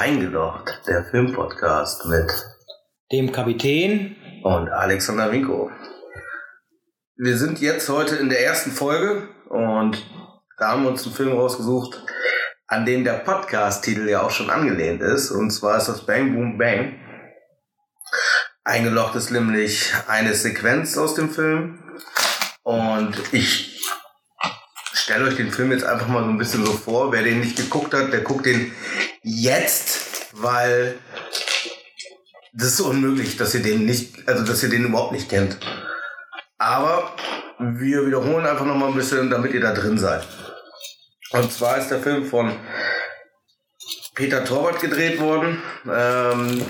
Eingelocht, 0.00 0.80
der 0.86 1.04
Filmpodcast 1.04 2.06
mit 2.06 2.32
dem 3.12 3.32
Kapitän 3.32 4.16
und 4.42 4.70
Alexander 4.70 5.30
Rico. 5.30 5.70
Wir 7.16 7.36
sind 7.36 7.60
jetzt 7.60 7.86
heute 7.90 8.16
in 8.16 8.30
der 8.30 8.42
ersten 8.42 8.70
Folge 8.70 9.28
und 9.50 10.02
da 10.56 10.68
haben 10.68 10.84
wir 10.84 10.88
uns 10.88 11.04
einen 11.04 11.14
Film 11.14 11.32
rausgesucht, 11.32 12.02
an 12.66 12.86
dem 12.86 13.04
der 13.04 13.18
Podcast-Titel 13.18 14.08
ja 14.08 14.22
auch 14.22 14.30
schon 14.30 14.48
angelehnt 14.48 15.02
ist. 15.02 15.30
Und 15.30 15.50
zwar 15.50 15.76
ist 15.76 15.88
das 15.88 16.06
Bang 16.06 16.32
Boom 16.32 16.56
Bang. 16.56 16.98
Eingelocht 18.64 19.16
ist 19.16 19.30
nämlich 19.30 19.92
eine 20.08 20.32
Sequenz 20.32 20.96
aus 20.96 21.14
dem 21.14 21.28
Film. 21.28 21.78
Und 22.62 23.20
ich 23.32 23.86
stelle 24.94 25.26
euch 25.26 25.36
den 25.36 25.52
Film 25.52 25.72
jetzt 25.72 25.84
einfach 25.84 26.08
mal 26.08 26.24
so 26.24 26.30
ein 26.30 26.38
bisschen 26.38 26.64
so 26.64 26.72
vor. 26.72 27.12
Wer 27.12 27.22
den 27.22 27.40
nicht 27.40 27.58
geguckt 27.58 27.92
hat, 27.92 28.14
der 28.14 28.22
guckt 28.22 28.46
den 28.46 28.72
jetzt, 29.22 30.28
weil 30.32 30.98
das 32.52 32.68
ist 32.68 32.80
unmöglich, 32.80 33.36
dass 33.36 33.54
ihr 33.54 33.62
den 33.62 33.86
nicht, 33.86 34.28
also 34.28 34.44
dass 34.44 34.62
ihr 34.62 34.68
den 34.68 34.86
überhaupt 34.86 35.12
nicht 35.12 35.28
kennt. 35.28 35.58
Aber 36.58 37.14
wir 37.58 38.06
wiederholen 38.06 38.46
einfach 38.46 38.64
noch 38.64 38.76
mal 38.76 38.88
ein 38.88 38.94
bisschen, 38.94 39.30
damit 39.30 39.52
ihr 39.52 39.60
da 39.60 39.72
drin 39.72 39.98
seid. 39.98 40.26
Und 41.32 41.52
zwar 41.52 41.78
ist 41.78 41.88
der 41.88 42.00
Film 42.00 42.26
von 42.26 42.52
Peter 44.14 44.44
Torwart 44.44 44.80
gedreht 44.80 45.20
worden. 45.20 45.62
Ähm, 45.90 46.64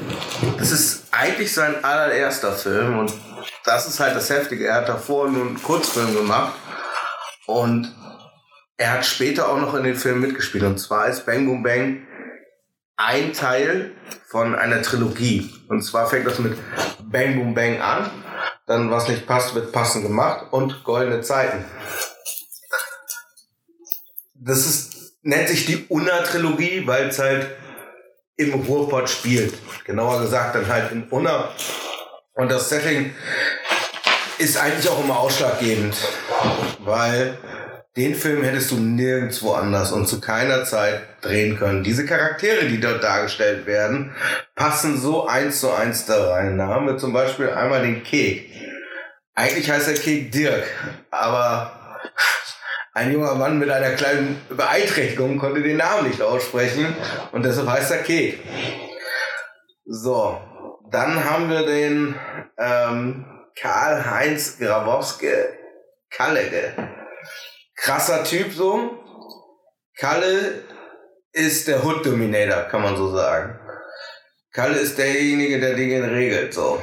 das 0.59 0.71
ist 0.71 1.09
eigentlich 1.11 1.53
sein 1.53 1.83
allererster 1.83 2.53
Film 2.53 2.99
und 2.99 3.13
das 3.65 3.89
ist 3.89 4.01
halt 4.01 4.15
das 4.15 4.31
Heftige. 4.31 4.67
Er 4.67 4.77
hat 4.77 4.89
davor 4.89 5.29
nur 5.29 5.47
einen 5.47 5.63
Kurzfilm 5.63 6.15
gemacht 6.15 6.55
und 7.47 7.93
er 8.77 8.93
hat 8.93 9.07
später 9.07 9.49
auch 9.49 9.59
noch 9.59 9.75
in 9.75 9.85
den 9.85 9.97
Film 9.97 10.21
mitgespielt. 10.21 10.65
Und 10.65 10.79
zwar 10.79 11.09
ist 11.09 11.27
Bang 11.27 11.47
Boom 11.47 11.63
Bang 11.63 12.07
ein 13.07 13.33
Teil 13.33 13.93
von 14.29 14.55
einer 14.55 14.83
Trilogie. 14.83 15.51
Und 15.69 15.83
zwar 15.83 16.07
fängt 16.07 16.27
das 16.27 16.39
mit 16.39 16.57
Bang 17.11 17.37
Boom 17.37 17.55
Bang 17.55 17.81
an. 17.81 18.11
Dann, 18.67 18.91
was 18.91 19.09
nicht 19.09 19.27
passt, 19.27 19.55
wird 19.55 19.73
passend 19.73 20.05
gemacht. 20.05 20.53
Und 20.53 20.85
Goldene 20.85 21.23
Zeiten. 21.23 21.65
Das 24.35 24.59
ist, 24.59 25.15
nennt 25.23 25.49
sich 25.49 25.67
die 25.67 25.87
Unna-Trilogie, 25.89 26.87
weil 26.87 27.09
es 27.09 27.19
halt 27.19 27.49
im 28.37 28.55
Ruhrpott 28.55 29.09
spielt. 29.09 29.55
Genauer 29.85 30.23
gesagt 30.23 30.55
dann 30.55 30.69
halt 30.69 30.93
in 30.93 31.05
Unna. 31.05 31.51
Und 32.35 32.51
das 32.51 32.69
Setting 32.69 33.15
ist 34.39 34.57
eigentlich 34.57 34.89
auch 34.89 35.03
immer 35.03 35.19
ausschlaggebend, 35.19 35.95
weil 36.79 37.37
den 37.97 38.15
Film 38.15 38.43
hättest 38.45 38.71
du 38.71 38.77
nirgendwo 38.77 39.53
anders 39.53 39.91
und 39.91 40.07
zu 40.07 40.21
keiner 40.21 40.65
Zeit 40.65 41.03
drehen 41.23 41.59
können. 41.59 41.83
Diese 41.83 42.07
Charaktere, 42.07 42.67
die 42.67 42.81
dort 42.81 43.03
dargestellt 43.03 43.67
werden, 43.67 44.15
passen 44.55 44.97
so 44.97 45.27
eins 45.27 45.61
zu 45.61 45.73
eins 45.73 46.07
da 46.07 46.31
rein. 46.31 46.57
Da 46.57 46.69
haben 46.69 46.87
wir 46.87 46.99
zum 46.99 47.13
Beispiel 47.13 47.51
einmal 47.51 47.83
den 47.83 48.05
Kek. 48.05 48.49
Eigentlich 49.35 49.71
heißt 49.71 49.89
der 49.89 49.95
Kek 49.95 50.31
Dirk, 50.31 50.65
aber 51.11 52.01
ein 52.93 53.13
junger 53.13 53.35
Mann 53.35 53.59
mit 53.59 53.71
einer 53.71 53.93
kleinen 53.93 54.41
Beeinträchtigung 54.49 55.39
konnte 55.39 55.63
den 55.63 55.79
Namen 55.79 56.09
nicht 56.09 56.23
aussprechen 56.23 56.95
und 57.33 57.45
deshalb 57.45 57.69
heißt 57.69 57.91
er 57.91 58.03
Kek. 58.03 58.39
So, 59.85 60.41
dann 60.91 61.25
haben 61.25 61.51
wir 61.51 61.67
den 61.67 62.15
ähm, 62.57 63.25
Karl-Heinz 63.61 64.59
Grabowski 64.59 65.33
Kallege 66.11 66.73
krasser 67.81 68.25
Typ 68.25 68.53
so. 68.53 68.99
Kalle 69.97 70.65
ist 71.33 71.67
der 71.69 71.85
Hood 71.85 72.05
Dominator, 72.05 72.63
kann 72.65 72.83
man 72.83 72.97
so 72.97 73.11
sagen. 73.11 73.59
Kalle 74.53 74.79
ist 74.79 74.99
derjenige, 74.99 75.61
der 75.61 75.75
Dinge 75.75 76.11
regelt, 76.11 76.55
so. 76.55 76.81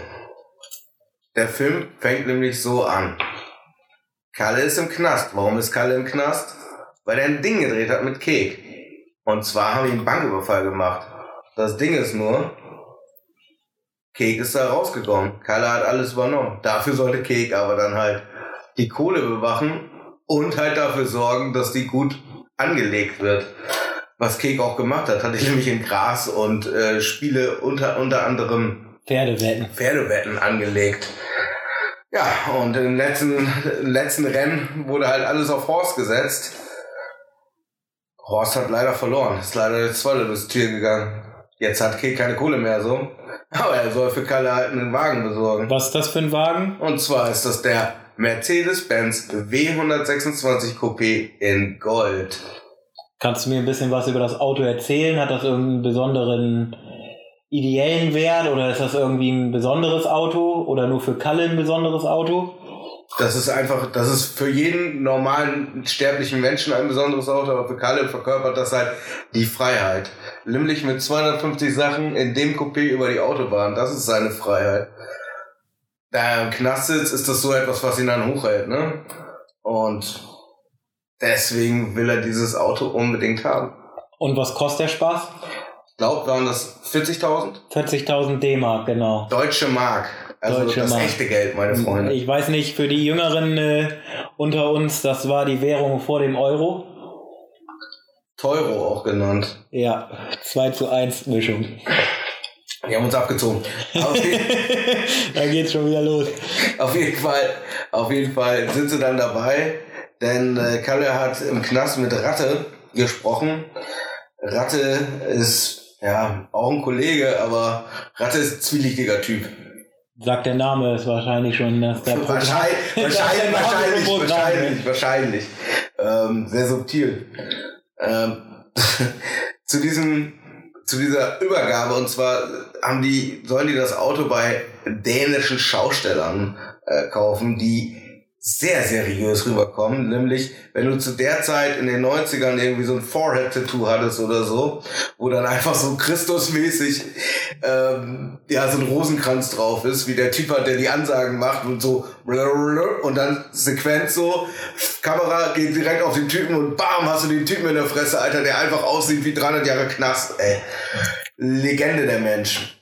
Der 1.36 1.48
Film 1.48 1.92
fängt 2.00 2.28
nämlich 2.28 2.62
so 2.62 2.86
an. 2.86 3.18
Kalle 4.36 4.62
ist 4.62 4.78
im 4.78 4.90
Knast. 4.90 5.36
Warum 5.36 5.58
ist 5.58 5.72
Kalle 5.72 5.96
im 5.96 6.06
Knast? 6.06 6.56
Weil 7.06 7.20
er 7.20 7.26
ein 7.26 7.42
Ding 7.42 7.60
gedreht 7.60 7.90
hat 7.90 8.04
mit 8.04 8.20
Kek. 8.20 8.64
Und 9.24 9.44
zwar 9.44 9.76
haben 9.76 9.88
die 9.88 9.92
einen 9.94 10.06
Banküberfall 10.06 10.64
gemacht. 10.64 11.08
Das 11.56 11.78
Ding 11.78 11.96
ist 11.96 12.14
nur, 12.14 12.56
Kek 14.14 14.40
ist 14.40 14.56
da 14.56 14.70
rausgekommen. 14.70 15.42
Kalle 15.42 15.72
hat 15.72 15.86
alles 15.86 16.14
übernommen. 16.14 16.60
Dafür 16.64 16.94
sollte 16.94 17.24
Kek 17.24 17.54
aber 17.54 17.76
dann 17.76 17.96
halt 17.96 18.24
die 18.78 18.88
Kohle 18.88 19.22
bewachen 19.22 19.97
und 20.28 20.58
halt 20.58 20.78
dafür 20.78 21.08
sorgen, 21.08 21.54
dass 21.54 21.72
die 21.72 21.88
gut 21.88 22.22
angelegt 22.58 23.20
wird. 23.22 23.48
Was 24.20 24.38
Kek 24.38 24.60
auch 24.60 24.78
gemacht 24.78 25.08
hat, 25.10 25.24
hatte 25.24 25.38
ich 25.38 25.48
nämlich 25.48 25.68
in 25.68 25.84
Gras 25.84 26.28
und 26.28 26.66
äh, 26.66 27.02
Spiele 27.02 27.60
unter, 27.60 28.00
unter 28.00 28.26
anderem 28.26 28.98
Pferdewetten. 29.08 29.70
Pferdewetten 29.74 30.38
angelegt. 30.38 31.08
Ja, 32.12 32.26
und 32.60 32.76
im 32.76 32.98
letzten, 32.98 33.38
im 33.82 33.92
letzten 33.92 34.26
Rennen 34.26 34.86
wurde 34.88 35.08
halt 35.08 35.24
alles 35.24 35.50
auf 35.50 35.68
Horst 35.68 35.96
gesetzt. 35.96 36.54
Horst 38.28 38.56
hat 38.56 38.70
leider 38.70 38.94
verloren, 38.94 39.40
ist 39.40 39.56
leider 39.56 39.86
jetzt 39.86 40.02
voll 40.02 40.26
durchs 40.26 40.48
Tier 40.48 40.70
gegangen. 40.70 41.24
Jetzt 41.60 41.80
hat 41.82 42.00
Kek 42.00 42.18
keine 42.18 42.36
Kohle 42.36 42.58
mehr 42.58 42.82
so. 42.82 43.12
Aber 43.52 43.76
er 43.76 43.92
soll 43.92 44.10
für 44.10 44.24
Kalle 44.24 44.54
halt 44.54 44.72
einen 44.72 44.92
Wagen 44.92 45.24
besorgen. 45.24 45.70
Was 45.70 45.88
ist 45.88 45.96
das 45.96 46.10
für 46.10 46.20
ein 46.20 46.32
Wagen? 46.32 46.78
Und 46.80 47.00
zwar 47.00 47.30
ist 47.30 47.46
das 47.46 47.62
der 47.62 47.94
Mercedes-Benz 48.18 49.30
W126 49.30 50.80
Coupé 50.80 51.30
in 51.40 51.80
Gold. 51.80 52.40
Kannst 53.20 53.46
du 53.46 53.52
mir 53.52 53.60
ein 53.60 53.66
bisschen 53.66 53.92
was 53.92 54.08
über 54.08 54.20
das 54.20 54.40
Auto 54.40 54.64
erzählen? 54.64 55.20
Hat 55.20 55.30
das 55.30 55.44
irgendeinen 55.44 55.84
besonderen 55.84 56.76
ideellen 57.50 58.16
Wert 58.16 58.50
oder 58.52 58.72
ist 58.72 58.82
das 58.82 58.96
irgendwie 58.96 59.30
ein 59.30 59.52
besonderes 59.52 60.08
Auto 60.08 60.64
oder 60.64 60.88
nur 60.88 61.00
für 61.00 61.14
Kalle 61.14 61.44
ein 61.44 61.58
besonderes 61.58 62.06
Auto? 62.06 62.56
Das 63.20 63.36
ist 63.36 63.50
einfach, 63.50 63.92
das 63.92 64.12
ist 64.12 64.38
für 64.38 64.50
jeden 64.50 65.04
normalen 65.04 65.84
sterblichen 65.86 66.42
Menschen 66.42 66.74
ein 66.74 66.88
besonderes 66.88 67.30
Auto, 67.30 67.52
aber 67.52 67.68
für 67.68 67.78
Kalle 67.78 68.10
verkörpert 68.10 68.58
das 68.58 68.74
halt 68.74 68.92
die 69.34 69.46
Freiheit. 69.46 70.10
Nämlich 70.46 70.84
mit 70.84 71.02
250 71.02 71.74
Sachen 71.74 72.16
in 72.16 72.34
dem 72.34 72.58
Coupé 72.58 72.82
über 72.82 73.10
die 73.10 73.20
Autobahn, 73.20 73.76
das 73.76 73.92
ist 73.92 74.06
seine 74.06 74.32
Freiheit 74.32 74.90
da 76.18 76.44
im 76.44 76.50
Knast 76.50 76.88
sitzt, 76.88 77.14
ist 77.14 77.28
das 77.30 77.42
so 77.42 77.54
etwas, 77.54 77.84
was 77.84 78.00
ihn 78.00 78.08
dann 78.08 78.34
hochhält, 78.34 78.68
ne? 78.68 79.06
Und 79.62 80.22
deswegen 81.22 81.96
will 81.96 82.10
er 82.10 82.22
dieses 82.22 82.56
Auto 82.56 82.88
unbedingt 82.88 83.44
haben. 83.44 83.74
Und 84.18 84.36
was 84.36 84.56
kostet 84.56 84.86
der 84.86 84.88
Spaß? 84.88 85.28
Ich 85.90 85.98
glaube, 85.98 86.28
waren 86.28 86.46
das 86.46 86.80
40.000? 86.92 87.54
40.000 87.72 88.40
D-Mark, 88.40 88.88
genau. 88.88 89.28
Deutsche 89.30 89.68
Mark. 89.68 90.10
Also 90.42 90.62
Deutsche 90.62 90.82
das 90.82 90.92
Mark. 90.92 91.04
echte 91.04 91.28
Geld, 91.28 91.56
meine 91.56 91.76
Freunde. 91.76 92.14
Ich 92.14 92.28
weiß 92.28 92.50
nicht, 92.50 92.76
für 92.76 92.88
die 92.88 93.04
Jüngeren 93.06 93.58
äh, 93.58 93.90
unter 94.38 94.72
uns, 94.72 95.02
das 95.02 95.28
war 95.28 95.46
die 95.46 95.62
Währung 95.62 96.00
vor 96.00 96.20
dem 96.20 96.36
Euro. 96.36 96.86
Teuro 98.38 98.88
auch 98.88 99.04
genannt. 99.04 99.66
Ja, 99.72 100.10
2 100.44 100.70
zu 100.72 100.90
1 100.90 101.26
Mischung. 101.28 101.66
Die 102.88 102.96
haben 102.96 103.06
uns 103.06 103.16
abgezogen. 103.16 103.64
da 105.34 105.46
geht's 105.48 105.72
schon 105.72 105.88
wieder 105.88 106.02
los. 106.02 106.28
Auf 106.78 106.96
jeden 106.96 107.18
Fall, 107.18 107.56
auf 107.92 108.12
jeden 108.12 108.34
Fall 108.34 108.70
sind 108.70 108.90
sie 108.90 109.00
dann 109.00 109.18
dabei, 109.18 109.80
denn 110.22 110.58
äh, 110.58 110.78
Kalle 110.80 111.14
hat 111.14 111.42
im 111.42 111.62
Knast 111.62 111.98
mit 111.98 112.14
Ratte 112.14 112.66
gesprochen. 112.94 113.66
Ratte 114.42 115.00
ist 115.30 115.98
ja 116.02 116.48
auch 116.52 116.72
ein 116.72 116.82
Kollege, 116.84 117.42
aber 117.42 117.86
Ratte 118.16 118.38
ist 118.38 118.54
ein 118.54 118.62
zwielichtiger 118.62 119.22
Typ. 119.22 119.48
Sagt 120.20 120.48
der 120.48 120.56
Name 120.56 120.96
ist 120.96 121.06
wahrscheinlich 121.06 121.56
schon 121.56 121.82
dass 121.82 122.02
der 122.04 122.28
Wahrscheinlich, 122.28 122.78
wahrscheinlich, 122.96 123.54
wahrscheinlich, 123.54 124.08
wahrscheinlich, 124.08 124.86
wahrscheinlich. 124.86 125.46
Ähm, 126.00 126.48
sehr 126.48 126.68
subtil. 126.68 127.26
Ähm, 128.00 128.66
zu 129.66 129.82
diesem 129.82 130.37
zu 130.88 130.98
dieser 130.98 131.40
Übergabe. 131.42 131.94
Und 131.94 132.10
zwar 132.10 132.44
haben 132.82 133.02
die 133.02 133.44
sollen 133.46 133.68
die 133.68 133.76
das 133.76 133.96
Auto 133.96 134.28
bei 134.28 134.64
dänischen 134.86 135.60
Schaustellern 135.60 136.58
äh, 136.86 137.10
kaufen, 137.10 137.58
die 137.58 138.02
sehr 138.50 138.82
seriös 138.82 139.46
rüberkommen, 139.46 140.08
nämlich 140.08 140.52
wenn 140.72 140.86
du 140.86 140.98
zu 140.98 141.12
der 141.12 141.42
Zeit 141.42 141.80
in 141.80 141.88
den 141.88 142.06
90ern 142.06 142.58
irgendwie 142.58 142.86
so 142.86 142.94
ein 142.94 143.02
Forehead-Tattoo 143.02 143.86
hattest 143.88 144.22
oder 144.22 144.46
so, 144.46 144.82
wo 145.18 145.28
dann 145.28 145.46
einfach 145.46 145.76
so 145.76 145.98
Christusmäßig 145.98 147.04
ähm, 147.62 148.38
ja 148.50 148.72
so 148.72 148.78
ein 148.78 148.88
Rosenkranz 148.88 149.50
drauf 149.50 149.84
ist, 149.84 150.08
wie 150.08 150.16
der 150.16 150.32
Typ 150.32 150.50
hat, 150.52 150.66
der 150.66 150.78
die 150.78 150.88
Ansagen 150.88 151.38
macht 151.38 151.66
und 151.66 151.82
so 151.82 152.08
und 152.24 153.16
dann 153.16 153.44
Sequenz 153.52 154.16
so, 154.16 154.48
Kamera 155.02 155.52
geht 155.54 155.76
direkt 155.76 156.02
auf 156.02 156.14
den 156.14 156.30
Typen 156.30 156.56
und 156.56 156.78
bam, 156.78 157.02
hast 157.02 157.26
du 157.26 157.28
den 157.28 157.46
Typen 157.46 157.68
in 157.68 157.76
der 157.76 157.86
Fresse, 157.86 158.22
Alter, 158.22 158.44
der 158.44 158.60
einfach 158.60 158.84
aussieht 158.84 159.26
wie 159.26 159.34
300 159.34 159.68
Jahre 159.68 159.88
Knast, 159.90 160.36
ey. 160.40 160.62
Legende 161.36 162.06
der 162.06 162.20
Mensch. 162.20 162.80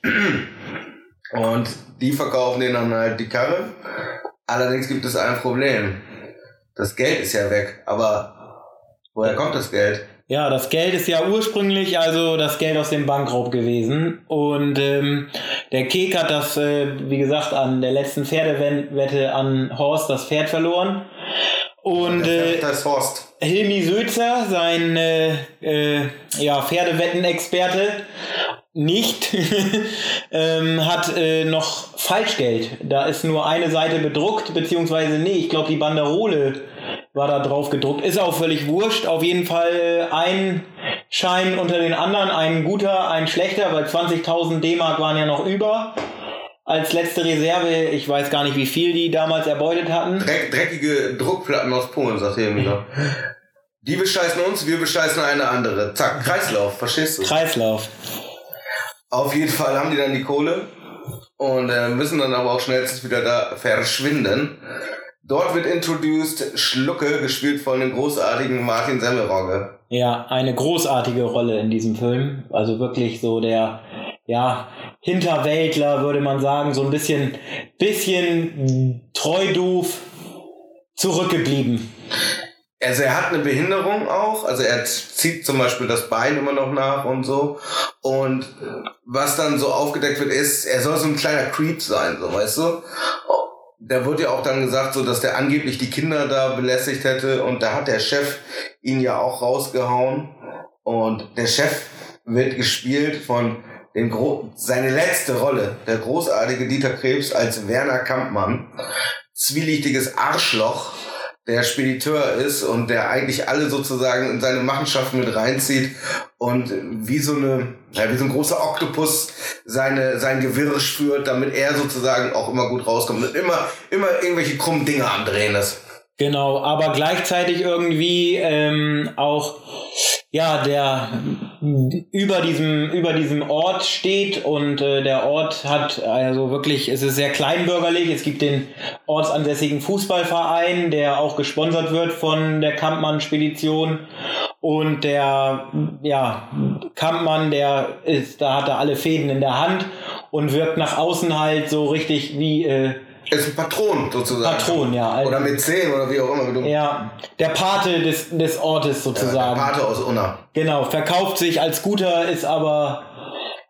Und 1.31 1.69
die 1.99 2.11
verkaufen 2.13 2.59
denen 2.59 2.75
dann 2.75 2.93
halt 2.93 3.19
die 3.19 3.27
Karre 3.27 3.65
Allerdings 4.47 4.87
gibt 4.87 5.05
es 5.05 5.15
ein 5.15 5.37
Problem. 5.37 6.01
Das 6.75 6.95
Geld 6.95 7.21
ist 7.21 7.33
ja 7.33 7.49
weg, 7.49 7.81
aber 7.85 8.63
woher 9.13 9.35
kommt 9.35 9.55
das 9.55 9.71
Geld? 9.71 10.05
Ja, 10.27 10.49
das 10.49 10.69
Geld 10.69 10.95
ist 10.95 11.07
ja 11.07 11.27
ursprünglich 11.27 11.99
also 11.99 12.35
das 12.35 12.57
Geld 12.57 12.77
aus 12.77 12.89
dem 12.89 13.05
Bankraub 13.05 13.51
gewesen. 13.51 14.25
Und 14.27 14.79
ähm, 14.79 15.29
der 15.71 15.87
Kek 15.87 16.17
hat 16.17 16.31
das, 16.31 16.57
äh, 16.57 16.87
wie 17.09 17.19
gesagt, 17.19 17.53
an 17.53 17.81
der 17.81 17.91
letzten 17.91 18.25
Pferdewette 18.25 19.33
an 19.33 19.77
Horst 19.77 20.09
das 20.09 20.25
Pferd 20.25 20.49
verloren. 20.49 21.05
Und 21.83 22.25
äh, 22.25 22.59
das 22.59 22.83
Horst. 22.83 23.35
Hilmi 23.39 23.83
Sözer, 23.83 24.47
sein 24.49 24.97
äh, 24.97 25.35
äh, 25.61 26.09
ja, 26.39 26.59
Pferdewettenexperte, 26.63 27.87
nicht, 28.75 29.33
ähm, 30.31 30.85
hat 30.85 31.15
äh, 31.17 31.45
noch 31.45 31.97
Falschgeld. 31.97 32.71
Da 32.83 33.05
ist 33.05 33.23
nur 33.23 33.47
eine 33.47 33.71
Seite 33.71 33.99
bedruckt, 33.99 34.53
beziehungsweise 34.53 35.17
nee, 35.17 35.31
ich 35.31 35.49
glaube 35.49 35.69
die 35.69 35.77
Banderole 35.77 36.61
war 37.13 37.29
da 37.29 37.39
drauf 37.39 37.69
gedruckt. 37.69 38.05
Ist 38.05 38.19
auch 38.19 38.35
völlig 38.35 38.67
wurscht. 38.67 39.07
Auf 39.07 39.23
jeden 39.23 39.45
Fall 39.45 40.09
ein 40.11 40.65
Schein 41.09 41.57
unter 41.57 41.79
den 41.79 41.93
anderen, 41.93 42.29
ein 42.29 42.65
guter, 42.65 43.09
ein 43.09 43.27
schlechter, 43.27 43.73
weil 43.73 43.85
20.000 43.85 44.59
D-Mark 44.59 44.99
waren 44.99 45.17
ja 45.17 45.25
noch 45.25 45.45
über. 45.45 45.95
Als 46.65 46.91
letzte 46.91 47.23
Reserve, 47.23 47.85
ich 47.91 48.09
weiß 48.09 48.29
gar 48.29 48.43
nicht, 48.43 48.57
wie 48.57 48.65
viel 48.65 48.91
die 48.91 49.09
damals 49.09 49.47
erbeutet 49.47 49.89
hatten. 49.89 50.19
Dreck, 50.19 50.51
dreckige 50.51 51.15
Druckplatten 51.15 51.71
aus 51.71 51.91
Polen, 51.91 52.19
sagt 52.19 52.39
er 52.39 52.51
mir. 52.51 52.85
Die 53.83 53.95
bescheißen 53.95 54.41
uns, 54.41 54.67
wir 54.67 54.77
bescheißen 54.77 55.23
eine 55.23 55.47
andere. 55.47 55.93
Zack, 55.93 56.25
Kreislauf, 56.25 56.77
verstehst 56.79 57.19
du? 57.19 57.23
Kreislauf. 57.23 57.87
Auf 59.09 59.35
jeden 59.35 59.51
Fall 59.51 59.79
haben 59.79 59.91
die 59.91 59.97
dann 59.97 60.13
die 60.13 60.23
Kohle 60.23 60.67
und 61.37 61.69
äh, 61.69 61.89
müssen 61.89 62.19
dann 62.19 62.33
aber 62.33 62.53
auch 62.53 62.59
schnellstens 62.59 63.03
wieder 63.03 63.21
da 63.21 63.55
verschwinden. 63.55 64.57
Dort 65.23 65.55
wird 65.55 65.65
introduced 65.65 66.59
Schlucke, 66.59 67.19
gespielt 67.19 67.61
von 67.61 67.79
dem 67.79 67.93
großartigen 67.93 68.63
Martin 68.63 68.99
Semmelrogge. 68.99 69.79
Ja, 69.89 70.27
eine 70.29 70.53
großartige 70.53 71.23
Rolle 71.23 71.59
in 71.59 71.71
diesem 71.71 71.95
Film. 71.95 72.43
Also 72.51 72.79
wirklich 72.79 73.21
so 73.21 73.39
der, 73.39 73.81
ja, 74.27 74.67
Hinterwäldler, 75.01 76.01
würde 76.01 76.21
man 76.21 76.39
sagen, 76.39 76.73
so 76.73 76.83
ein 76.83 76.91
bisschen, 76.91 77.35
bisschen 77.79 79.09
treu 79.13 79.53
doof 79.53 79.99
zurückgeblieben. 80.95 81.91
Also 82.85 83.03
er 83.03 83.17
hat 83.17 83.33
eine 83.33 83.43
Behinderung 83.43 84.07
auch, 84.07 84.45
also 84.45 84.61
er 84.61 84.85
zieht 84.85 85.45
zum 85.45 85.57
Beispiel 85.57 85.87
das 85.87 86.07
Bein 86.07 86.37
immer 86.37 86.53
noch 86.53 86.71
nach 86.71 87.05
und 87.05 87.23
so. 87.23 87.59
Und 88.01 88.45
was 89.05 89.35
dann 89.37 89.57
so 89.57 89.73
aufgedeckt 89.73 90.19
wird, 90.19 90.31
ist, 90.31 90.65
er 90.65 90.81
soll 90.81 90.97
so 90.97 91.05
ein 91.05 91.15
kleiner 91.15 91.49
Creep 91.49 91.81
sein, 91.81 92.17
so 92.19 92.31
weißt 92.31 92.57
du. 92.57 92.83
Da 93.79 94.05
wird 94.05 94.19
ja 94.19 94.29
auch 94.29 94.43
dann 94.43 94.65
gesagt, 94.65 94.93
so 94.93 95.03
dass 95.03 95.21
der 95.21 95.37
angeblich 95.37 95.77
die 95.77 95.89
Kinder 95.89 96.27
da 96.27 96.55
belästigt 96.55 97.03
hätte 97.03 97.43
und 97.43 97.61
da 97.61 97.73
hat 97.73 97.87
der 97.87 97.99
Chef 97.99 98.39
ihn 98.81 99.01
ja 99.01 99.19
auch 99.19 99.41
rausgehauen. 99.41 100.29
Und 100.83 101.29
der 101.37 101.47
Chef 101.47 101.87
wird 102.25 102.55
gespielt 102.55 103.23
von 103.23 103.63
den 103.95 104.09
Gro 104.09 104.51
seine 104.55 104.91
letzte 104.91 105.39
Rolle, 105.39 105.77
der 105.87 105.97
großartige 105.97 106.67
Dieter 106.67 106.91
Krebs 106.91 107.31
als 107.31 107.67
Werner 107.67 107.99
Kampmann, 107.99 108.67
zwielichtiges 109.33 110.17
Arschloch 110.17 110.93
der 111.47 111.63
Spediteur 111.63 112.33
ist 112.33 112.63
und 112.63 112.89
der 112.89 113.09
eigentlich 113.09 113.47
alle 113.47 113.69
sozusagen 113.69 114.31
in 114.31 114.41
seine 114.41 114.61
Machenschaften 114.61 115.19
mit 115.19 115.35
reinzieht 115.35 115.95
und 116.37 116.73
wie 117.07 117.19
so 117.19 117.35
eine, 117.35 117.75
ja, 117.91 118.11
wie 118.11 118.17
so 118.17 118.23
ein 118.23 118.31
großer 118.31 118.61
Oktopus 118.61 119.31
seine, 119.63 120.19
sein 120.19 120.41
Gewirr 120.41 120.79
spürt, 120.79 121.27
damit 121.27 121.53
er 121.53 121.75
sozusagen 121.75 122.33
auch 122.33 122.49
immer 122.49 122.69
gut 122.69 122.87
rauskommt 122.87 123.23
und 123.23 123.35
immer, 123.35 123.67
immer 123.91 124.07
irgendwelche 124.21 124.57
krummen 124.57 124.85
Dinge 124.85 125.09
andrehen 125.09 125.55
ist. 125.55 125.81
Genau, 126.17 126.63
aber 126.63 126.93
gleichzeitig 126.93 127.61
irgendwie 127.61 128.37
ähm, 128.37 129.09
auch 129.17 129.59
ja, 130.35 130.61
der 130.61 131.07
über 132.11 132.41
diesem, 132.41 132.89
über 132.89 133.13
diesem 133.13 133.49
Ort 133.49 133.85
steht 133.85 134.43
und 134.43 134.81
äh, 134.81 135.01
der 135.01 135.25
Ort 135.27 135.63
hat 135.63 136.03
also 136.03 136.51
wirklich, 136.51 136.89
es 136.89 137.03
ist 137.03 137.15
sehr 137.15 137.29
kleinbürgerlich. 137.29 138.09
Es 138.09 138.21
gibt 138.21 138.41
den 138.41 138.67
ortsansässigen 139.05 139.79
Fußballverein, 139.79 140.91
der 140.91 141.21
auch 141.21 141.37
gesponsert 141.37 141.93
wird 141.93 142.11
von 142.11 142.59
der 142.59 142.75
Kampmann-Spedition. 142.75 143.99
Und 144.59 145.05
der, 145.05 145.67
ja, 146.01 146.49
Kampmann, 146.95 147.49
der 147.49 147.99
ist, 148.03 148.41
da 148.41 148.57
hat 148.57 148.67
er 148.67 148.79
alle 148.79 148.97
Fäden 148.97 149.29
in 149.29 149.39
der 149.39 149.57
Hand 149.57 149.85
und 150.31 150.51
wirkt 150.51 150.75
nach 150.75 150.97
außen 150.97 151.39
halt 151.39 151.69
so 151.69 151.85
richtig 151.85 152.37
wie, 152.37 152.65
äh, 152.65 152.95
ist 153.31 153.47
ein 153.47 153.55
Patron 153.55 154.09
sozusagen. 154.11 154.57
Patron, 154.57 154.93
ja. 154.93 155.21
Oder 155.21 155.39
mit 155.39 155.59
10 155.59 155.93
oder 155.93 156.09
wie 156.09 156.19
auch 156.19 156.33
immer. 156.33 156.67
Ja, 156.67 157.11
der 157.39 157.49
Pate 157.49 157.99
des, 157.99 158.29
des 158.29 158.57
Ortes 158.59 159.03
sozusagen. 159.03 159.35
Ja, 159.35 159.53
der 159.55 159.61
Pate 159.61 159.87
aus 159.87 159.99
Unna. 159.99 160.39
Genau, 160.53 160.85
verkauft 160.85 161.37
sich 161.37 161.59
als 161.59 161.81
guter, 161.81 162.27
ist 162.29 162.45
aber 162.45 163.03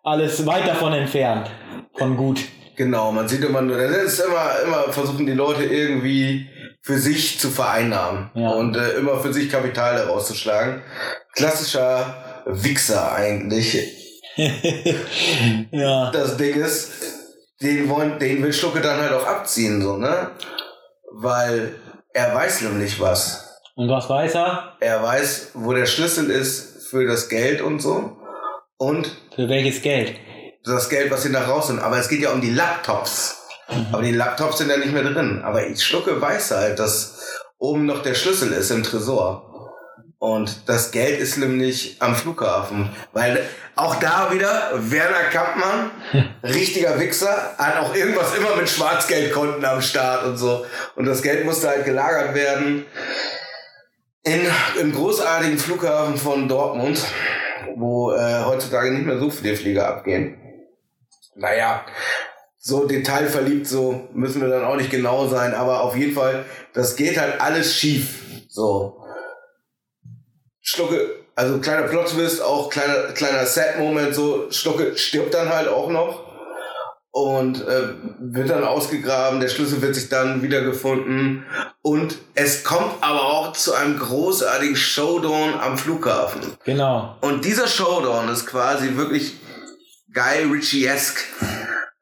alles 0.04 0.46
weit 0.46 0.68
davon 0.68 0.94
entfernt. 0.94 1.50
Von 1.98 2.18
gut. 2.18 2.40
Genau, 2.76 3.12
man 3.12 3.28
sieht 3.28 3.44
immer, 3.44 3.62
das 3.62 3.92
ist 4.04 4.20
immer, 4.20 4.60
immer 4.66 4.92
versuchen 4.92 5.26
die 5.26 5.34
Leute 5.34 5.64
irgendwie 5.64 6.48
für 6.82 6.98
sich 6.98 7.40
zu 7.40 7.50
vereinnahmen 7.50 8.30
ja. 8.36 8.50
und 8.50 8.76
äh, 8.76 8.92
immer 8.92 9.20
für 9.20 9.34
sich 9.34 9.50
Kapital 9.50 9.98
herauszuschlagen. 9.98 10.84
Klassischer 11.34 12.44
Wichser 12.46 13.14
eigentlich. 13.14 13.78
ja. 15.72 16.12
Das 16.12 16.38
Ding 16.38 16.62
ist, 16.62 16.92
den, 17.62 17.90
wollen, 17.90 18.20
den 18.20 18.44
will 18.44 18.54
Schlucke 18.54 18.82
dann 18.82 19.00
halt 19.00 19.14
auch 19.14 19.26
abziehen, 19.26 19.82
so, 19.82 19.98
ne? 19.98 20.32
Weil 21.12 21.76
er 22.14 22.36
weiß 22.36 22.62
nämlich 22.62 23.00
was. 23.00 23.60
Und 23.76 23.90
was 23.90 24.10
weiß 24.10 24.36
er? 24.36 24.78
Er 24.80 25.04
weiß, 25.04 25.52
wo 25.54 25.74
der 25.74 25.86
Schlüssel 25.86 26.30
ist 26.30 26.88
für 26.90 27.06
das 27.06 27.30
Geld 27.30 27.62
und 27.62 27.82
so. 27.82 28.18
Und. 28.78 29.12
Für 29.36 29.50
welches 29.50 29.82
Geld? 29.82 30.16
Das 30.64 30.90
Geld, 30.90 31.12
was 31.12 31.24
sie 31.24 31.32
da 31.32 31.46
raus 31.46 31.68
sind. 31.68 31.80
Aber 31.80 31.98
es 31.98 32.08
geht 32.08 32.22
ja 32.22 32.32
um 32.32 32.42
die 32.42 32.52
Laptops. 32.52 33.44
Mhm. 33.70 33.88
Aber 33.92 34.02
die 34.02 34.14
Laptops 34.14 34.60
sind 34.60 34.70
ja 34.70 34.78
nicht 34.78 34.94
mehr 34.94 35.04
drin. 35.04 35.42
Aber 35.44 35.68
ich 35.68 35.84
Schlucke 35.84 36.20
weiß 36.20 36.52
halt, 36.52 36.80
dass 36.80 37.42
oben 37.58 37.86
noch 37.86 38.02
der 38.02 38.14
Schlüssel 38.14 38.52
ist 38.52 38.72
im 38.72 38.84
Tresor. 38.84 39.55
Und 40.20 40.70
das 40.70 40.92
Geld 40.92 41.20
ist 41.20 41.38
nämlich 41.38 41.98
am 42.00 42.16
Flughafen. 42.16 42.90
Weil 43.14 43.46
auch 43.76 43.96
da 43.96 44.32
wieder 44.32 44.72
Werner 44.74 45.30
Kampmann, 45.32 45.92
richtiger 46.44 47.00
Wichser, 47.00 47.56
hat 47.58 47.78
auch 47.78 47.94
irgendwas 47.94 48.36
immer 48.36 48.56
mit 48.56 48.70
Schwarzgeldkonten 48.70 49.64
am 49.66 49.82
Start 49.82 50.26
und 50.26 50.38
so. 50.38 50.66
Und 50.96 51.06
das 51.06 51.22
Geld 51.22 51.46
musste 51.46 51.68
halt 51.68 51.86
gelagert 51.86 52.34
werden 52.34 52.86
in, 54.24 54.42
im 54.82 54.94
großartigen 54.94 55.58
Flughafen 55.58 56.18
von 56.18 56.48
Dortmund, 56.48 57.04
wo 57.76 58.12
äh, 58.14 58.44
heutzutage 58.44 58.92
nicht 58.92 59.06
mehr 59.06 59.20
so 59.20 59.30
viele 59.30 59.56
Flieger 59.56 59.88
abgehen. 59.88 60.38
Naja, 61.36 61.86
so 62.58 62.88
detailverliebt, 62.88 63.68
so 63.68 64.08
müssen 64.14 64.42
wir 64.42 64.48
dann 64.48 64.64
auch 64.64 64.78
nicht 64.78 64.90
genau 64.90 65.28
sein, 65.28 65.54
aber 65.54 65.82
auf 65.82 65.96
jeden 65.96 66.14
Fall, 66.14 66.46
das 66.74 66.96
geht 66.96 67.20
halt 67.20 67.40
alles 67.40 67.76
schief. 67.76 68.24
So. 68.48 69.05
Schlucke, 70.68 71.12
also 71.36 71.60
kleiner 71.60 71.84
Plot-Twist, 71.84 72.42
auch 72.42 72.72
kleiner, 72.72 73.14
kleiner 73.14 73.46
Sad-Moment, 73.46 74.16
so 74.16 74.48
Schlucke 74.50 74.98
stirbt 74.98 75.36
dann 75.36 75.50
halt 75.50 75.68
auch 75.68 75.90
noch 75.90 76.26
und 77.12 77.62
äh, 77.62 77.90
wird 78.20 78.50
dann 78.50 78.64
ausgegraben, 78.64 79.40
der 79.40 79.48
Schlüssel 79.48 79.84
wird 79.84 79.94
sich 79.94 80.10
dann 80.10 80.42
wiedergefunden 80.42 81.46
und 81.84 82.18
es 82.34 82.64
kommt 82.64 82.96
aber 83.02 83.22
auch 83.22 83.54
zu 83.54 83.76
einem 83.76 84.00
großartigen 84.00 84.76
Showdown 84.76 85.54
am 85.54 85.78
Flughafen. 85.78 86.42
Genau. 86.66 87.16
Und 87.22 87.46
dieser 87.46 87.68
Showdown 87.68 88.28
ist 88.30 88.48
quasi 88.48 88.98
wirklich 88.98 89.36
Guy 90.14 90.52
Ritchie-esque. 90.52 91.22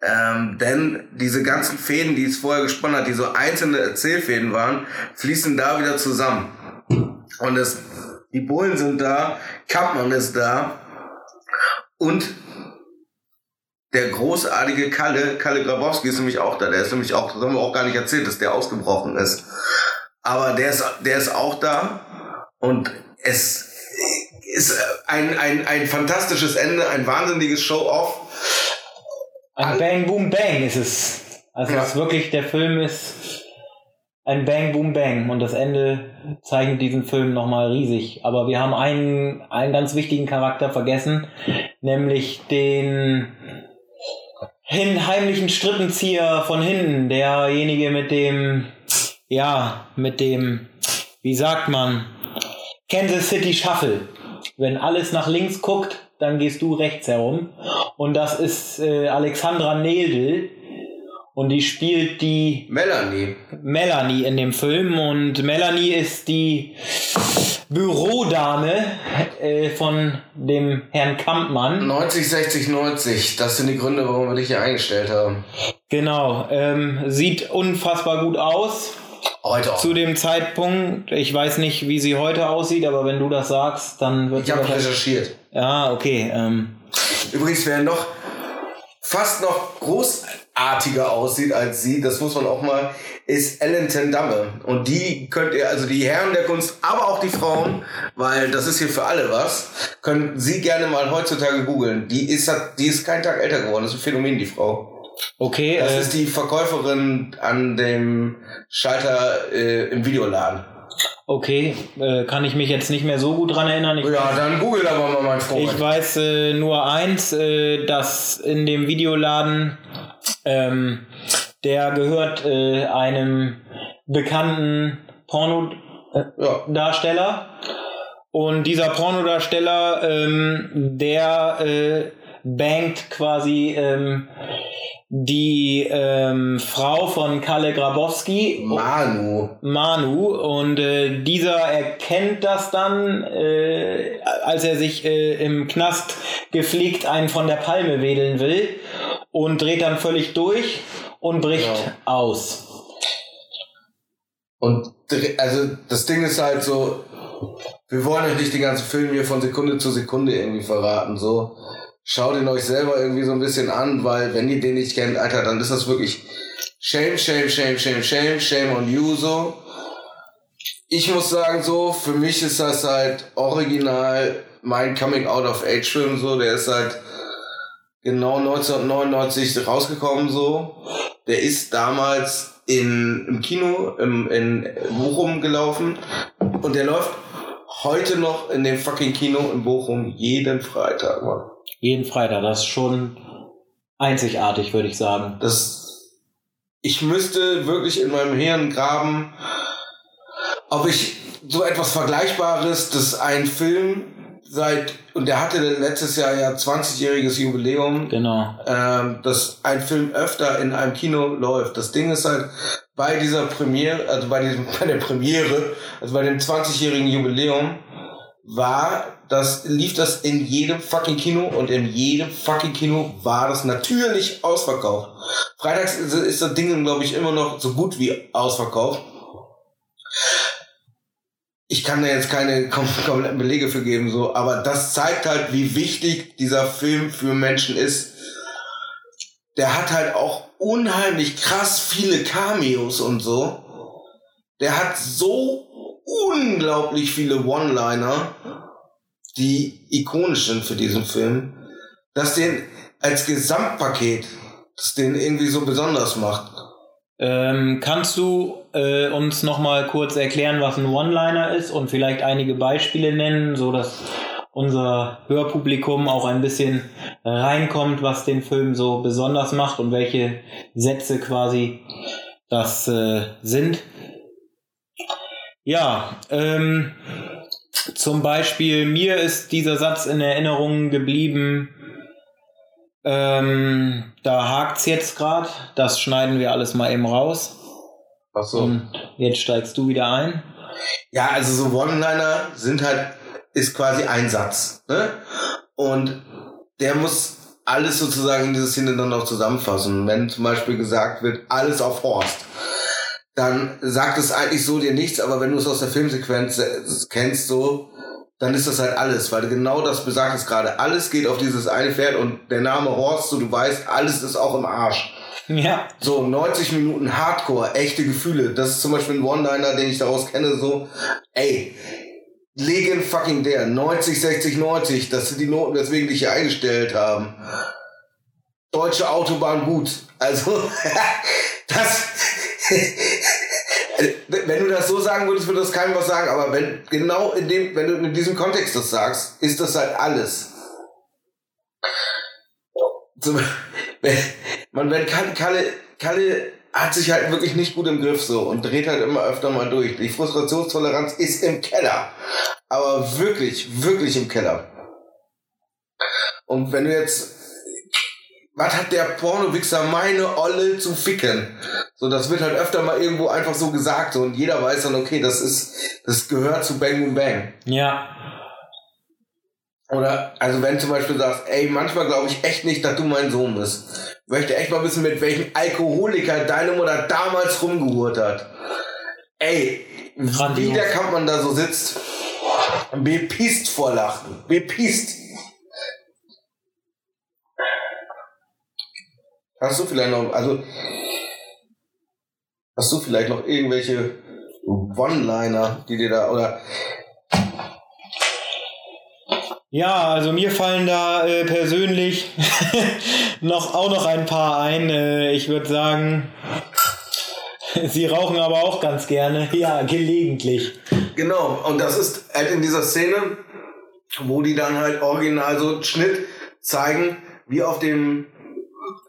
Ähm, 0.05 0.57
denn 0.59 1.07
diese 1.11 1.43
ganzen 1.43 1.77
Fäden, 1.77 2.15
die 2.15 2.25
es 2.25 2.37
vorher 2.37 2.63
gesponnen 2.63 2.97
hat, 2.97 3.07
die 3.07 3.13
so 3.13 3.31
einzelne 3.33 3.79
Erzählfäden 3.79 4.51
waren, 4.53 4.87
fließen 5.15 5.55
da 5.57 5.79
wieder 5.79 5.97
zusammen. 5.97 6.49
Und 7.39 7.57
es 7.57 7.77
die 8.33 8.41
Bullen 8.41 8.77
sind 8.77 8.99
da, 8.99 9.37
Kampmann 9.67 10.11
ist 10.11 10.35
da 10.35 10.79
und 11.97 12.27
der 13.93 14.09
großartige 14.09 14.89
Kalle, 14.89 15.37
Kalle 15.37 15.63
Grabowski 15.63 16.09
ist 16.09 16.17
nämlich 16.17 16.39
auch 16.39 16.57
da. 16.57 16.71
Der 16.71 16.81
ist 16.81 16.91
nämlich 16.91 17.13
auch, 17.13 17.31
das 17.31 17.41
haben 17.41 17.53
wir 17.53 17.61
auch 17.61 17.73
gar 17.73 17.83
nicht 17.83 17.95
erzählt, 17.95 18.25
dass 18.25 18.39
der 18.39 18.53
ausgebrochen 18.53 19.17
ist. 19.17 19.45
Aber 20.23 20.53
der 20.53 20.71
ist, 20.71 20.83
der 21.01 21.17
ist 21.17 21.29
auch 21.29 21.59
da 21.59 22.47
und 22.57 22.91
es 23.19 23.71
ist 24.55 24.79
ein, 25.05 25.37
ein, 25.37 25.67
ein 25.67 25.87
fantastisches 25.87 26.55
Ende, 26.55 26.89
ein 26.89 27.05
wahnsinniges 27.05 27.61
Show-Off. 27.61 28.19
Ein 29.55 29.77
Bang, 29.77 30.05
Boom, 30.07 30.29
Bang 30.31 30.63
ist 30.63 30.75
es. 30.75 31.19
Also 31.53 31.73
ja. 31.73 31.83
es 31.83 31.89
ist 31.89 31.95
wirklich, 31.95 32.31
der 32.31 32.43
Film 32.43 32.81
ist 32.81 33.42
ein 34.25 34.45
Bang, 34.45 34.71
Boom, 34.71 34.93
Bang. 34.93 35.29
Und 35.29 35.39
das 35.39 35.53
Ende 35.53 36.11
zeichnet 36.41 36.81
diesen 36.81 37.03
Film 37.03 37.33
nochmal 37.33 37.71
riesig. 37.71 38.21
Aber 38.23 38.47
wir 38.47 38.59
haben 38.59 38.73
einen, 38.73 39.41
einen 39.49 39.73
ganz 39.73 39.95
wichtigen 39.95 40.25
Charakter 40.25 40.69
vergessen, 40.69 41.27
nämlich 41.81 42.41
den 42.49 43.27
hin, 44.61 45.05
heimlichen 45.07 45.49
Strippenzieher 45.49 46.43
von 46.47 46.61
hinten. 46.61 47.09
Derjenige 47.09 47.91
mit 47.91 48.11
dem, 48.11 48.65
ja, 49.27 49.87
mit 49.95 50.19
dem, 50.19 50.67
wie 51.21 51.35
sagt 51.35 51.67
man, 51.67 52.05
Kansas 52.89 53.29
City 53.29 53.53
Shuffle. 53.53 54.07
wenn 54.57 54.77
alles 54.77 55.11
nach 55.13 55.27
links 55.27 55.61
guckt, 55.61 55.99
dann 56.19 56.39
gehst 56.39 56.61
du 56.61 56.73
rechts 56.73 57.07
herum. 57.07 57.49
Und 57.97 58.13
das 58.13 58.39
ist 58.39 58.79
äh, 58.79 59.07
Alexandra 59.07 59.75
Neldl. 59.75 60.49
Und 61.35 61.49
die 61.49 61.61
spielt 61.61 62.21
die 62.21 62.67
Melanie. 62.69 63.35
Melanie 63.63 64.25
in 64.25 64.37
dem 64.37 64.53
Film. 64.53 64.99
Und 64.99 65.41
Melanie 65.41 65.93
ist 65.93 66.27
die 66.27 66.75
Bürodame 67.69 68.85
äh, 69.41 69.69
von 69.69 70.21
dem 70.35 70.83
Herrn 70.91 71.17
Kampmann. 71.17 71.87
90, 71.87 72.29
60, 72.29 72.67
90. 72.67 73.35
Das 73.37 73.57
sind 73.57 73.67
die 73.67 73.77
Gründe, 73.77 74.07
warum 74.07 74.29
wir 74.29 74.35
dich 74.35 74.47
hier 74.47 74.61
eingestellt 74.61 75.09
haben. 75.09 75.43
Genau. 75.89 76.47
Ähm, 76.51 77.05
sieht 77.07 77.49
unfassbar 77.49 78.23
gut 78.23 78.37
aus. 78.37 78.91
Heute 79.43 79.73
auch. 79.73 79.77
Zu 79.77 79.93
dem 79.93 80.15
Zeitpunkt, 80.15 81.11
ich 81.11 81.33
weiß 81.33 81.57
nicht, 81.57 81.87
wie 81.87 81.99
sie 81.99 82.15
heute 82.15 82.47
aussieht, 82.47 82.85
aber 82.85 83.05
wenn 83.05 83.17
du 83.17 83.29
das 83.29 83.47
sagst, 83.47 84.01
dann 84.01 84.29
wird 84.29 84.41
Ich 84.41 84.45
sie 84.45 84.51
habe 84.53 84.69
recherchiert. 84.69 85.35
Ja, 85.51 85.91
okay. 85.91 86.31
Ähm, 86.31 86.75
Übrigens, 87.31 87.65
wer 87.65 87.79
noch 87.79 88.05
fast 89.01 89.41
noch 89.41 89.79
großartiger 90.55 91.11
aussieht 91.11 91.53
als 91.53 91.83
sie, 91.83 92.01
das 92.01 92.19
muss 92.19 92.35
man 92.35 92.45
auch 92.45 92.61
mal, 92.61 92.89
ist 93.25 93.61
Ellen 93.61 93.87
Tendamme. 93.87 94.53
Und 94.63 94.87
die 94.87 95.29
könnt 95.29 95.53
ihr, 95.53 95.69
also 95.69 95.87
die 95.87 96.05
Herren 96.05 96.33
der 96.33 96.43
Kunst, 96.43 96.77
aber 96.81 97.07
auch 97.07 97.19
die 97.19 97.29
Frauen, 97.29 97.83
weil 98.15 98.51
das 98.51 98.67
ist 98.67 98.79
hier 98.79 98.89
für 98.89 99.03
alle 99.03 99.29
was, 99.31 99.97
können 100.01 100.39
sie 100.39 100.61
gerne 100.61 100.87
mal 100.87 101.09
heutzutage 101.11 101.63
googeln. 101.63 102.07
Die 102.07 102.29
ist, 102.29 102.51
die 102.77 102.87
ist 102.87 103.05
keinen 103.05 103.23
Tag 103.23 103.41
älter 103.41 103.61
geworden. 103.61 103.83
Das 103.83 103.93
ist 103.93 103.99
ein 103.99 104.03
Phänomen, 104.03 104.37
die 104.37 104.45
Frau. 104.45 105.09
okay. 105.37 105.77
Das 105.79 105.91
äh, 105.93 106.01
ist 106.01 106.13
die 106.13 106.25
Verkäuferin 106.25 107.35
an 107.41 107.77
dem 107.77 108.37
Schalter 108.69 109.51
äh, 109.53 109.89
im 109.89 110.05
Videoladen. 110.05 110.65
Okay, 111.25 111.75
äh, 111.99 112.25
kann 112.25 112.43
ich 112.43 112.53
mich 112.53 112.69
jetzt 112.69 112.89
nicht 112.89 113.05
mehr 113.05 113.17
so 113.17 113.35
gut 113.35 113.55
dran 113.55 113.67
erinnern. 113.67 113.97
Ich, 113.97 114.05
Ja, 114.05 114.33
dann 114.35 114.59
google 114.59 114.85
aber 114.87 115.07
mal, 115.07 115.23
mein 115.23 115.41
Freund. 115.41 115.63
ich 115.63 115.79
weiß 115.79 116.17
äh, 116.17 116.53
nur 116.53 116.85
eins, 116.85 117.31
äh, 117.31 117.85
dass 117.85 118.37
in 118.37 118.65
dem 118.65 118.87
Videoladen, 118.87 119.77
ähm, 120.45 121.05
der 121.63 121.91
gehört 121.91 122.45
äh, 122.45 122.85
einem 122.85 123.61
bekannten 124.05 124.97
Pornodarsteller. 125.27 127.23
ja. 127.23 127.49
Und 128.31 128.63
dieser 128.63 128.89
Pornodarsteller, 128.89 130.01
ähm, 130.03 130.97
der 130.97 131.59
äh, 131.61 132.11
bangt 132.43 133.11
quasi 133.11 133.75
ähm, 133.77 134.27
die 135.09 135.87
ähm, 135.91 136.59
Frau 136.59 137.05
von 137.05 137.41
Kalle 137.41 137.73
Grabowski. 137.73 138.63
Manu. 138.65 139.49
Manu 139.61 140.29
und 140.29 140.79
äh, 140.79 141.21
dieser 141.21 141.57
erkennt 141.57 142.43
das 142.43 142.71
dann, 142.71 143.23
äh, 143.23 144.19
als 144.45 144.63
er 144.63 144.77
sich 144.77 145.05
äh, 145.05 145.35
im 145.35 145.67
Knast 145.67 146.17
gepflegt 146.51 147.05
einen 147.05 147.29
von 147.29 147.45
der 147.45 147.57
Palme 147.57 148.01
wedeln 148.01 148.39
will 148.39 148.67
und 149.33 149.61
dreht 149.61 149.81
dann 149.81 149.97
völlig 149.97 150.33
durch 150.33 150.79
und 151.19 151.41
bricht 151.41 151.65
Genau. 151.65 151.91
aus. 152.05 152.67
Und 154.59 154.93
also 155.37 155.69
das 155.89 156.05
Ding 156.05 156.23
ist 156.23 156.41
halt 156.41 156.63
so, 156.63 157.03
wir 157.89 158.05
wollen 158.05 158.25
euch 158.25 158.39
nicht 158.39 158.53
den 158.53 158.61
ganzen 158.61 158.85
Film 158.85 159.11
hier 159.11 159.25
von 159.25 159.41
Sekunde 159.41 159.77
zu 159.77 159.91
Sekunde 159.91 160.33
irgendwie 160.33 160.63
verraten. 160.63 161.17
So, 161.17 161.57
schaut 162.05 162.37
ihn 162.37 162.47
euch 162.47 162.63
selber 162.63 162.95
irgendwie 162.97 163.23
so 163.23 163.33
ein 163.33 163.39
bisschen 163.39 163.69
an, 163.69 164.03
weil 164.05 164.33
wenn 164.33 164.47
ihr 164.47 164.61
den 164.61 164.75
nicht 164.75 164.95
kennt, 164.95 165.17
Alter, 165.17 165.43
dann 165.43 165.59
ist 165.59 165.71
das 165.71 165.87
wirklich 165.87 166.23
shame, 166.79 167.17
shame, 167.17 167.49
shame, 167.49 167.77
shame, 167.77 168.03
shame, 168.03 168.39
shame 168.39 168.77
on 168.77 168.89
you 168.89 169.15
so. 169.15 169.55
Ich 170.87 171.13
muss 171.13 171.31
sagen 171.31 171.63
so, 171.63 171.91
für 171.91 172.11
mich 172.11 172.43
ist 172.43 172.59
das 172.59 172.83
halt 172.83 173.25
original 173.35 174.43
mein 174.61 174.95
Coming 174.95 175.27
Out 175.27 175.45
of 175.45 175.65
Age 175.65 175.91
Film 175.91 176.19
so, 176.19 176.37
der 176.39 176.53
ist 176.53 176.67
halt 176.67 176.97
genau 178.03 178.37
1999 178.37 179.65
rausgekommen 179.65 180.29
so. 180.29 180.75
Der 181.27 181.41
ist 181.41 181.73
damals 181.73 182.61
in, 182.65 183.25
im 183.27 183.41
Kino 183.41 183.95
im, 183.97 184.29
in 184.29 184.69
Bochum 184.97 185.41
gelaufen 185.41 185.97
und 186.61 186.75
der 186.75 186.85
läuft 186.85 187.11
heute 187.83 188.17
noch 188.17 188.49
in 188.49 188.63
dem 188.63 188.77
fucking 188.77 189.13
Kino 189.13 189.39
in 189.51 189.63
Bochum 189.63 190.13
jeden 190.15 190.61
Freitag, 190.61 191.23
Mann. 191.23 191.49
Jeden 191.79 192.05
Freitag, 192.05 192.41
das 192.41 192.59
ist 192.59 192.67
schon 192.67 193.17
einzigartig, 193.97 194.73
würde 194.73 194.87
ich 194.87 194.97
sagen. 194.97 195.37
Das, 195.39 196.11
ich 196.81 197.01
müsste 197.01 197.65
wirklich 197.65 198.01
in 198.01 198.11
meinem 198.11 198.37
Hirn 198.37 198.69
graben, 198.69 199.33
ob 200.69 200.87
ich 200.87 201.17
so 201.47 201.63
etwas 201.63 201.91
Vergleichbares, 201.91 202.89
dass 202.89 203.19
ein 203.19 203.45
Film 203.45 204.12
seit, 204.53 204.93
und 205.15 205.25
der 205.27 205.41
hatte 205.41 205.57
letztes 205.59 206.15
Jahr 206.15 206.35
ja 206.35 206.51
20-jähriges 206.51 207.39
Jubiläum, 207.39 208.07
Genau. 208.09 208.53
ähm, 208.67 209.19
dass 209.23 209.59
ein 209.63 209.81
Film 209.81 210.11
öfter 210.13 210.59
in 210.59 210.73
einem 210.73 210.93
Kino 210.93 211.25
läuft. 211.25 211.75
Das 211.75 211.91
Ding 211.91 212.11
ist 212.11 212.25
halt, 212.25 212.45
bei 212.95 213.19
dieser 213.19 213.47
Premiere, 213.47 214.07
also 214.07 214.27
bei, 214.29 214.43
diesem, 214.43 214.67
bei 214.79 214.85
der 214.85 214.97
Premiere, 214.97 215.71
also 215.99 216.13
bei 216.13 216.21
dem 216.21 216.37
20-jährigen 216.37 217.07
Jubiläum, 217.07 217.79
war 218.45 219.05
das, 219.29 219.65
lief 219.65 219.95
das 219.95 220.21
in 220.21 220.45
jedem 220.45 220.79
fucking 220.79 221.17
Kino 221.17 221.47
und 221.47 221.71
in 221.71 221.87
jedem 221.87 222.29
fucking 222.29 222.73
Kino 222.73 223.15
war 223.23 223.47
das 223.47 223.63
natürlich 223.63 224.43
ausverkauft. 224.43 225.09
Freitags 225.57 225.97
ist, 225.97 226.13
ist 226.13 226.41
das 226.43 226.53
Ding, 226.53 226.83
glaube 226.83 227.03
ich, 227.03 227.15
immer 227.15 227.31
noch 227.31 227.59
so 227.59 227.73
gut 227.73 227.97
wie 227.97 228.29
ausverkauft. 228.33 229.01
Ich 231.73 231.83
kann 231.83 232.03
da 232.03 232.07
jetzt 232.07 232.29
keine 232.29 232.69
kom 232.69 232.87
kompletten 233.03 233.39
Belege 233.39 233.67
für 233.67 233.83
geben, 233.83 234.11
so, 234.11 234.35
aber 234.35 234.57
das 234.57 234.93
zeigt 234.93 235.25
halt, 235.25 235.51
wie 235.53 235.73
wichtig 235.73 236.37
dieser 236.37 236.67
Film 236.67 237.09
für 237.09 237.33
Menschen 237.33 237.75
ist. 237.75 238.13
Der 239.57 239.75
hat 239.75 239.91
halt 239.91 240.13
auch 240.13 240.49
unheimlich 240.59 241.35
krass 241.35 241.79
viele 241.79 242.23
Cameos 242.23 243.01
und 243.01 243.21
so. 243.21 243.63
Der 244.61 244.77
hat 244.77 244.99
so 244.99 245.67
unglaublich 246.35 247.11
viele 247.11 247.43
One-Liner, 247.43 248.35
die 249.37 249.87
ikonisch 249.89 250.45
sind 250.45 250.63
für 250.63 250.75
diesen 250.75 251.05
Film, 251.05 251.53
dass 252.13 252.35
den 252.35 252.67
als 252.99 253.25
Gesamtpaket, 253.25 254.27
das 254.77 254.93
den 254.93 255.15
irgendwie 255.15 255.47
so 255.47 255.65
besonders 255.65 256.17
macht. 256.17 256.51
Ähm, 257.17 257.79
kannst 257.81 258.15
du 258.15 258.62
äh, 258.73 259.09
uns 259.09 259.43
nochmal 259.43 259.87
kurz 259.87 260.15
erklären, 260.15 260.61
was 260.61 260.77
ein 260.77 260.85
One-Liner 260.85 261.55
ist 261.55 261.71
und 261.71 261.89
vielleicht 261.89 262.21
einige 262.21 262.55
Beispiele 262.55 263.13
nennen, 263.13 263.55
so 263.55 263.71
dass 263.71 264.03
unser 264.51 265.19
Hörpublikum 265.27 266.07
auch 266.07 266.25
ein 266.25 266.41
bisschen 266.41 266.83
reinkommt, 267.25 268.01
was 268.03 268.25
den 268.25 268.43
Film 268.43 268.75
so 268.75 269.01
besonders 269.01 269.51
macht 269.51 269.79
und 269.79 269.91
welche 269.91 270.41
Sätze 270.75 271.19
quasi 271.19 271.79
das 272.49 272.87
äh, 272.87 273.23
sind? 273.41 273.81
Ja, 275.63 276.17
ähm, 276.29 276.91
zum 277.71 278.21
Beispiel 278.21 278.85
mir 278.85 279.17
ist 279.17 279.51
dieser 279.51 279.77
Satz 279.77 280.05
in 280.05 280.21
Erinnerung 280.21 280.89
geblieben. 280.89 281.69
Ähm, 283.03 284.13
da 284.23 284.49
hakt's 284.49 284.85
jetzt 284.85 285.17
gerade. 285.17 285.49
Das 285.75 285.99
schneiden 285.99 286.39
wir 286.39 286.51
alles 286.51 286.73
mal 286.73 286.91
eben 286.91 287.05
raus. 287.05 287.62
Ach 288.33 288.43
so. 288.43 288.63
Und 288.63 288.89
jetzt 289.17 289.39
steigst 289.39 289.77
du 289.77 289.87
wieder 289.87 290.11
ein. 290.11 290.43
Ja, 291.11 291.29
also 291.33 291.69
so 291.69 291.77
One-Liner 291.77 292.47
sind 292.55 292.83
halt, 292.83 293.13
ist 293.53 293.75
quasi 293.75 294.03
ein 294.03 294.29
Satz. 294.29 294.83
Ne? 294.87 295.09
Und 295.75 296.21
der 296.79 296.95
muss 296.95 297.37
alles 297.65 297.99
sozusagen 297.99 298.45
in 298.45 298.53
dieser 298.53 298.67
Szene 298.67 298.97
dann 298.97 299.09
noch 299.09 299.25
zusammenfassen. 299.25 300.07
Wenn 300.07 300.29
zum 300.29 300.43
Beispiel 300.43 300.77
gesagt 300.77 301.23
wird, 301.23 301.41
alles 301.49 301.81
auf 301.81 302.03
Horst, 302.03 302.45
dann 303.35 303.77
sagt 303.81 304.17
es 304.17 304.31
eigentlich 304.31 304.65
so 304.65 304.79
dir 304.79 304.93
nichts, 304.93 305.19
aber 305.19 305.39
wenn 305.39 305.51
du 305.51 305.57
es 305.57 305.67
aus 305.67 305.79
der 305.79 305.87
Filmsequenz 305.87 306.59
äh, 306.59 306.81
kennst, 307.09 307.47
so, 307.47 307.89
dann 308.39 308.53
ist 308.53 308.67
das 308.67 308.79
halt 308.79 308.97
alles, 308.97 309.31
weil 309.31 309.47
genau 309.47 309.81
das 309.81 310.05
besagt 310.05 310.35
es 310.35 310.45
gerade. 310.45 310.79
Alles 310.79 311.09
geht 311.09 311.27
auf 311.27 311.37
dieses 311.37 311.67
eine 311.67 311.91
Pferd 311.91 312.15
und 312.15 312.51
der 312.51 312.61
Name 312.61 312.89
Horst, 312.89 313.29
so 313.29 313.39
du 313.39 313.51
weißt, 313.51 313.87
alles 313.87 314.21
ist 314.21 314.35
auch 314.35 314.55
im 314.55 314.65
Arsch. 314.65 315.12
Ja. 315.47 315.87
So, 315.99 316.25
90 316.25 316.71
Minuten 316.73 317.17
Hardcore, 317.17 317.75
echte 317.75 318.05
Gefühle. 318.05 318.53
Das 318.53 318.69
ist 318.69 318.81
zum 318.81 318.91
Beispiel 318.91 319.15
ein 319.15 319.23
One-Liner, 319.23 319.75
den 319.75 319.89
ich 319.89 319.97
daraus 319.97 320.31
kenne, 320.31 320.57
so, 320.57 320.87
ey, 321.33 321.75
Legend 322.55 323.03
fucking 323.03 323.43
der, 323.43 323.65
90, 323.67 324.21
60, 324.21 324.57
90, 324.57 325.09
das 325.09 325.29
sind 325.29 325.41
die 325.41 325.47
Noten, 325.47 325.75
weswegen 325.75 326.07
die 326.07 326.15
hier 326.15 326.31
eingestellt 326.31 326.93
haben. 326.93 327.35
Deutsche 328.71 329.09
Autobahn 329.09 329.65
gut. 329.65 329.89
Also, 330.19 330.63
das, 331.67 332.03
wenn 334.27 334.63
du 334.63 334.69
das 334.69 334.87
so 334.87 334.99
sagen 334.99 335.27
würdest, 335.27 335.47
würde 335.47 335.61
das 335.61 335.71
keinem 335.71 335.95
was 335.95 336.07
sagen, 336.07 336.29
aber 336.29 336.51
wenn, 336.53 336.83
genau 336.89 337.33
in 337.33 337.47
dem, 337.47 337.75
wenn 337.75 337.87
du 337.87 337.95
in 337.95 338.13
diesem 338.13 338.35
Kontext 338.35 338.75
das 338.75 338.89
sagst, 338.89 339.41
ist 339.41 339.59
das 339.59 339.75
halt 339.75 339.95
alles. 339.95 340.51
Zum, 343.19 343.37
wenn, 343.37 343.45
man, 344.71 344.91
wenn 344.91 345.05
Kalle, 345.05 345.73
Kalle, 345.97 346.51
hat 346.73 346.93
sich 346.93 347.11
halt 347.11 347.29
wirklich 347.29 347.55
nicht 347.55 347.75
gut 347.75 347.87
im 347.87 348.01
Griff 348.01 348.21
so 348.23 348.41
und 348.41 348.63
dreht 348.63 348.87
halt 348.87 349.03
immer 349.03 349.23
öfter 349.23 349.51
mal 349.51 349.69
durch. 349.69 349.95
Die 349.97 350.09
Frustrationstoleranz 350.09 351.13
ist 351.13 351.43
im 351.43 351.61
Keller. 351.61 352.11
Aber 352.67 353.19
wirklich, 353.19 353.83
wirklich 353.83 354.17
im 354.17 354.27
Keller. 354.27 354.67
Und 356.45 356.71
wenn 356.71 356.85
du 356.85 356.91
jetzt, 356.91 357.35
was 358.55 358.75
hat 358.75 358.91
der 358.91 359.03
Pornowichser 359.03 359.83
meine 359.83 360.37
Olle 360.37 360.79
zu 360.79 360.95
ficken? 360.95 361.55
So, 361.95 362.09
das 362.09 362.29
wird 362.31 362.41
halt 362.41 362.55
öfter 362.55 362.81
mal 362.81 362.99
irgendwo 362.99 363.27
einfach 363.27 363.53
so 363.53 363.69
gesagt 363.69 364.13
so, 364.13 364.23
und 364.23 364.33
jeder 364.33 364.61
weiß 364.61 364.83
dann, 364.83 364.95
okay, 364.95 365.21
das 365.21 365.41
ist, 365.41 366.01
das 366.05 366.27
gehört 366.27 366.65
zu 366.65 366.79
Bang 366.79 367.03
Boom 367.03 367.13
Bang. 367.13 367.53
Ja. 367.65 368.42
Oder, 369.93 370.33
also 370.39 370.61
wenn 370.61 370.79
zum 370.79 370.89
Beispiel 370.89 371.17
sagst, 371.17 371.43
ey, 371.47 371.69
manchmal 371.69 372.07
glaube 372.07 372.27
ich 372.27 372.43
echt 372.43 372.65
nicht, 372.65 372.83
dass 372.83 372.95
du 372.95 373.03
mein 373.03 373.31
Sohn 373.31 373.55
bist. 373.55 374.17
Ich 374.25 374.31
möchte 374.31 374.55
echt 374.55 374.71
mal 374.71 374.83
wissen, 374.83 375.03
mit 375.03 375.21
welchem 375.21 375.51
Alkoholiker 375.53 376.45
deine 376.45 376.73
Mutter 376.73 377.07
damals 377.07 377.61
rumgehurt 377.61 378.17
hat. 378.17 378.49
Ey, 379.37 379.85
Grandios. 380.15 380.57
wie 380.57 380.73
der 380.73 380.89
Kampfmann 380.89 381.27
da 381.27 381.41
so 381.41 381.53
sitzt, 381.53 381.99
bepisst 382.93 383.69
vor 383.69 383.93
Lachen. 383.93 384.43
Bepisst. 384.47 385.19
Hast 389.59 389.79
du 389.79 389.85
vielleicht 389.85 390.11
noch, 390.11 390.33
also, 390.33 390.61
hast 392.75 392.91
du 392.91 392.99
vielleicht 392.99 393.29
noch 393.29 393.45
irgendwelche 393.45 394.15
One-Liner, 394.65 395.85
die 395.87 395.97
dir 395.97 396.09
da, 396.09 396.29
oder, 396.31 396.61
Ja, 399.75 400.09
also 400.09 400.31
mir 400.31 400.51
fallen 400.51 400.85
da 400.85 401.25
äh, 401.25 401.45
persönlich 401.45 402.29
noch 403.41 403.73
auch 403.73 403.89
noch 403.89 404.05
ein 404.05 404.27
paar 404.27 404.61
ein. 404.61 404.87
Äh, 404.91 405.31
ich 405.31 405.49
würde 405.49 405.67
sagen, 405.67 406.31
sie 407.87 408.05
rauchen 408.05 408.37
aber 408.37 408.63
auch 408.63 408.81
ganz 408.81 409.07
gerne. 409.07 409.49
Ja, 409.51 409.81
gelegentlich. 409.81 410.73
Genau, 411.15 411.65
und 411.67 411.79
das 411.79 411.97
ist 411.97 412.25
halt 412.35 412.51
in 412.51 412.61
dieser 412.61 412.83
Szene, 412.83 413.15
wo 414.19 414.43
die 414.43 414.53
dann 414.53 414.77
halt 414.77 415.01
original 415.01 415.57
so 415.57 415.81
Schnitt 415.81 416.19
zeigen, 416.61 417.17
wie 417.47 417.63
auf 417.63 417.79
dem 417.79 418.27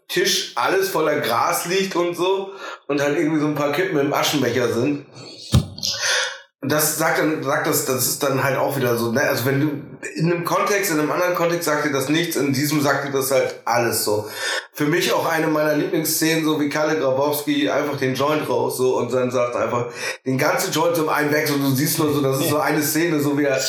Tisch 0.07 0.53
alles 0.55 0.89
voller 0.89 1.19
Gras 1.19 1.67
liegt 1.67 1.95
und 1.95 2.17
so 2.17 2.53
und 2.87 3.03
halt 3.03 3.19
irgendwie 3.19 3.39
so 3.39 3.45
ein 3.45 3.53
paar 3.53 3.71
Kippen 3.71 3.99
im 3.99 4.11
Aschenbecher 4.11 4.73
sind. 4.73 5.05
Das 6.67 6.97
sagt 6.97 7.19
dann, 7.19 7.43
sagt 7.43 7.67
das, 7.67 7.85
das 7.85 8.07
ist 8.07 8.23
dann 8.23 8.43
halt 8.43 8.57
auch 8.57 8.77
wieder 8.77 8.97
so, 8.97 9.11
ne? 9.11 9.21
Also 9.21 9.45
wenn 9.45 9.59
du 9.61 9.67
in 10.15 10.31
einem 10.31 10.43
Kontext, 10.45 10.91
in 10.91 10.99
einem 10.99 11.11
anderen 11.11 11.35
Kontext 11.35 11.65
sagt 11.65 11.85
dir 11.85 11.91
das 11.91 12.09
nichts, 12.09 12.35
in 12.35 12.53
diesem 12.53 12.81
sagt 12.81 13.07
dir 13.07 13.11
das 13.11 13.31
halt 13.31 13.55
alles 13.65 14.03
so. 14.03 14.29
Für 14.73 14.85
mich 14.85 15.11
auch 15.13 15.25
eine 15.25 15.47
meiner 15.47 15.75
Lieblingsszenen, 15.75 16.45
so 16.45 16.59
wie 16.59 16.69
Kalle 16.69 16.99
Grabowski 16.99 17.69
einfach 17.69 17.97
den 17.97 18.15
Joint 18.15 18.47
raus, 18.49 18.77
so, 18.77 18.97
und 18.97 19.11
dann 19.13 19.31
sagt 19.31 19.55
einfach 19.55 19.87
den 20.25 20.37
ganzen 20.37 20.71
Joint 20.71 20.97
im 20.97 21.09
einen 21.09 21.31
weg, 21.31 21.47
so, 21.47 21.57
du 21.57 21.71
siehst 21.71 21.99
nur 21.99 22.13
so, 22.13 22.21
das 22.21 22.39
ist 22.39 22.49
so 22.49 22.57
eine 22.57 22.81
Szene, 22.81 23.19
so 23.19 23.37
wie 23.37 23.45
er 23.45 23.59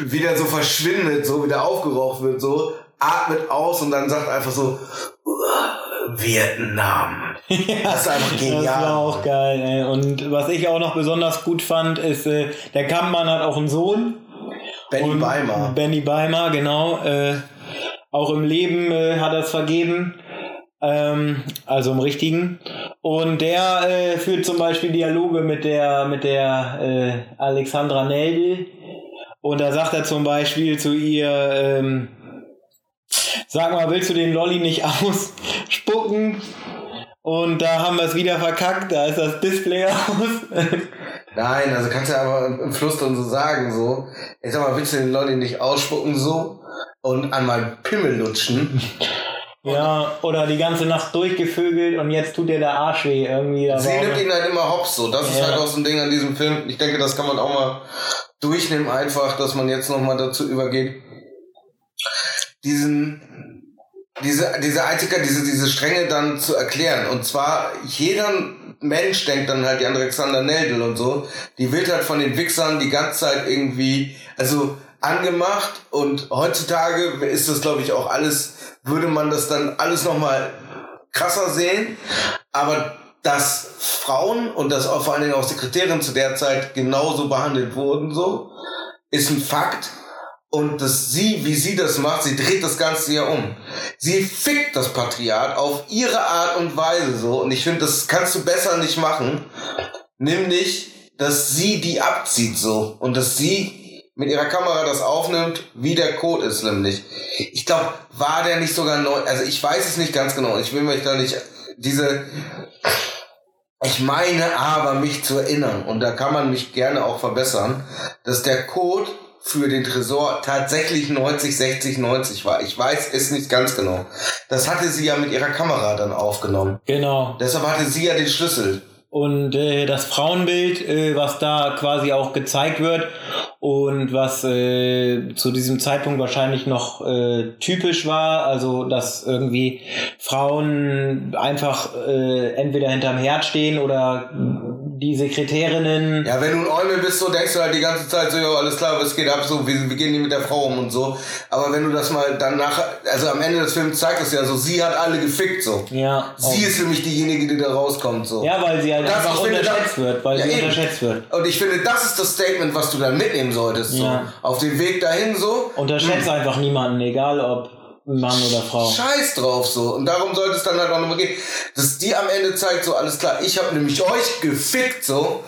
wieder 0.00 0.36
so 0.36 0.44
verschwindet, 0.44 1.26
so 1.26 1.44
wieder 1.44 1.62
aufgeraucht 1.62 2.22
wird, 2.22 2.40
so, 2.40 2.74
atmet 2.98 3.50
aus 3.50 3.82
und 3.82 3.90
dann 3.90 4.08
sagt 4.08 4.28
einfach 4.28 4.52
so, 4.52 4.78
"Uah, 5.24 5.78
Vietnam. 6.16 7.31
Das 7.82 8.02
ist 8.02 8.08
einfach 8.08 8.30
Das 8.32 8.40
genial. 8.40 8.64
war 8.82 8.96
auch 8.96 9.22
geil. 9.22 9.60
Ey. 9.60 9.84
Und 9.84 10.30
was 10.30 10.48
ich 10.48 10.68
auch 10.68 10.78
noch 10.78 10.94
besonders 10.94 11.44
gut 11.44 11.60
fand, 11.62 11.98
ist, 11.98 12.26
äh, 12.26 12.46
der 12.74 12.86
Kampfmann 12.86 13.28
hat 13.28 13.42
auch 13.42 13.56
einen 13.56 13.68
Sohn. 13.68 14.16
Benny 14.90 15.20
Weimar. 15.20 15.72
Benny 15.74 16.00
Beimer, 16.00 16.50
genau. 16.50 16.98
Äh, 17.04 17.34
auch 18.10 18.30
im 18.30 18.44
Leben 18.44 18.90
äh, 18.92 19.18
hat 19.18 19.32
er 19.32 19.40
es 19.40 19.50
vergeben. 19.50 20.14
Ähm, 20.80 21.42
also 21.66 21.92
im 21.92 22.00
richtigen. 22.00 22.58
Und 23.02 23.40
der 23.40 23.82
äh, 23.88 24.18
führt 24.18 24.44
zum 24.44 24.58
Beispiel 24.58 24.90
Dialoge 24.92 25.40
mit 25.40 25.64
der, 25.64 26.06
mit 26.06 26.24
der 26.24 26.78
äh, 26.80 27.40
Alexandra 27.40 28.04
Neldl. 28.04 28.66
Und 29.40 29.60
da 29.60 29.72
sagt 29.72 29.92
er 29.94 30.04
zum 30.04 30.24
Beispiel 30.24 30.78
zu 30.78 30.92
ihr, 30.94 31.28
ähm, 31.30 32.08
sag 33.48 33.72
mal, 33.72 33.90
willst 33.90 34.10
du 34.10 34.14
den 34.14 34.32
Lolli 34.32 34.58
nicht 34.58 34.84
ausspucken? 35.02 36.40
Und 37.24 37.58
da 37.62 37.78
haben 37.86 37.96
wir 37.98 38.04
es 38.04 38.14
wieder 38.16 38.38
verkackt, 38.38 38.90
da 38.90 39.06
ist 39.06 39.16
das 39.16 39.40
Display 39.40 39.84
aus. 39.86 39.94
Nein, 41.36 41.74
also 41.76 41.88
kannst 41.88 42.10
du 42.10 42.14
ja 42.16 42.22
aber 42.22 42.46
im 42.46 42.72
Fluss 42.72 42.98
dann 42.98 43.14
so 43.16 43.22
sagen, 43.22 43.72
so. 43.72 44.08
Ich 44.42 44.52
sag 44.52 44.60
mal, 44.68 44.76
willst 44.76 44.92
du 44.92 44.96
den 44.98 45.12
Lolli 45.12 45.36
nicht 45.36 45.60
ausspucken, 45.60 46.18
so? 46.18 46.60
Und 47.00 47.32
an 47.32 47.46
meinen 47.46 47.78
Pimmel 47.84 48.16
lutschen? 48.16 48.80
ja, 49.62 50.18
oder 50.22 50.48
die 50.48 50.58
ganze 50.58 50.84
Nacht 50.86 51.14
durchgevögelt 51.14 51.98
und 52.00 52.10
jetzt 52.10 52.34
tut 52.34 52.48
dir 52.48 52.58
der 52.58 52.72
Arsch 52.72 53.04
weh 53.04 53.24
irgendwie. 53.26 53.72
Sie 53.78 53.88
nimmt 54.00 54.18
ihn 54.20 54.32
halt 54.32 54.50
immer 54.50 54.68
hops, 54.68 54.96
so. 54.96 55.08
Das 55.10 55.28
ist 55.28 55.38
Ja. 55.38 55.46
halt 55.46 55.58
auch 55.58 55.66
so 55.68 55.78
ein 55.78 55.84
Ding 55.84 56.00
an 56.00 56.10
diesem 56.10 56.34
Film. 56.36 56.64
Ich 56.68 56.78
denke, 56.78 56.98
das 56.98 57.16
kann 57.16 57.28
man 57.28 57.38
auch 57.38 57.54
mal 57.54 57.82
durchnehmen, 58.40 58.90
einfach, 58.90 59.36
dass 59.36 59.54
man 59.54 59.68
jetzt 59.68 59.88
nochmal 59.88 60.16
dazu 60.16 60.48
übergeht, 60.48 61.00
diesen, 62.64 63.51
diese, 64.22 64.60
diese 64.62 64.84
Eitiker, 64.84 65.20
diese, 65.20 65.44
diese 65.44 65.68
Stränge 65.68 66.06
dann 66.06 66.38
zu 66.38 66.54
erklären. 66.54 67.08
Und 67.08 67.24
zwar, 67.24 67.72
jeder 67.84 68.30
Mensch 68.80 69.24
denkt 69.24 69.48
dann 69.48 69.64
halt, 69.64 69.80
die 69.80 69.86
Alexander 69.86 70.42
Neldl 70.42 70.82
und 70.82 70.96
so, 70.96 71.28
die 71.58 71.72
wird 71.72 71.90
halt 71.90 72.04
von 72.04 72.18
den 72.18 72.36
Wichsern 72.36 72.78
die 72.78 72.90
ganze 72.90 73.20
Zeit 73.20 73.48
irgendwie, 73.48 74.16
also 74.36 74.76
angemacht 75.00 75.72
und 75.90 76.28
heutzutage 76.30 77.26
ist 77.26 77.48
das 77.48 77.60
glaube 77.60 77.82
ich 77.82 77.92
auch 77.92 78.08
alles, 78.08 78.54
würde 78.84 79.08
man 79.08 79.30
das 79.30 79.48
dann 79.48 79.74
alles 79.78 80.04
nochmal 80.04 80.52
krasser 81.10 81.50
sehen, 81.50 81.96
aber 82.52 82.96
dass 83.22 83.68
Frauen 83.78 84.50
und 84.52 84.70
dass 84.70 84.86
auch 84.86 85.04
vor 85.04 85.14
allen 85.14 85.22
Dingen 85.22 85.34
auch 85.34 85.46
Sekretärinnen 85.46 86.02
zu 86.02 86.12
der 86.12 86.34
Zeit 86.36 86.74
genauso 86.74 87.28
behandelt 87.28 87.74
wurden, 87.74 88.12
so, 88.12 88.50
ist 89.10 89.30
ein 89.30 89.40
Fakt. 89.40 89.90
Und 90.54 90.82
dass 90.82 91.10
sie, 91.10 91.46
wie 91.46 91.54
sie 91.54 91.76
das 91.76 91.96
macht, 91.96 92.24
sie 92.24 92.36
dreht 92.36 92.62
das 92.62 92.76
Ganze 92.76 93.14
ja 93.14 93.22
um. 93.22 93.56
Sie 93.96 94.22
fickt 94.22 94.76
das 94.76 94.92
Patriarch 94.92 95.56
auf 95.56 95.84
ihre 95.88 96.20
Art 96.20 96.58
und 96.58 96.76
Weise 96.76 97.16
so. 97.16 97.40
Und 97.40 97.50
ich 97.52 97.64
finde, 97.64 97.80
das 97.80 98.06
kannst 98.06 98.34
du 98.34 98.44
besser 98.44 98.76
nicht 98.76 98.98
machen. 98.98 99.46
Nämlich, 100.18 100.92
dass 101.16 101.56
sie 101.56 101.80
die 101.80 102.02
abzieht 102.02 102.58
so. 102.58 102.98
Und 103.00 103.16
dass 103.16 103.38
sie 103.38 104.04
mit 104.14 104.28
ihrer 104.28 104.44
Kamera 104.44 104.84
das 104.84 105.00
aufnimmt, 105.00 105.64
wie 105.72 105.94
der 105.94 106.16
Code 106.16 106.44
ist 106.44 106.62
nämlich. 106.62 107.02
Ich 107.38 107.64
glaube, 107.64 107.94
war 108.10 108.44
der 108.44 108.60
nicht 108.60 108.74
sogar 108.74 108.98
neu, 108.98 109.22
also 109.22 109.44
ich 109.44 109.62
weiß 109.62 109.88
es 109.88 109.96
nicht 109.96 110.12
ganz 110.12 110.34
genau. 110.34 110.58
Ich 110.58 110.74
will 110.74 110.82
mich 110.82 111.02
da 111.02 111.14
nicht, 111.14 111.34
diese, 111.78 112.26
ich 113.82 114.00
meine 114.00 114.54
aber, 114.54 114.94
mich 114.94 115.24
zu 115.24 115.38
erinnern, 115.38 115.84
und 115.86 116.00
da 116.00 116.10
kann 116.10 116.34
man 116.34 116.50
mich 116.50 116.74
gerne 116.74 117.06
auch 117.06 117.20
verbessern, 117.20 117.84
dass 118.24 118.42
der 118.42 118.66
Code 118.66 119.10
für 119.42 119.68
den 119.68 119.84
Tresor 119.84 120.40
tatsächlich 120.44 121.10
90, 121.10 121.56
60, 121.56 121.98
90 121.98 122.44
war. 122.44 122.62
Ich 122.62 122.78
weiß 122.78 123.12
es 123.12 123.30
nicht 123.32 123.50
ganz 123.50 123.76
genau. 123.76 124.06
Das 124.48 124.68
hatte 124.68 124.88
sie 124.88 125.04
ja 125.04 125.16
mit 125.16 125.32
ihrer 125.32 125.50
Kamera 125.50 125.96
dann 125.96 126.12
aufgenommen. 126.12 126.80
Genau. 126.86 127.36
Deshalb 127.40 127.66
hatte 127.66 127.84
sie 127.84 128.06
ja 128.06 128.14
den 128.14 128.28
Schlüssel. 128.28 128.82
Und 129.10 129.54
äh, 129.54 129.84
das 129.84 130.06
Frauenbild, 130.06 130.88
äh, 130.88 131.14
was 131.14 131.38
da 131.38 131.76
quasi 131.78 132.12
auch 132.12 132.32
gezeigt 132.32 132.80
wird 132.80 133.08
und 133.60 134.10
was 134.10 134.42
äh, 134.42 135.34
zu 135.34 135.52
diesem 135.52 135.80
Zeitpunkt 135.80 136.18
wahrscheinlich 136.18 136.66
noch 136.66 137.06
äh, 137.06 137.52
typisch 137.60 138.06
war, 138.06 138.46
also 138.46 138.84
dass 138.84 139.24
irgendwie 139.26 139.82
Frauen 140.18 141.34
einfach 141.36 141.90
äh, 142.08 142.54
entweder 142.54 142.88
hinterm 142.88 143.18
Herd 143.18 143.44
stehen 143.44 143.78
oder 143.78 144.30
die 144.98 145.16
Sekretärinnen. 145.16 146.24
Ja, 146.26 146.40
wenn 146.40 146.52
du 146.52 146.58
ein 146.58 146.66
Eumel 146.70 146.98
bist, 146.98 147.18
so 147.18 147.30
denkst 147.30 147.52
du 147.54 147.60
halt 147.60 147.74
die 147.74 147.80
ganze 147.80 148.08
Zeit 148.08 148.30
so, 148.30 148.38
ja, 148.38 148.48
alles 148.48 148.76
klar, 148.76 149.00
was 149.00 149.14
geht 149.16 149.28
ab, 149.28 149.42
so, 149.46 149.66
wir, 149.66 149.74
wir 149.88 149.96
gehen 149.96 150.12
hier 150.12 150.20
mit 150.20 150.30
der 150.32 150.40
Frau 150.40 150.64
um 150.66 150.78
und 150.78 150.90
so. 150.90 151.16
Aber 151.50 151.72
wenn 151.72 151.84
du 151.84 151.92
das 151.92 152.10
mal 152.10 152.36
dann 152.38 152.56
nachher, 152.58 152.84
also 153.12 153.28
am 153.28 153.40
Ende 153.40 153.60
des 153.60 153.72
Films 153.72 153.98
zeigt 153.98 154.20
es 154.22 154.32
ja 154.32 154.44
so, 154.44 154.56
sie 154.56 154.82
hat 154.82 154.96
alle 154.96 155.18
gefickt, 155.20 155.62
so. 155.62 155.84
Ja, 155.90 156.34
Sie 156.36 156.62
ist 156.62 156.78
nämlich 156.80 157.02
diejenige, 157.02 157.46
die 157.54 157.58
da 157.60 157.72
rauskommt, 157.72 158.26
so. 158.26 158.44
ja, 158.44 158.60
weil 158.62 158.80
sie 158.82 158.92
halt 158.94 159.06
Das- 159.06 159.16
einfach 159.16 159.42
finde, 159.42 159.58
unterschätzt 159.60 159.86
das- 159.96 159.98
wird, 159.98 160.24
weil 160.24 160.38
Ja, 160.38 160.44
sie 160.44 160.50
eben. 160.52 160.60
unterschätzt 160.62 161.02
wird. 161.02 161.32
Und 161.32 161.46
ich 161.46 161.58
finde, 161.58 161.78
das 161.84 162.04
ist 162.04 162.18
das 162.18 162.32
Statement, 162.34 162.74
was 162.74 162.90
du 162.90 162.98
dann 162.98 163.16
mitnehmen 163.16 163.52
solltest, 163.52 163.92
so. 163.92 164.04
Ja. 164.04 164.32
Auf 164.42 164.58
dem 164.58 164.78
Weg 164.78 165.00
dahin, 165.00 165.36
so. 165.36 165.70
Unterschätzt 165.76 166.28
einfach 166.28 166.56
niemanden, 166.56 167.00
egal 167.00 167.40
ob 167.40 167.70
Mann 168.04 168.42
oder 168.42 168.62
Frau. 168.62 168.90
Scheiß 168.90 169.34
drauf 169.34 169.66
so. 169.66 169.94
Und 169.94 170.06
darum 170.06 170.34
sollte 170.34 170.56
es 170.56 170.62
dann 170.62 170.78
halt 170.78 170.90
auch 170.90 171.00
nochmal 171.00 171.16
gehen. 171.16 171.36
Dass 171.74 171.98
die 171.98 172.14
am 172.14 172.28
Ende 172.28 172.54
zeigt, 172.54 172.84
so 172.84 172.96
alles 172.96 173.18
klar, 173.18 173.40
ich 173.42 173.58
habe 173.58 173.74
nämlich 173.74 174.02
euch 174.02 174.40
gefickt, 174.40 175.04
so. 175.04 175.42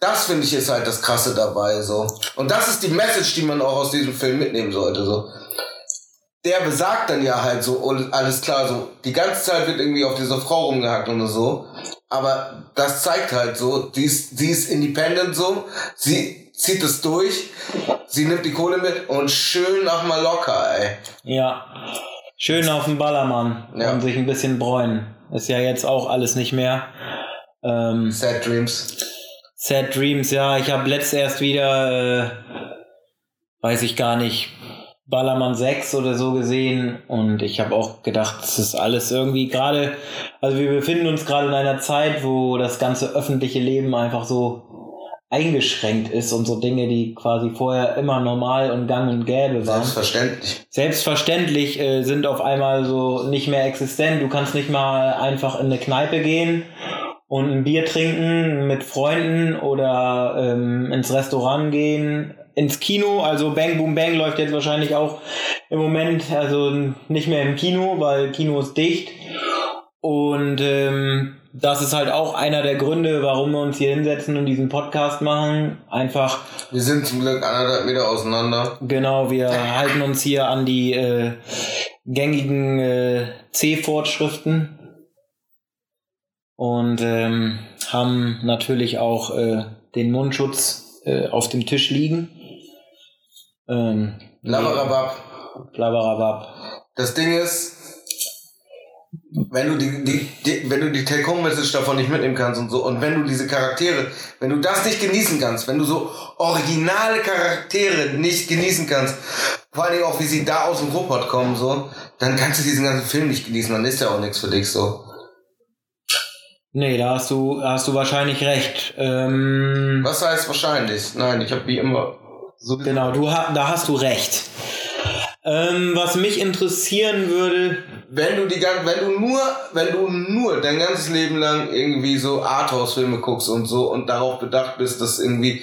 Das 0.00 0.26
finde 0.26 0.46
ich 0.46 0.54
ist 0.54 0.68
halt 0.68 0.86
das 0.86 1.02
Krasse 1.02 1.34
dabei, 1.34 1.82
so. 1.82 2.06
Und 2.36 2.50
das 2.50 2.68
ist 2.68 2.82
die 2.82 2.88
Message, 2.88 3.34
die 3.34 3.42
man 3.42 3.60
auch 3.60 3.76
aus 3.76 3.90
diesem 3.90 4.14
Film 4.14 4.38
mitnehmen 4.38 4.72
sollte, 4.72 5.04
so. 5.04 5.28
Der 6.48 6.60
besagt 6.60 7.10
dann 7.10 7.22
ja 7.22 7.42
halt 7.42 7.62
so, 7.62 7.78
oh, 7.82 7.94
alles 8.10 8.40
klar, 8.40 8.66
so. 8.66 8.88
Die 9.04 9.12
ganze 9.12 9.50
Zeit 9.50 9.66
wird 9.66 9.80
irgendwie 9.80 10.02
auf 10.02 10.14
diese 10.14 10.38
Frau 10.40 10.66
rumgehackt 10.66 11.06
und 11.10 11.26
so. 11.26 11.66
Aber 12.08 12.62
das 12.74 13.02
zeigt 13.02 13.32
halt 13.32 13.58
so, 13.58 13.90
sie 13.92 14.04
ist, 14.04 14.38
sie 14.38 14.48
ist 14.50 14.70
independent 14.70 15.36
so. 15.36 15.64
Sie 15.94 16.50
zieht 16.54 16.82
es 16.82 17.02
durch. 17.02 17.50
Sie 18.06 18.24
nimmt 18.24 18.46
die 18.46 18.52
Kohle 18.54 18.78
mit 18.78 19.10
und 19.10 19.30
schön 19.30 19.84
nach 19.84 20.04
Mallorca, 20.04 20.74
ey. 20.76 20.96
Ja. 21.24 21.66
Schön 22.38 22.66
auf 22.70 22.84
dem 22.86 22.96
Ballermann 22.96 23.68
Ja. 23.76 23.92
und 23.92 24.00
sich 24.00 24.16
ein 24.16 24.24
bisschen 24.24 24.58
bräunen. 24.58 25.14
Ist 25.30 25.48
ja 25.48 25.58
jetzt 25.58 25.84
auch 25.84 26.08
alles 26.08 26.34
nicht 26.34 26.54
mehr. 26.54 26.86
Ähm, 27.62 28.10
Sad 28.10 28.46
Dreams. 28.46 28.96
Sad 29.54 29.94
Dreams, 29.94 30.30
ja, 30.30 30.56
ich 30.56 30.70
habe 30.70 30.88
letzt 30.88 31.12
erst 31.12 31.40
wieder, 31.42 32.24
äh, 32.24 32.30
weiß 33.60 33.82
ich 33.82 33.96
gar 33.96 34.16
nicht, 34.16 34.48
Ballermann 35.08 35.54
6 35.54 35.94
oder 35.94 36.14
so 36.14 36.32
gesehen 36.32 36.98
und 37.08 37.42
ich 37.42 37.60
habe 37.60 37.74
auch 37.74 38.02
gedacht, 38.02 38.36
das 38.42 38.58
ist 38.58 38.74
alles 38.74 39.10
irgendwie 39.10 39.48
gerade, 39.48 39.92
also 40.40 40.58
wir 40.58 40.70
befinden 40.70 41.06
uns 41.06 41.24
gerade 41.24 41.48
in 41.48 41.54
einer 41.54 41.78
Zeit, 41.78 42.22
wo 42.22 42.58
das 42.58 42.78
ganze 42.78 43.14
öffentliche 43.14 43.58
Leben 43.58 43.94
einfach 43.94 44.24
so 44.24 44.62
eingeschränkt 45.30 46.10
ist 46.10 46.32
und 46.32 46.46
so 46.46 46.58
Dinge, 46.60 46.88
die 46.88 47.14
quasi 47.14 47.50
vorher 47.50 47.96
immer 47.96 48.20
normal 48.20 48.70
und 48.70 48.86
gang 48.86 49.10
und 49.10 49.26
gäbe 49.26 49.66
waren 49.66 49.82
Selbstverständlich. 49.82 50.66
selbstverständlich 50.70 51.80
äh, 51.80 52.02
sind 52.02 52.26
auf 52.26 52.40
einmal 52.40 52.84
so 52.84 53.24
nicht 53.24 53.48
mehr 53.48 53.66
existent. 53.66 54.22
Du 54.22 54.28
kannst 54.28 54.54
nicht 54.54 54.70
mal 54.70 55.14
einfach 55.14 55.60
in 55.60 55.66
eine 55.66 55.78
Kneipe 55.78 56.20
gehen 56.20 56.64
und 57.26 57.50
ein 57.50 57.64
Bier 57.64 57.84
trinken 57.84 58.66
mit 58.66 58.82
Freunden 58.82 59.56
oder 59.56 60.34
ähm, 60.38 60.92
ins 60.92 61.12
Restaurant 61.12 61.72
gehen, 61.72 62.34
ins 62.58 62.80
Kino. 62.80 63.20
Also 63.22 63.52
Bang 63.52 63.78
Boom 63.78 63.94
Bang 63.94 64.16
läuft 64.16 64.38
jetzt 64.38 64.52
wahrscheinlich 64.52 64.94
auch 64.94 65.20
im 65.70 65.78
Moment 65.78 66.24
also 66.32 66.72
nicht 67.08 67.28
mehr 67.28 67.42
im 67.42 67.54
Kino, 67.54 67.94
weil 67.98 68.32
Kino 68.32 68.58
ist 68.58 68.76
dicht. 68.76 69.10
Und 70.00 70.60
ähm, 70.60 71.36
das 71.52 71.82
ist 71.82 71.92
halt 71.92 72.10
auch 72.10 72.34
einer 72.34 72.62
der 72.62 72.74
Gründe, 72.74 73.22
warum 73.22 73.52
wir 73.52 73.60
uns 73.60 73.78
hier 73.78 73.94
hinsetzen 73.94 74.36
und 74.36 74.46
diesen 74.46 74.68
Podcast 74.68 75.22
machen. 75.22 75.78
Einfach 75.88 76.40
Wir 76.72 76.82
sind 76.82 77.06
zum 77.06 77.20
Glück 77.20 77.44
anderthalb 77.44 77.86
Meter 77.86 78.08
auseinander. 78.08 78.78
Genau, 78.80 79.30
wir 79.30 79.50
halten 79.76 80.02
uns 80.02 80.22
hier 80.22 80.48
an 80.48 80.66
die 80.66 80.94
äh, 80.94 81.32
gängigen 82.06 82.80
äh, 82.80 83.26
C-Vorschriften 83.52 84.78
und 86.56 87.00
ähm, 87.02 87.60
haben 87.88 88.40
natürlich 88.42 88.98
auch 88.98 89.36
äh, 89.36 89.64
den 89.94 90.10
Mundschutz 90.10 91.02
äh, 91.04 91.28
auf 91.28 91.48
dem 91.48 91.64
Tisch 91.66 91.90
liegen. 91.90 92.37
Ähm, 93.68 94.14
Labarabab. 94.42 95.72
Blabberabab. 95.72 96.54
Das 96.94 97.14
Ding 97.14 97.36
ist, 97.36 97.76
wenn 99.50 99.68
du 99.68 99.76
die, 99.76 100.04
die, 100.04 100.28
die 100.44 100.70
wenn 100.70 100.80
du 100.80 100.90
die 100.90 101.04
Take-Home-Message 101.04 101.72
davon 101.72 101.96
nicht 101.96 102.08
mitnehmen 102.08 102.34
kannst 102.34 102.60
und 102.60 102.70
so, 102.70 102.84
und 102.84 103.00
wenn 103.00 103.20
du 103.20 103.28
diese 103.28 103.46
Charaktere, 103.46 104.06
wenn 104.40 104.50
du 104.50 104.56
das 104.56 104.84
nicht 104.84 105.00
genießen 105.00 105.38
kannst, 105.38 105.68
wenn 105.68 105.78
du 105.78 105.84
so 105.84 106.10
originale 106.38 107.20
Charaktere 107.20 108.14
nicht 108.14 108.48
genießen 108.48 108.86
kannst, 108.86 109.16
vor 109.72 109.90
Dingen 109.90 110.04
auch 110.04 110.18
wie 110.18 110.24
sie 110.24 110.44
da 110.44 110.64
aus 110.64 110.80
dem 110.80 110.90
Ruhrpott 110.90 111.28
kommen, 111.28 111.56
so, 111.56 111.90
dann 112.18 112.36
kannst 112.36 112.60
du 112.60 112.64
diesen 112.64 112.84
ganzen 112.84 113.06
Film 113.06 113.28
nicht 113.28 113.46
genießen, 113.46 113.72
dann 113.72 113.84
ist 113.84 114.00
ja 114.00 114.08
auch 114.08 114.20
nichts 114.20 114.38
für 114.38 114.48
dich 114.48 114.70
so. 114.70 115.04
Nee, 116.72 116.98
da 116.98 117.14
hast 117.14 117.30
du, 117.30 117.60
da 117.60 117.72
hast 117.72 117.88
du 117.88 117.94
wahrscheinlich 117.94 118.42
recht. 118.44 118.94
Ähm, 118.96 120.00
Was 120.04 120.24
heißt 120.24 120.48
wahrscheinlich? 120.48 121.14
Nein, 121.14 121.40
ich 121.40 121.50
habe 121.50 121.66
wie 121.66 121.78
immer 121.78 122.18
so 122.58 122.76
genau, 122.78 123.12
du 123.12 123.24
da 123.24 123.68
hast 123.68 123.88
du 123.88 123.94
recht. 123.94 124.44
Ähm, 125.44 125.92
was 125.94 126.16
mich 126.16 126.40
interessieren 126.40 127.28
würde, 127.28 127.78
wenn 128.10 128.36
du 128.36 128.46
die 128.46 128.58
gan- 128.60 128.84
wenn 128.84 128.98
du 129.00 129.18
nur, 129.18 129.40
wenn 129.72 129.92
du 129.92 130.08
nur 130.08 130.60
dein 130.60 130.78
ganzes 130.78 131.08
Leben 131.08 131.36
lang 131.38 131.72
irgendwie 131.72 132.18
so 132.18 132.42
Arthouse-Filme 132.42 133.18
guckst 133.20 133.48
und 133.48 133.66
so 133.66 133.90
und 133.90 134.08
darauf 134.08 134.40
bedacht 134.40 134.78
bist, 134.78 135.00
dass 135.00 135.18
irgendwie 135.18 135.62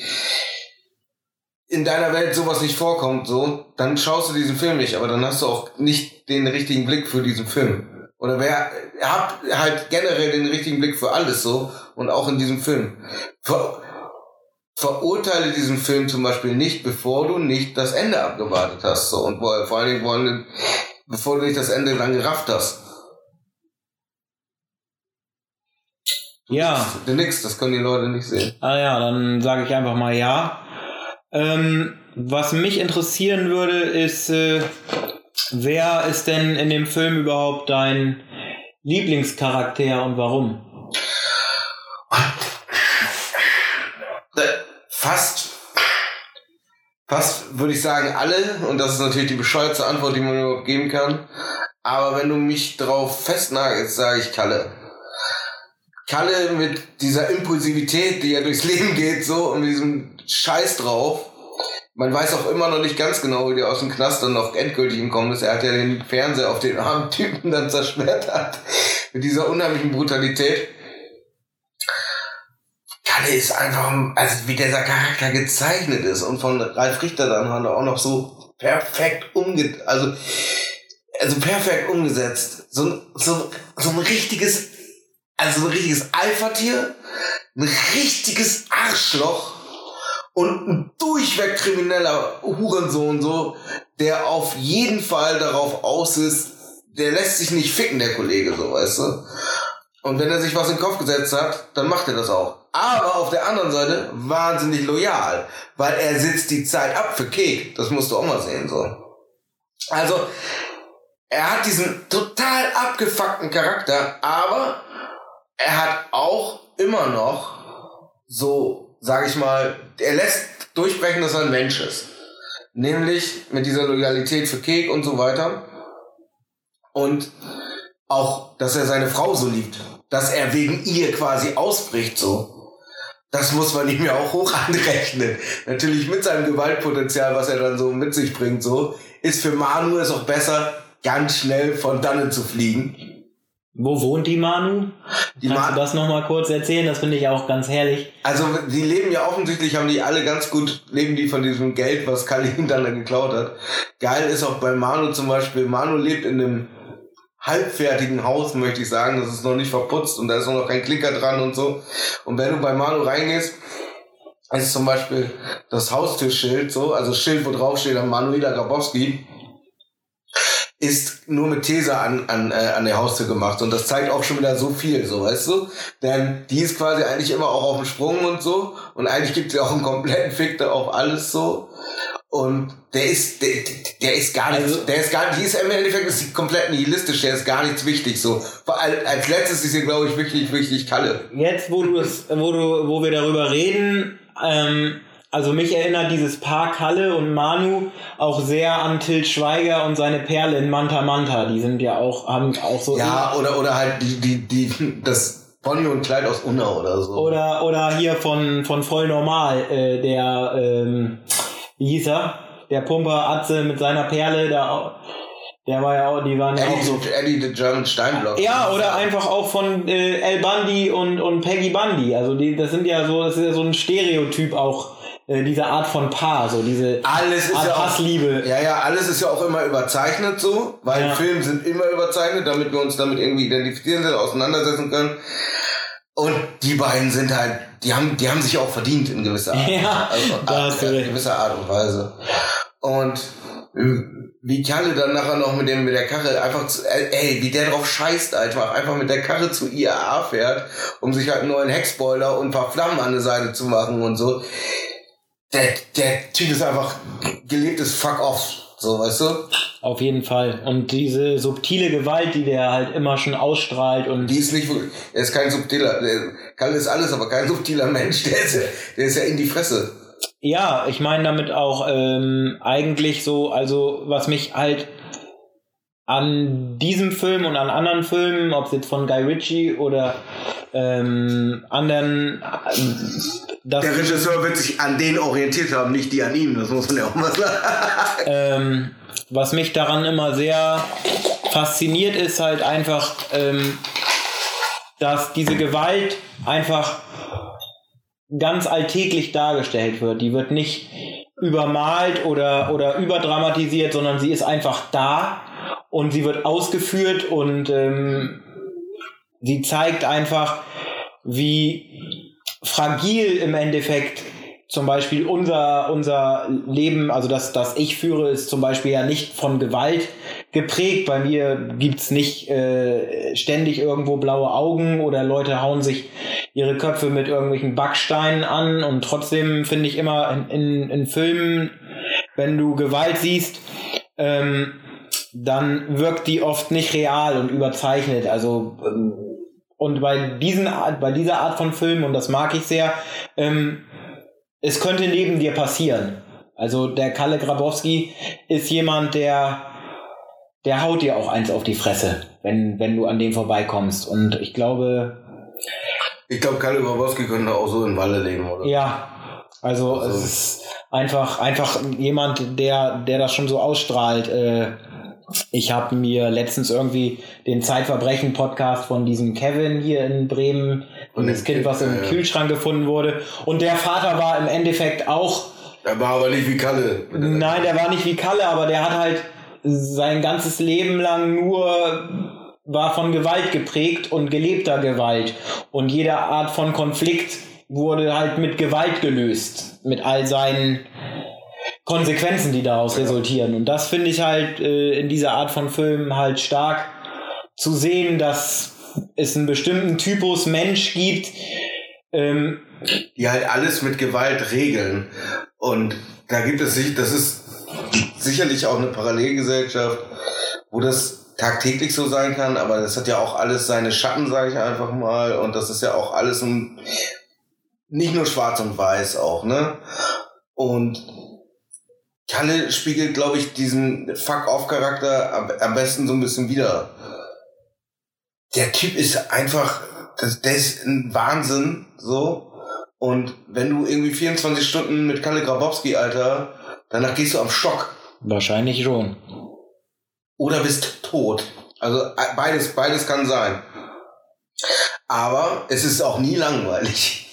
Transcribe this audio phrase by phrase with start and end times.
[1.67, 5.25] in deiner Welt sowas nicht vorkommt, so, dann schaust du diesen Film nicht, aber dann
[5.25, 8.09] hast du auch nicht den richtigen Blick für diesen Film.
[8.17, 12.61] Oder wer hat halt generell den richtigen Blick für alles so und auch in diesem
[12.61, 12.97] Film.
[14.75, 19.09] Verurteile diesen Film zum Beispiel nicht, bevor du nicht das Ende abgewartet hast.
[19.09, 19.17] So.
[19.25, 20.45] Und wo, vor allen Dingen,
[21.07, 22.81] bevor du nicht das Ende dann gerafft hast.
[26.47, 28.55] ja, Du nix, das können die Leute nicht sehen.
[28.61, 30.61] Ah ja, dann sage ich einfach mal ja.
[31.31, 34.61] Ähm, was mich interessieren würde, ist, äh,
[35.51, 38.21] wer ist denn in dem Film überhaupt dein
[38.83, 40.61] Lieblingscharakter und warum?
[44.37, 45.51] Äh, Fast,
[47.07, 50.65] fast würde ich sagen alle, und das ist natürlich die bescheuerte Antwort, die man überhaupt
[50.65, 51.27] geben kann.
[51.83, 54.71] Aber wenn du mich drauf festnagelst, sage ich Kalle.
[56.07, 61.31] Kalle mit dieser Impulsivität, die ja durchs Leben geht, so, und mit diesem Scheiß drauf.
[61.97, 64.53] Man weiß auch immer noch nicht ganz genau, wie der aus dem Knast dann noch
[64.55, 65.43] endgültig gekommen ist.
[65.43, 68.59] Er hat ja den Fernseher auf den armen Typen dann zerschmettert.
[69.13, 70.67] Mit dieser unheimlichen Brutalität.
[73.15, 77.65] Kalle ist einfach, also wie dieser Charakter gezeichnet ist und von Ralf Richter dann halt
[77.65, 80.13] auch noch so perfekt umge, also,
[81.21, 82.63] also perfekt umgesetzt.
[82.71, 84.67] So, ein- so, so ein richtiges,
[85.37, 86.95] also so ein richtiges Alpha-Tier,
[87.57, 89.53] ein richtiges Arschloch
[90.33, 93.55] und ein durchweg krimineller Hurensohn so,
[93.99, 96.47] der auf jeden Fall darauf aus ist,
[96.97, 99.23] der lässt sich nicht ficken, der Kollege, so, weißt du.
[100.03, 102.64] Und wenn er sich was in den Kopf gesetzt hat, dann macht er das auch.
[102.75, 107.73] Aber auf der anderen Seite wahnsinnig loyal, weil er sitzt die Zeit ab für Kek.
[107.75, 108.85] Das musst du auch mal sehen, so.
[109.91, 110.27] Also,
[111.29, 114.81] er hat diesen total abgefuckten Charakter, aber
[115.55, 121.51] er hat auch immer noch so, sag ich mal, er lässt durchbrechen, dass er ein
[121.51, 122.07] Mensch ist.
[122.73, 125.63] Nämlich mit dieser Loyalität für Kek und so weiter.
[126.91, 127.31] Und
[128.09, 129.79] auch, dass er seine Frau so liebt.
[130.09, 132.54] Dass er wegen ihr quasi ausbricht, so.
[133.35, 135.35] Das muss man ihm ja auch hoch anrechnen.
[135.65, 138.97] Natürlich mit seinem Gewaltpotenzial, was er dann so mit sich bringt, so.
[139.21, 142.95] Ist für Manu es auch besser, ganz schnell von dannen zu fliegen.
[143.73, 144.87] Wo wohnt die Manu?
[145.41, 146.85] Die Kannst Ma du das nochmal kurz erzählen?
[146.85, 148.13] Das finde ich auch ganz herrlich.
[148.23, 152.07] Also, die leben ja offensichtlich, haben die alle ganz gut, leben die von diesem Geld,
[152.07, 153.57] was Kali ihnen dann geklaut hat.
[153.99, 156.67] Geil ist auch bei Manu zum Beispiel, Manu lebt in einem
[157.45, 159.21] halbfertigen Haus, möchte ich sagen.
[159.21, 161.83] Das ist noch nicht verputzt und da ist noch kein Klicker dran und so.
[162.25, 163.53] Und wenn du bei Manu reingehst,
[164.51, 165.29] ist zum Beispiel
[165.69, 169.27] das Haustürschild so, also Schild, wo drauf steht, Manuela Grabowski,
[170.77, 173.61] ist nur mit Tesa an, an, äh, an der Haustür gemacht.
[173.61, 175.67] Und das zeigt auch schon wieder so viel, so, weißt du?
[176.01, 178.75] Denn die ist quasi eigentlich immer auch auf dem Sprung und so.
[178.93, 181.69] Und eigentlich gibt sie auch einen kompletten Fick da auf alles so.
[182.35, 183.49] Und der ist, der,
[184.01, 186.69] der ist gar nicht, also, der ist gar nicht, die ist im Endeffekt ist komplett
[186.69, 188.41] nihilistisch, der ist gar nichts wichtig, so.
[188.65, 191.21] Als letztes ist hier, glaube ich, wirklich, wirklich Kalle.
[191.33, 194.99] Jetzt, wo du es, wo du, wo wir darüber reden, ähm,
[195.31, 197.83] also mich erinnert dieses Paar Kalle und Manu
[198.17, 201.45] auch sehr an Til Schweiger und seine Perle in Manta Manta.
[201.45, 202.97] Die sind ja auch, haben auch so.
[202.97, 207.13] Ja, oder, oder halt die, die, die, das Bonnie und Kleid aus Unna oder so.
[207.13, 211.19] Oder, oder hier von, von Voll Normal, äh, der, ähm,
[211.77, 212.39] wie hieß er?
[212.69, 214.99] Der Pumper Atze mit seiner Perle, da,
[215.67, 216.99] der war ja auch, die waren ja auch so.
[217.19, 218.39] Eddie the German Steinblock.
[218.39, 222.15] Ja, oder einfach auch von äh, El Bundy und, und Peggy Bundy.
[222.15, 224.95] Also die, das sind ja so, das ist ja so ein Stereotyp auch
[225.27, 228.43] äh, diese Art von Paar, so diese alles ist Art ja Hassliebe.
[228.45, 231.15] Ja, ja, alles ist ja auch immer überzeichnet so, weil ja.
[231.15, 235.17] Filme sind immer überzeichnet, damit wir uns damit irgendwie identifizieren, auseinandersetzen können.
[236.15, 239.67] Und die beiden sind halt, die haben, die haben sich auch verdient in gewisser Art,
[239.67, 242.13] ja, also, Art, in gewisser Art und Weise.
[242.79, 243.19] Und
[244.47, 247.51] wie Kalle dann nachher noch mit dem mit der Karre einfach zu, äh, ey, wie
[247.51, 250.69] der drauf scheißt einfach, einfach mit der Karre zu IAA fährt,
[251.01, 254.01] um sich halt einen neuen Heckspoiler und ein paar Flammen an der Seite zu machen
[254.01, 254.43] und so.
[255.51, 256.95] Der, der Typ ist einfach
[257.47, 258.64] gelebtes Fuck off.
[258.85, 259.25] So, weißt du?
[259.81, 260.61] Auf jeden Fall.
[260.63, 264.27] Und diese subtile Gewalt, die der halt immer schon ausstrahlt und.
[264.27, 265.99] Die ist nicht wirklich, er ist kein subtiler,
[266.55, 268.61] Kalle ist alles, aber kein subtiler Mensch, der ist ja,
[268.95, 269.91] der ist ja in die Fresse.
[270.39, 274.87] Ja, ich meine damit auch ähm, eigentlich so, also was mich halt
[276.05, 280.15] an diesem Film und an anderen Filmen, ob es jetzt von Guy Ritchie oder
[280.73, 282.41] ähm, anderen.
[282.41, 286.87] Äh, der Regisseur wird sich an denen orientiert haben, nicht die an ihm, das muss
[286.89, 287.51] man ja auch mal sagen.
[288.27, 288.95] Ähm,
[289.29, 290.83] was mich daran immer sehr
[291.51, 293.77] fasziniert, ist halt einfach, ähm,
[294.99, 296.99] dass diese Gewalt einfach
[298.39, 300.21] ganz alltäglich dargestellt wird.
[300.21, 300.89] Die wird nicht
[301.39, 305.41] übermalt oder, oder überdramatisiert, sondern sie ist einfach da
[305.89, 308.43] und sie wird ausgeführt und ähm,
[309.41, 310.63] sie zeigt einfach,
[311.23, 312.25] wie
[312.63, 314.23] fragil im Endeffekt
[314.67, 319.33] zum Beispiel unser, unser Leben, also das, das ich führe, ist zum Beispiel ja nicht
[319.33, 320.09] von Gewalt
[320.51, 321.05] geprägt.
[321.05, 326.09] Bei mir gibt's nicht äh, ständig irgendwo blaue Augen oder Leute hauen sich
[326.53, 331.69] ihre Köpfe mit irgendwelchen Backsteinen an und trotzdem finde ich immer in, in, in Filmen,
[332.35, 333.61] wenn du Gewalt siehst,
[334.17, 334.73] ähm,
[335.37, 338.25] dann wirkt die oft nicht real und überzeichnet.
[338.25, 339.13] Also ähm,
[339.77, 340.69] und bei diesen
[341.01, 342.93] bei dieser Art von Filmen und das mag ich sehr,
[343.35, 343.83] ähm,
[344.61, 346.21] es könnte neben dir passieren.
[346.55, 348.13] Also der Kalle Grabowski
[348.47, 349.61] ist jemand, der
[350.63, 354.07] der haut dir auch eins auf die Fresse, wenn wenn du an dem vorbeikommst.
[354.07, 355.17] Und ich glaube,
[356.29, 358.65] ich glaube, Kalle Grabowski könnte auch so in Walle leben, oder?
[358.65, 359.09] Ja.
[359.61, 364.29] Also, also, es ist einfach einfach jemand, der der das schon so ausstrahlt.
[364.29, 364.71] Äh,
[365.51, 371.43] ich habe mir letztens irgendwie den Zeitverbrechen-Podcast von diesem Kevin hier in Bremen und das
[371.43, 372.09] Kind, was im ja.
[372.09, 373.21] Kühlschrank gefunden wurde.
[373.45, 375.47] Und der Vater war im Endeffekt auch.
[375.83, 377.07] Er war aber nicht wie Kalle.
[377.11, 379.21] Nein, der war nicht wie Kalle, aber der hat halt
[379.63, 382.09] sein ganzes Leben lang nur
[382.65, 385.35] war von Gewalt geprägt und gelebter Gewalt.
[385.71, 389.85] Und jede Art von Konflikt wurde halt mit Gewalt gelöst.
[389.85, 390.79] Mit all seinen
[391.85, 393.53] Konsequenzen, die daraus resultieren.
[393.53, 396.85] Und das finde ich halt äh, in dieser Art von Filmen halt stark
[397.55, 398.73] zu sehen, dass
[399.15, 401.27] es einen bestimmten Typus Mensch gibt,
[402.11, 402.59] ähm,
[403.15, 405.11] die halt alles mit Gewalt regeln.
[405.57, 405.95] Und
[406.27, 407.43] da gibt es sich, das ist
[408.17, 409.99] sicherlich auch eine Parallelgesellschaft,
[410.71, 414.51] wo das tagtäglich so sein kann, aber das hat ja auch alles seine Schatten, sage
[414.51, 416.79] ich einfach mal, und das ist ja auch alles ein,
[417.89, 419.77] nicht nur schwarz und weiß auch, ne?
[420.53, 421.05] Und
[422.27, 426.89] Kalle spiegelt, glaube ich, diesen Fuck-Off-Charakter am, am besten so ein bisschen wieder.
[428.55, 429.81] Der Typ ist einfach,
[430.17, 432.51] das, der ist ein Wahnsinn, so.
[432.97, 436.53] Und wenn du irgendwie 24 Stunden mit Kalle Grabowski, Alter,
[436.89, 437.93] danach gehst du am Schock.
[438.21, 439.17] Wahrscheinlich schon.
[440.37, 441.43] Oder bist tot.
[441.79, 443.61] Also äh, beides, beides kann sein.
[445.07, 447.24] Aber es ist auch nie langweilig.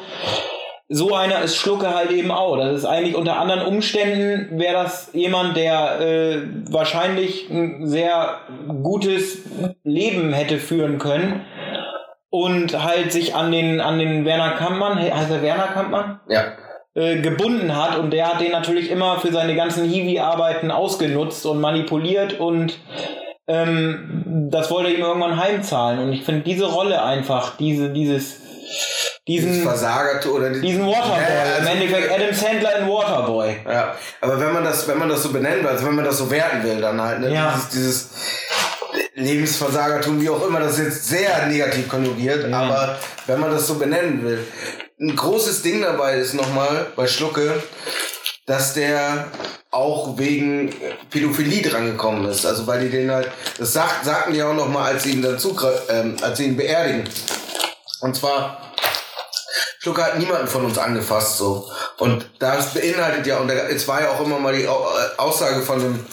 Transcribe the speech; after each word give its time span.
so 0.89 1.15
einer 1.15 1.43
ist 1.43 1.57
Schlucke 1.57 1.95
halt 1.95 2.13
eben 2.13 2.31
auch. 2.31 2.57
Das 2.57 2.77
ist 2.77 2.85
eigentlich 2.85 3.17
unter 3.17 3.39
anderen 3.39 3.63
Umständen 3.63 4.59
wäre 4.59 4.75
das 4.75 5.11
jemand, 5.13 5.57
der 5.57 6.01
äh, 6.01 6.43
wahrscheinlich 6.71 7.51
ein 7.51 7.87
sehr 7.87 8.41
gutes 8.83 9.43
Leben 9.83 10.33
hätte 10.33 10.59
führen 10.59 10.99
können 10.99 11.45
und 12.31 12.83
halt 12.85 13.13
sich 13.13 13.35
an 13.35 13.51
den 13.51 13.81
an 13.81 13.99
den 13.99 14.25
Werner 14.25 14.53
Kampmann, 14.53 14.99
heißt 14.99 15.31
er 15.31 15.43
Werner 15.43 15.69
Kampmann? 15.69 16.21
Ja. 16.29 16.53
Äh, 16.95 17.21
gebunden 17.21 17.77
hat 17.77 17.99
und 17.99 18.13
der 18.13 18.33
hat 18.33 18.41
den 18.41 18.53
natürlich 18.53 18.91
immer 18.91 19.19
für 19.19 19.33
seine 19.33 19.55
ganzen 19.55 19.85
Hiwi-Arbeiten 19.85 20.71
ausgenutzt 20.71 21.45
und 21.47 21.61
manipuliert 21.61 22.39
und 22.39 22.79
ähm, 23.49 24.49
das 24.51 24.71
wollte 24.71 24.91
ihm 24.91 25.03
irgendwann 25.03 25.39
heimzahlen 25.39 25.99
und 25.99 26.13
ich 26.13 26.23
finde 26.23 26.43
diese 26.43 26.67
Rolle 26.67 27.03
einfach, 27.03 27.57
diese, 27.59 27.91
dieses 27.91 28.46
diesen 29.27 29.63
Versager 29.63 30.33
oder 30.33 30.51
diesen 30.51 30.87
Waterboy. 30.87 31.21
Ja, 31.21 31.43
also 31.57 31.71
Im 31.71 31.81
Endeffekt 31.81 32.13
Adam 32.13 32.35
Sandler 32.35 32.79
in 32.79 32.89
Waterboy. 32.89 33.57
Ja, 33.67 33.97
aber 34.21 34.41
wenn 34.41 34.53
man 34.53 34.65
das, 34.65 34.87
wenn 34.87 34.99
man 34.99 35.09
das 35.09 35.23
so 35.23 35.33
benennen 35.33 35.65
will, 35.65 35.71
also 35.71 35.87
wenn 35.87 35.95
man 35.95 36.05
das 36.05 36.19
so 36.19 36.31
werten 36.31 36.63
will, 36.63 36.81
dann 36.81 37.01
halt, 37.01 37.21
ne, 37.21 37.33
ja. 37.33 37.53
dieses, 37.55 37.69
dieses 37.71 38.11
Lebensversagertum, 39.15 40.21
wie 40.21 40.31
auch 40.31 40.47
immer, 40.47 40.61
das 40.61 40.79
ist 40.79 40.85
jetzt 40.85 41.09
sehr 41.09 41.47
negativ 41.47 41.89
konjugiert, 41.89 42.49
ja. 42.49 42.57
aber 42.57 42.99
wenn 43.27 43.41
man 43.41 43.51
das 43.51 43.67
so 43.67 43.75
benennen 43.75 44.23
will, 44.25 44.47
ein 45.01 45.15
großes 45.15 45.63
Ding 45.63 45.83
dabei 45.83 46.15
ist 46.15 46.35
nochmal 46.35 46.87
bei 46.97 47.07
Schlucke, 47.07 47.63
dass 48.47 48.75
der 48.75 49.27
auch 49.71 50.17
wegen 50.17 50.73
Pädophilie 51.11 51.63
drangekommen 51.63 52.25
ist. 52.31 52.47
Also 52.47 52.67
weil 52.67 52.81
die 52.81 52.89
den 52.89 53.11
halt, 53.11 53.31
das 53.59 53.73
sagt, 53.75 54.05
sagten 54.05 54.33
die 54.33 54.43
auch 54.43 54.55
nochmal, 54.55 54.95
als 54.95 55.03
sie 55.03 55.13
ihn 55.13 55.23
dazu, 55.23 55.55
ähm, 55.91 56.17
als 56.23 56.39
sie 56.39 56.47
ihn 56.47 56.57
beerdigen. 56.57 57.05
Und 58.01 58.17
zwar 58.17 58.59
Schlucker 59.87 60.05
hat 60.05 60.19
niemanden 60.19 60.49
von 60.49 60.65
uns 60.65 60.79
angefasst, 60.79 61.39
so. 61.39 61.71
Und 61.99 62.29
das 62.41 62.75
beinhaltet 62.75 63.27
ja, 63.27 63.39
und 63.39 63.49
es 63.51 63.87
war 63.87 64.03
ja 64.03 64.11
auch 64.11 64.21
immer 64.21 64.39
mal 64.39 64.53
die 64.53 64.65
äh, 64.65 64.69
Aussage 65.17 65.63
von 65.63 65.79
dem 65.79 66.05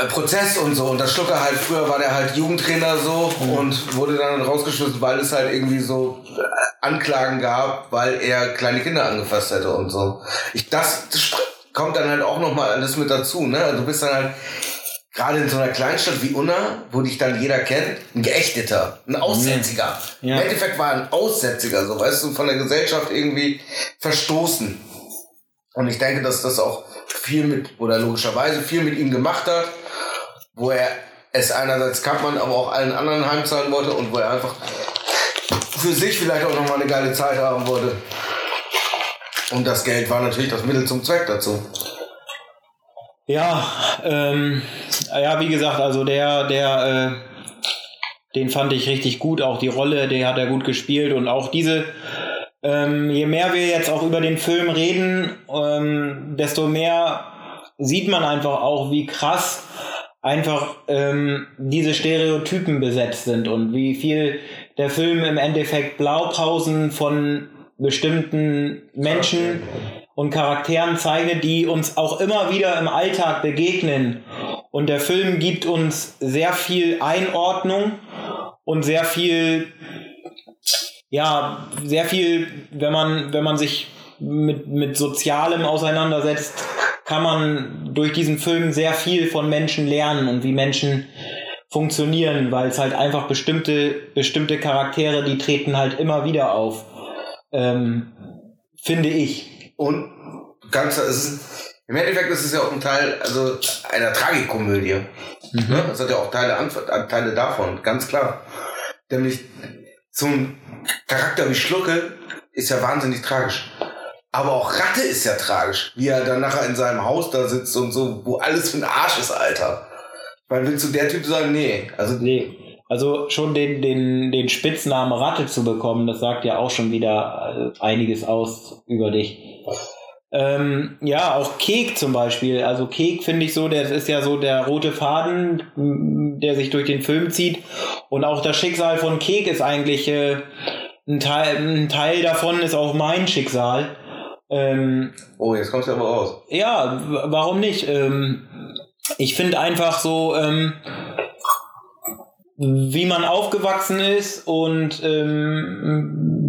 äh, 0.00 0.06
Prozess 0.06 0.58
und 0.58 0.74
so. 0.74 0.86
Und 0.86 0.98
das 0.98 1.12
Schlucker 1.12 1.40
halt, 1.40 1.56
früher 1.56 1.88
war 1.88 1.98
der 1.98 2.12
halt 2.12 2.34
Jugendtrainer 2.36 2.98
so 2.98 3.32
mhm. 3.38 3.50
und 3.50 3.96
wurde 3.96 4.16
dann 4.16 4.42
rausgeschmissen, 4.42 5.00
weil 5.00 5.20
es 5.20 5.32
halt 5.32 5.52
irgendwie 5.52 5.78
so 5.78 6.24
äh, 6.36 6.42
Anklagen 6.80 7.40
gab, 7.40 7.92
weil 7.92 8.20
er 8.20 8.54
kleine 8.54 8.80
Kinder 8.80 9.04
angefasst 9.04 9.52
hätte 9.52 9.70
und 9.70 9.90
so. 9.90 10.20
Ich, 10.54 10.68
das, 10.68 11.08
das 11.10 11.30
kommt 11.72 11.96
dann 11.96 12.08
halt 12.08 12.22
auch 12.22 12.40
nochmal 12.40 12.72
alles 12.72 12.96
mit 12.96 13.10
dazu, 13.10 13.46
ne? 13.46 13.62
Also 13.62 13.78
du 13.78 13.86
bist 13.86 14.02
dann 14.02 14.12
halt, 14.14 14.34
gerade 15.14 15.38
in 15.38 15.48
so 15.48 15.58
einer 15.58 15.72
Kleinstadt 15.72 16.22
wie 16.22 16.34
Unna, 16.34 16.82
wo 16.90 17.00
dich 17.00 17.18
dann 17.18 17.40
jeder 17.40 17.60
kennt, 17.60 17.98
ein 18.14 18.22
Geächteter, 18.22 18.98
ein 19.06 19.16
Aussätziger. 19.16 19.98
Ja. 20.20 20.36
Im 20.36 20.42
Endeffekt 20.42 20.78
war 20.78 20.92
ein 20.92 21.12
Aussätziger, 21.12 21.86
so 21.86 21.98
weißt 21.98 22.24
du, 22.24 22.32
von 22.32 22.48
der 22.48 22.56
Gesellschaft 22.56 23.10
irgendwie 23.10 23.60
verstoßen. 24.00 24.80
Und 25.74 25.88
ich 25.88 25.98
denke, 25.98 26.22
dass 26.22 26.42
das 26.42 26.58
auch 26.58 26.84
viel 27.06 27.44
mit, 27.44 27.70
oder 27.78 27.98
logischerweise 27.98 28.60
viel 28.60 28.82
mit 28.82 28.98
ihm 28.98 29.10
gemacht 29.10 29.46
hat, 29.46 29.66
wo 30.54 30.70
er 30.70 30.88
es 31.32 31.50
einerseits 31.50 32.02
Kampmann, 32.02 32.38
aber 32.38 32.52
auch 32.52 32.72
allen 32.72 32.92
anderen 32.92 33.30
heimzahlen 33.30 33.72
wollte 33.72 33.92
und 33.92 34.12
wo 34.12 34.18
er 34.18 34.30
einfach 34.30 34.54
für 35.78 35.92
sich 35.92 36.18
vielleicht 36.18 36.46
auch 36.46 36.54
nochmal 36.54 36.76
eine 36.80 36.86
geile 36.86 37.12
Zeit 37.12 37.38
haben 37.38 37.66
wollte. 37.66 37.96
Und 39.50 39.64
das 39.64 39.84
Geld 39.84 40.08
war 40.10 40.20
natürlich 40.20 40.50
das 40.50 40.64
Mittel 40.64 40.86
zum 40.86 41.04
Zweck 41.04 41.26
dazu. 41.26 41.64
Ja, 43.26 43.66
ähm, 44.04 44.60
ja, 45.10 45.40
wie 45.40 45.48
gesagt, 45.48 45.80
also 45.80 46.04
der, 46.04 46.44
der, 46.44 47.16
äh, 47.16 48.34
den 48.34 48.50
fand 48.50 48.72
ich 48.74 48.88
richtig 48.88 49.18
gut, 49.18 49.40
auch 49.40 49.58
die 49.58 49.68
Rolle, 49.68 50.08
die 50.08 50.26
hat 50.26 50.36
er 50.36 50.46
gut 50.46 50.64
gespielt. 50.64 51.12
Und 51.14 51.26
auch 51.26 51.50
diese, 51.50 51.86
ähm, 52.62 53.08
je 53.08 53.24
mehr 53.24 53.54
wir 53.54 53.66
jetzt 53.66 53.90
auch 53.90 54.02
über 54.02 54.20
den 54.20 54.36
Film 54.36 54.68
reden, 54.68 55.38
ähm, 55.48 56.34
desto 56.36 56.66
mehr 56.66 57.24
sieht 57.78 58.08
man 58.08 58.24
einfach 58.24 58.60
auch, 58.60 58.90
wie 58.90 59.06
krass 59.06 59.66
einfach 60.20 60.76
ähm, 60.88 61.46
diese 61.58 61.94
Stereotypen 61.94 62.80
besetzt 62.80 63.24
sind 63.24 63.48
und 63.48 63.72
wie 63.72 63.94
viel 63.94 64.40
der 64.76 64.90
Film 64.90 65.24
im 65.24 65.38
Endeffekt 65.38 65.96
Blaupausen 65.96 66.90
von 66.90 67.48
bestimmten 67.78 68.82
Menschen 68.94 69.62
und 70.14 70.30
Charakteren 70.30 70.96
zeige, 70.96 71.36
die 71.36 71.66
uns 71.66 71.96
auch 71.96 72.20
immer 72.20 72.50
wieder 72.50 72.78
im 72.78 72.88
Alltag 72.88 73.42
begegnen. 73.42 74.22
Und 74.70 74.88
der 74.88 75.00
Film 75.00 75.38
gibt 75.38 75.66
uns 75.66 76.16
sehr 76.20 76.52
viel 76.52 77.00
Einordnung 77.00 77.92
und 78.64 78.84
sehr 78.84 79.04
viel, 79.04 79.72
ja, 81.10 81.66
sehr 81.82 82.04
viel, 82.04 82.48
wenn 82.70 82.92
man, 82.92 83.32
wenn 83.32 83.44
man 83.44 83.56
sich 83.56 83.88
mit, 84.18 84.66
mit 84.68 84.96
Sozialem 84.96 85.64
auseinandersetzt, 85.64 86.64
kann 87.04 87.22
man 87.22 87.90
durch 87.92 88.12
diesen 88.12 88.38
Film 88.38 88.72
sehr 88.72 88.94
viel 88.94 89.26
von 89.26 89.48
Menschen 89.48 89.86
lernen 89.86 90.28
und 90.28 90.42
wie 90.42 90.52
Menschen 90.52 91.06
funktionieren, 91.70 92.52
weil 92.52 92.68
es 92.68 92.78
halt 92.78 92.94
einfach 92.94 93.26
bestimmte, 93.26 93.94
bestimmte 94.14 94.58
Charaktere, 94.58 95.24
die 95.24 95.38
treten 95.38 95.76
halt 95.76 95.98
immer 95.98 96.24
wieder 96.24 96.54
auf. 96.54 96.84
Ähm, 97.52 98.12
finde 98.80 99.08
ich. 99.08 99.53
Und 99.76 100.10
ganz, 100.70 100.98
es 100.98 101.24
ist, 101.24 101.74
im 101.86 101.96
Endeffekt 101.96 102.30
ist 102.30 102.44
es 102.44 102.52
ja 102.52 102.60
auch 102.60 102.72
ein 102.72 102.80
Teil 102.80 103.20
also 103.20 103.58
einer 103.90 104.12
Tragikomödie. 104.12 105.04
Mhm. 105.52 105.68
Ne? 105.68 105.84
Das 105.88 106.00
hat 106.00 106.10
ja 106.10 106.16
auch 106.16 106.30
Teile, 106.30 106.56
Teile 107.08 107.34
davon, 107.34 107.82
ganz 107.82 108.08
klar. 108.08 108.42
Nämlich 109.10 109.40
so 110.10 110.26
ein 110.26 110.58
Charakter 111.06 111.48
wie 111.48 111.54
Schlucke 111.54 112.12
ist 112.52 112.70
ja 112.70 112.80
wahnsinnig 112.82 113.22
tragisch. 113.22 113.70
Aber 114.32 114.52
auch 114.52 114.72
Ratte 114.72 115.02
ist 115.02 115.24
ja 115.24 115.34
tragisch, 115.36 115.92
wie 115.94 116.08
er 116.08 116.24
dann 116.24 116.40
nachher 116.40 116.66
in 116.66 116.74
seinem 116.74 117.04
Haus 117.04 117.30
da 117.30 117.46
sitzt 117.46 117.76
und 117.76 117.92
so, 117.92 118.22
wo 118.24 118.38
alles 118.38 118.70
für 118.70 118.78
ein 118.78 118.84
Arsch 118.84 119.18
ist, 119.18 119.30
Alter. 119.30 119.86
Weil 120.48 120.66
willst 120.66 120.84
du 120.84 120.92
der 120.92 121.08
Typ 121.08 121.24
sagen, 121.24 121.52
nee, 121.52 121.90
also 121.96 122.14
Nee. 122.14 122.58
Also 122.88 123.30
schon 123.30 123.54
den, 123.54 123.80
den, 123.80 124.30
den 124.30 124.48
Spitznamen 124.48 125.12
Ratte 125.12 125.46
zu 125.46 125.64
bekommen, 125.64 126.06
das 126.06 126.20
sagt 126.20 126.44
ja 126.44 126.58
auch 126.58 126.70
schon 126.70 126.92
wieder 126.92 127.72
äh, 127.74 127.80
einiges 127.80 128.24
aus 128.24 128.82
über 128.86 129.10
dich. 129.10 129.38
Ähm, 130.32 130.98
ja, 131.00 131.36
auch 131.36 131.58
Kek 131.58 131.96
zum 131.96 132.12
Beispiel. 132.12 132.64
Also 132.64 132.88
Kek 132.88 133.22
finde 133.22 133.46
ich 133.46 133.54
so, 133.54 133.68
das 133.68 133.90
ist 133.90 134.08
ja 134.08 134.20
so 134.20 134.36
der 134.36 134.66
rote 134.66 134.90
Faden, 134.90 135.62
der 136.42 136.56
sich 136.56 136.70
durch 136.70 136.86
den 136.86 137.02
Film 137.02 137.30
zieht. 137.30 137.62
Und 138.08 138.24
auch 138.24 138.42
das 138.42 138.56
Schicksal 138.56 138.98
von 138.98 139.20
Kek 139.20 139.46
ist 139.46 139.62
eigentlich 139.62 140.08
äh, 140.08 140.38
ein, 141.06 141.20
Teil, 141.20 141.56
ein 141.56 141.88
Teil 141.88 142.22
davon 142.22 142.60
ist 142.60 142.74
auch 142.74 142.94
mein 142.94 143.28
Schicksal. 143.28 143.96
Ähm, 144.50 145.12
oh, 145.38 145.54
jetzt 145.54 145.70
kommst 145.70 145.86
du 145.86 145.92
aber 145.92 146.04
raus. 146.04 146.42
ja, 146.48 147.00
warum 147.26 147.60
nicht? 147.60 147.88
Ähm, 147.88 148.48
ich 149.18 149.36
finde 149.36 149.60
einfach 149.60 150.00
so, 150.00 150.34
ähm, 150.34 150.72
wie 152.56 153.06
man 153.06 153.24
aufgewachsen 153.24 154.00
ist 154.00 154.46
und 154.46 155.02
ähm, 155.04 156.43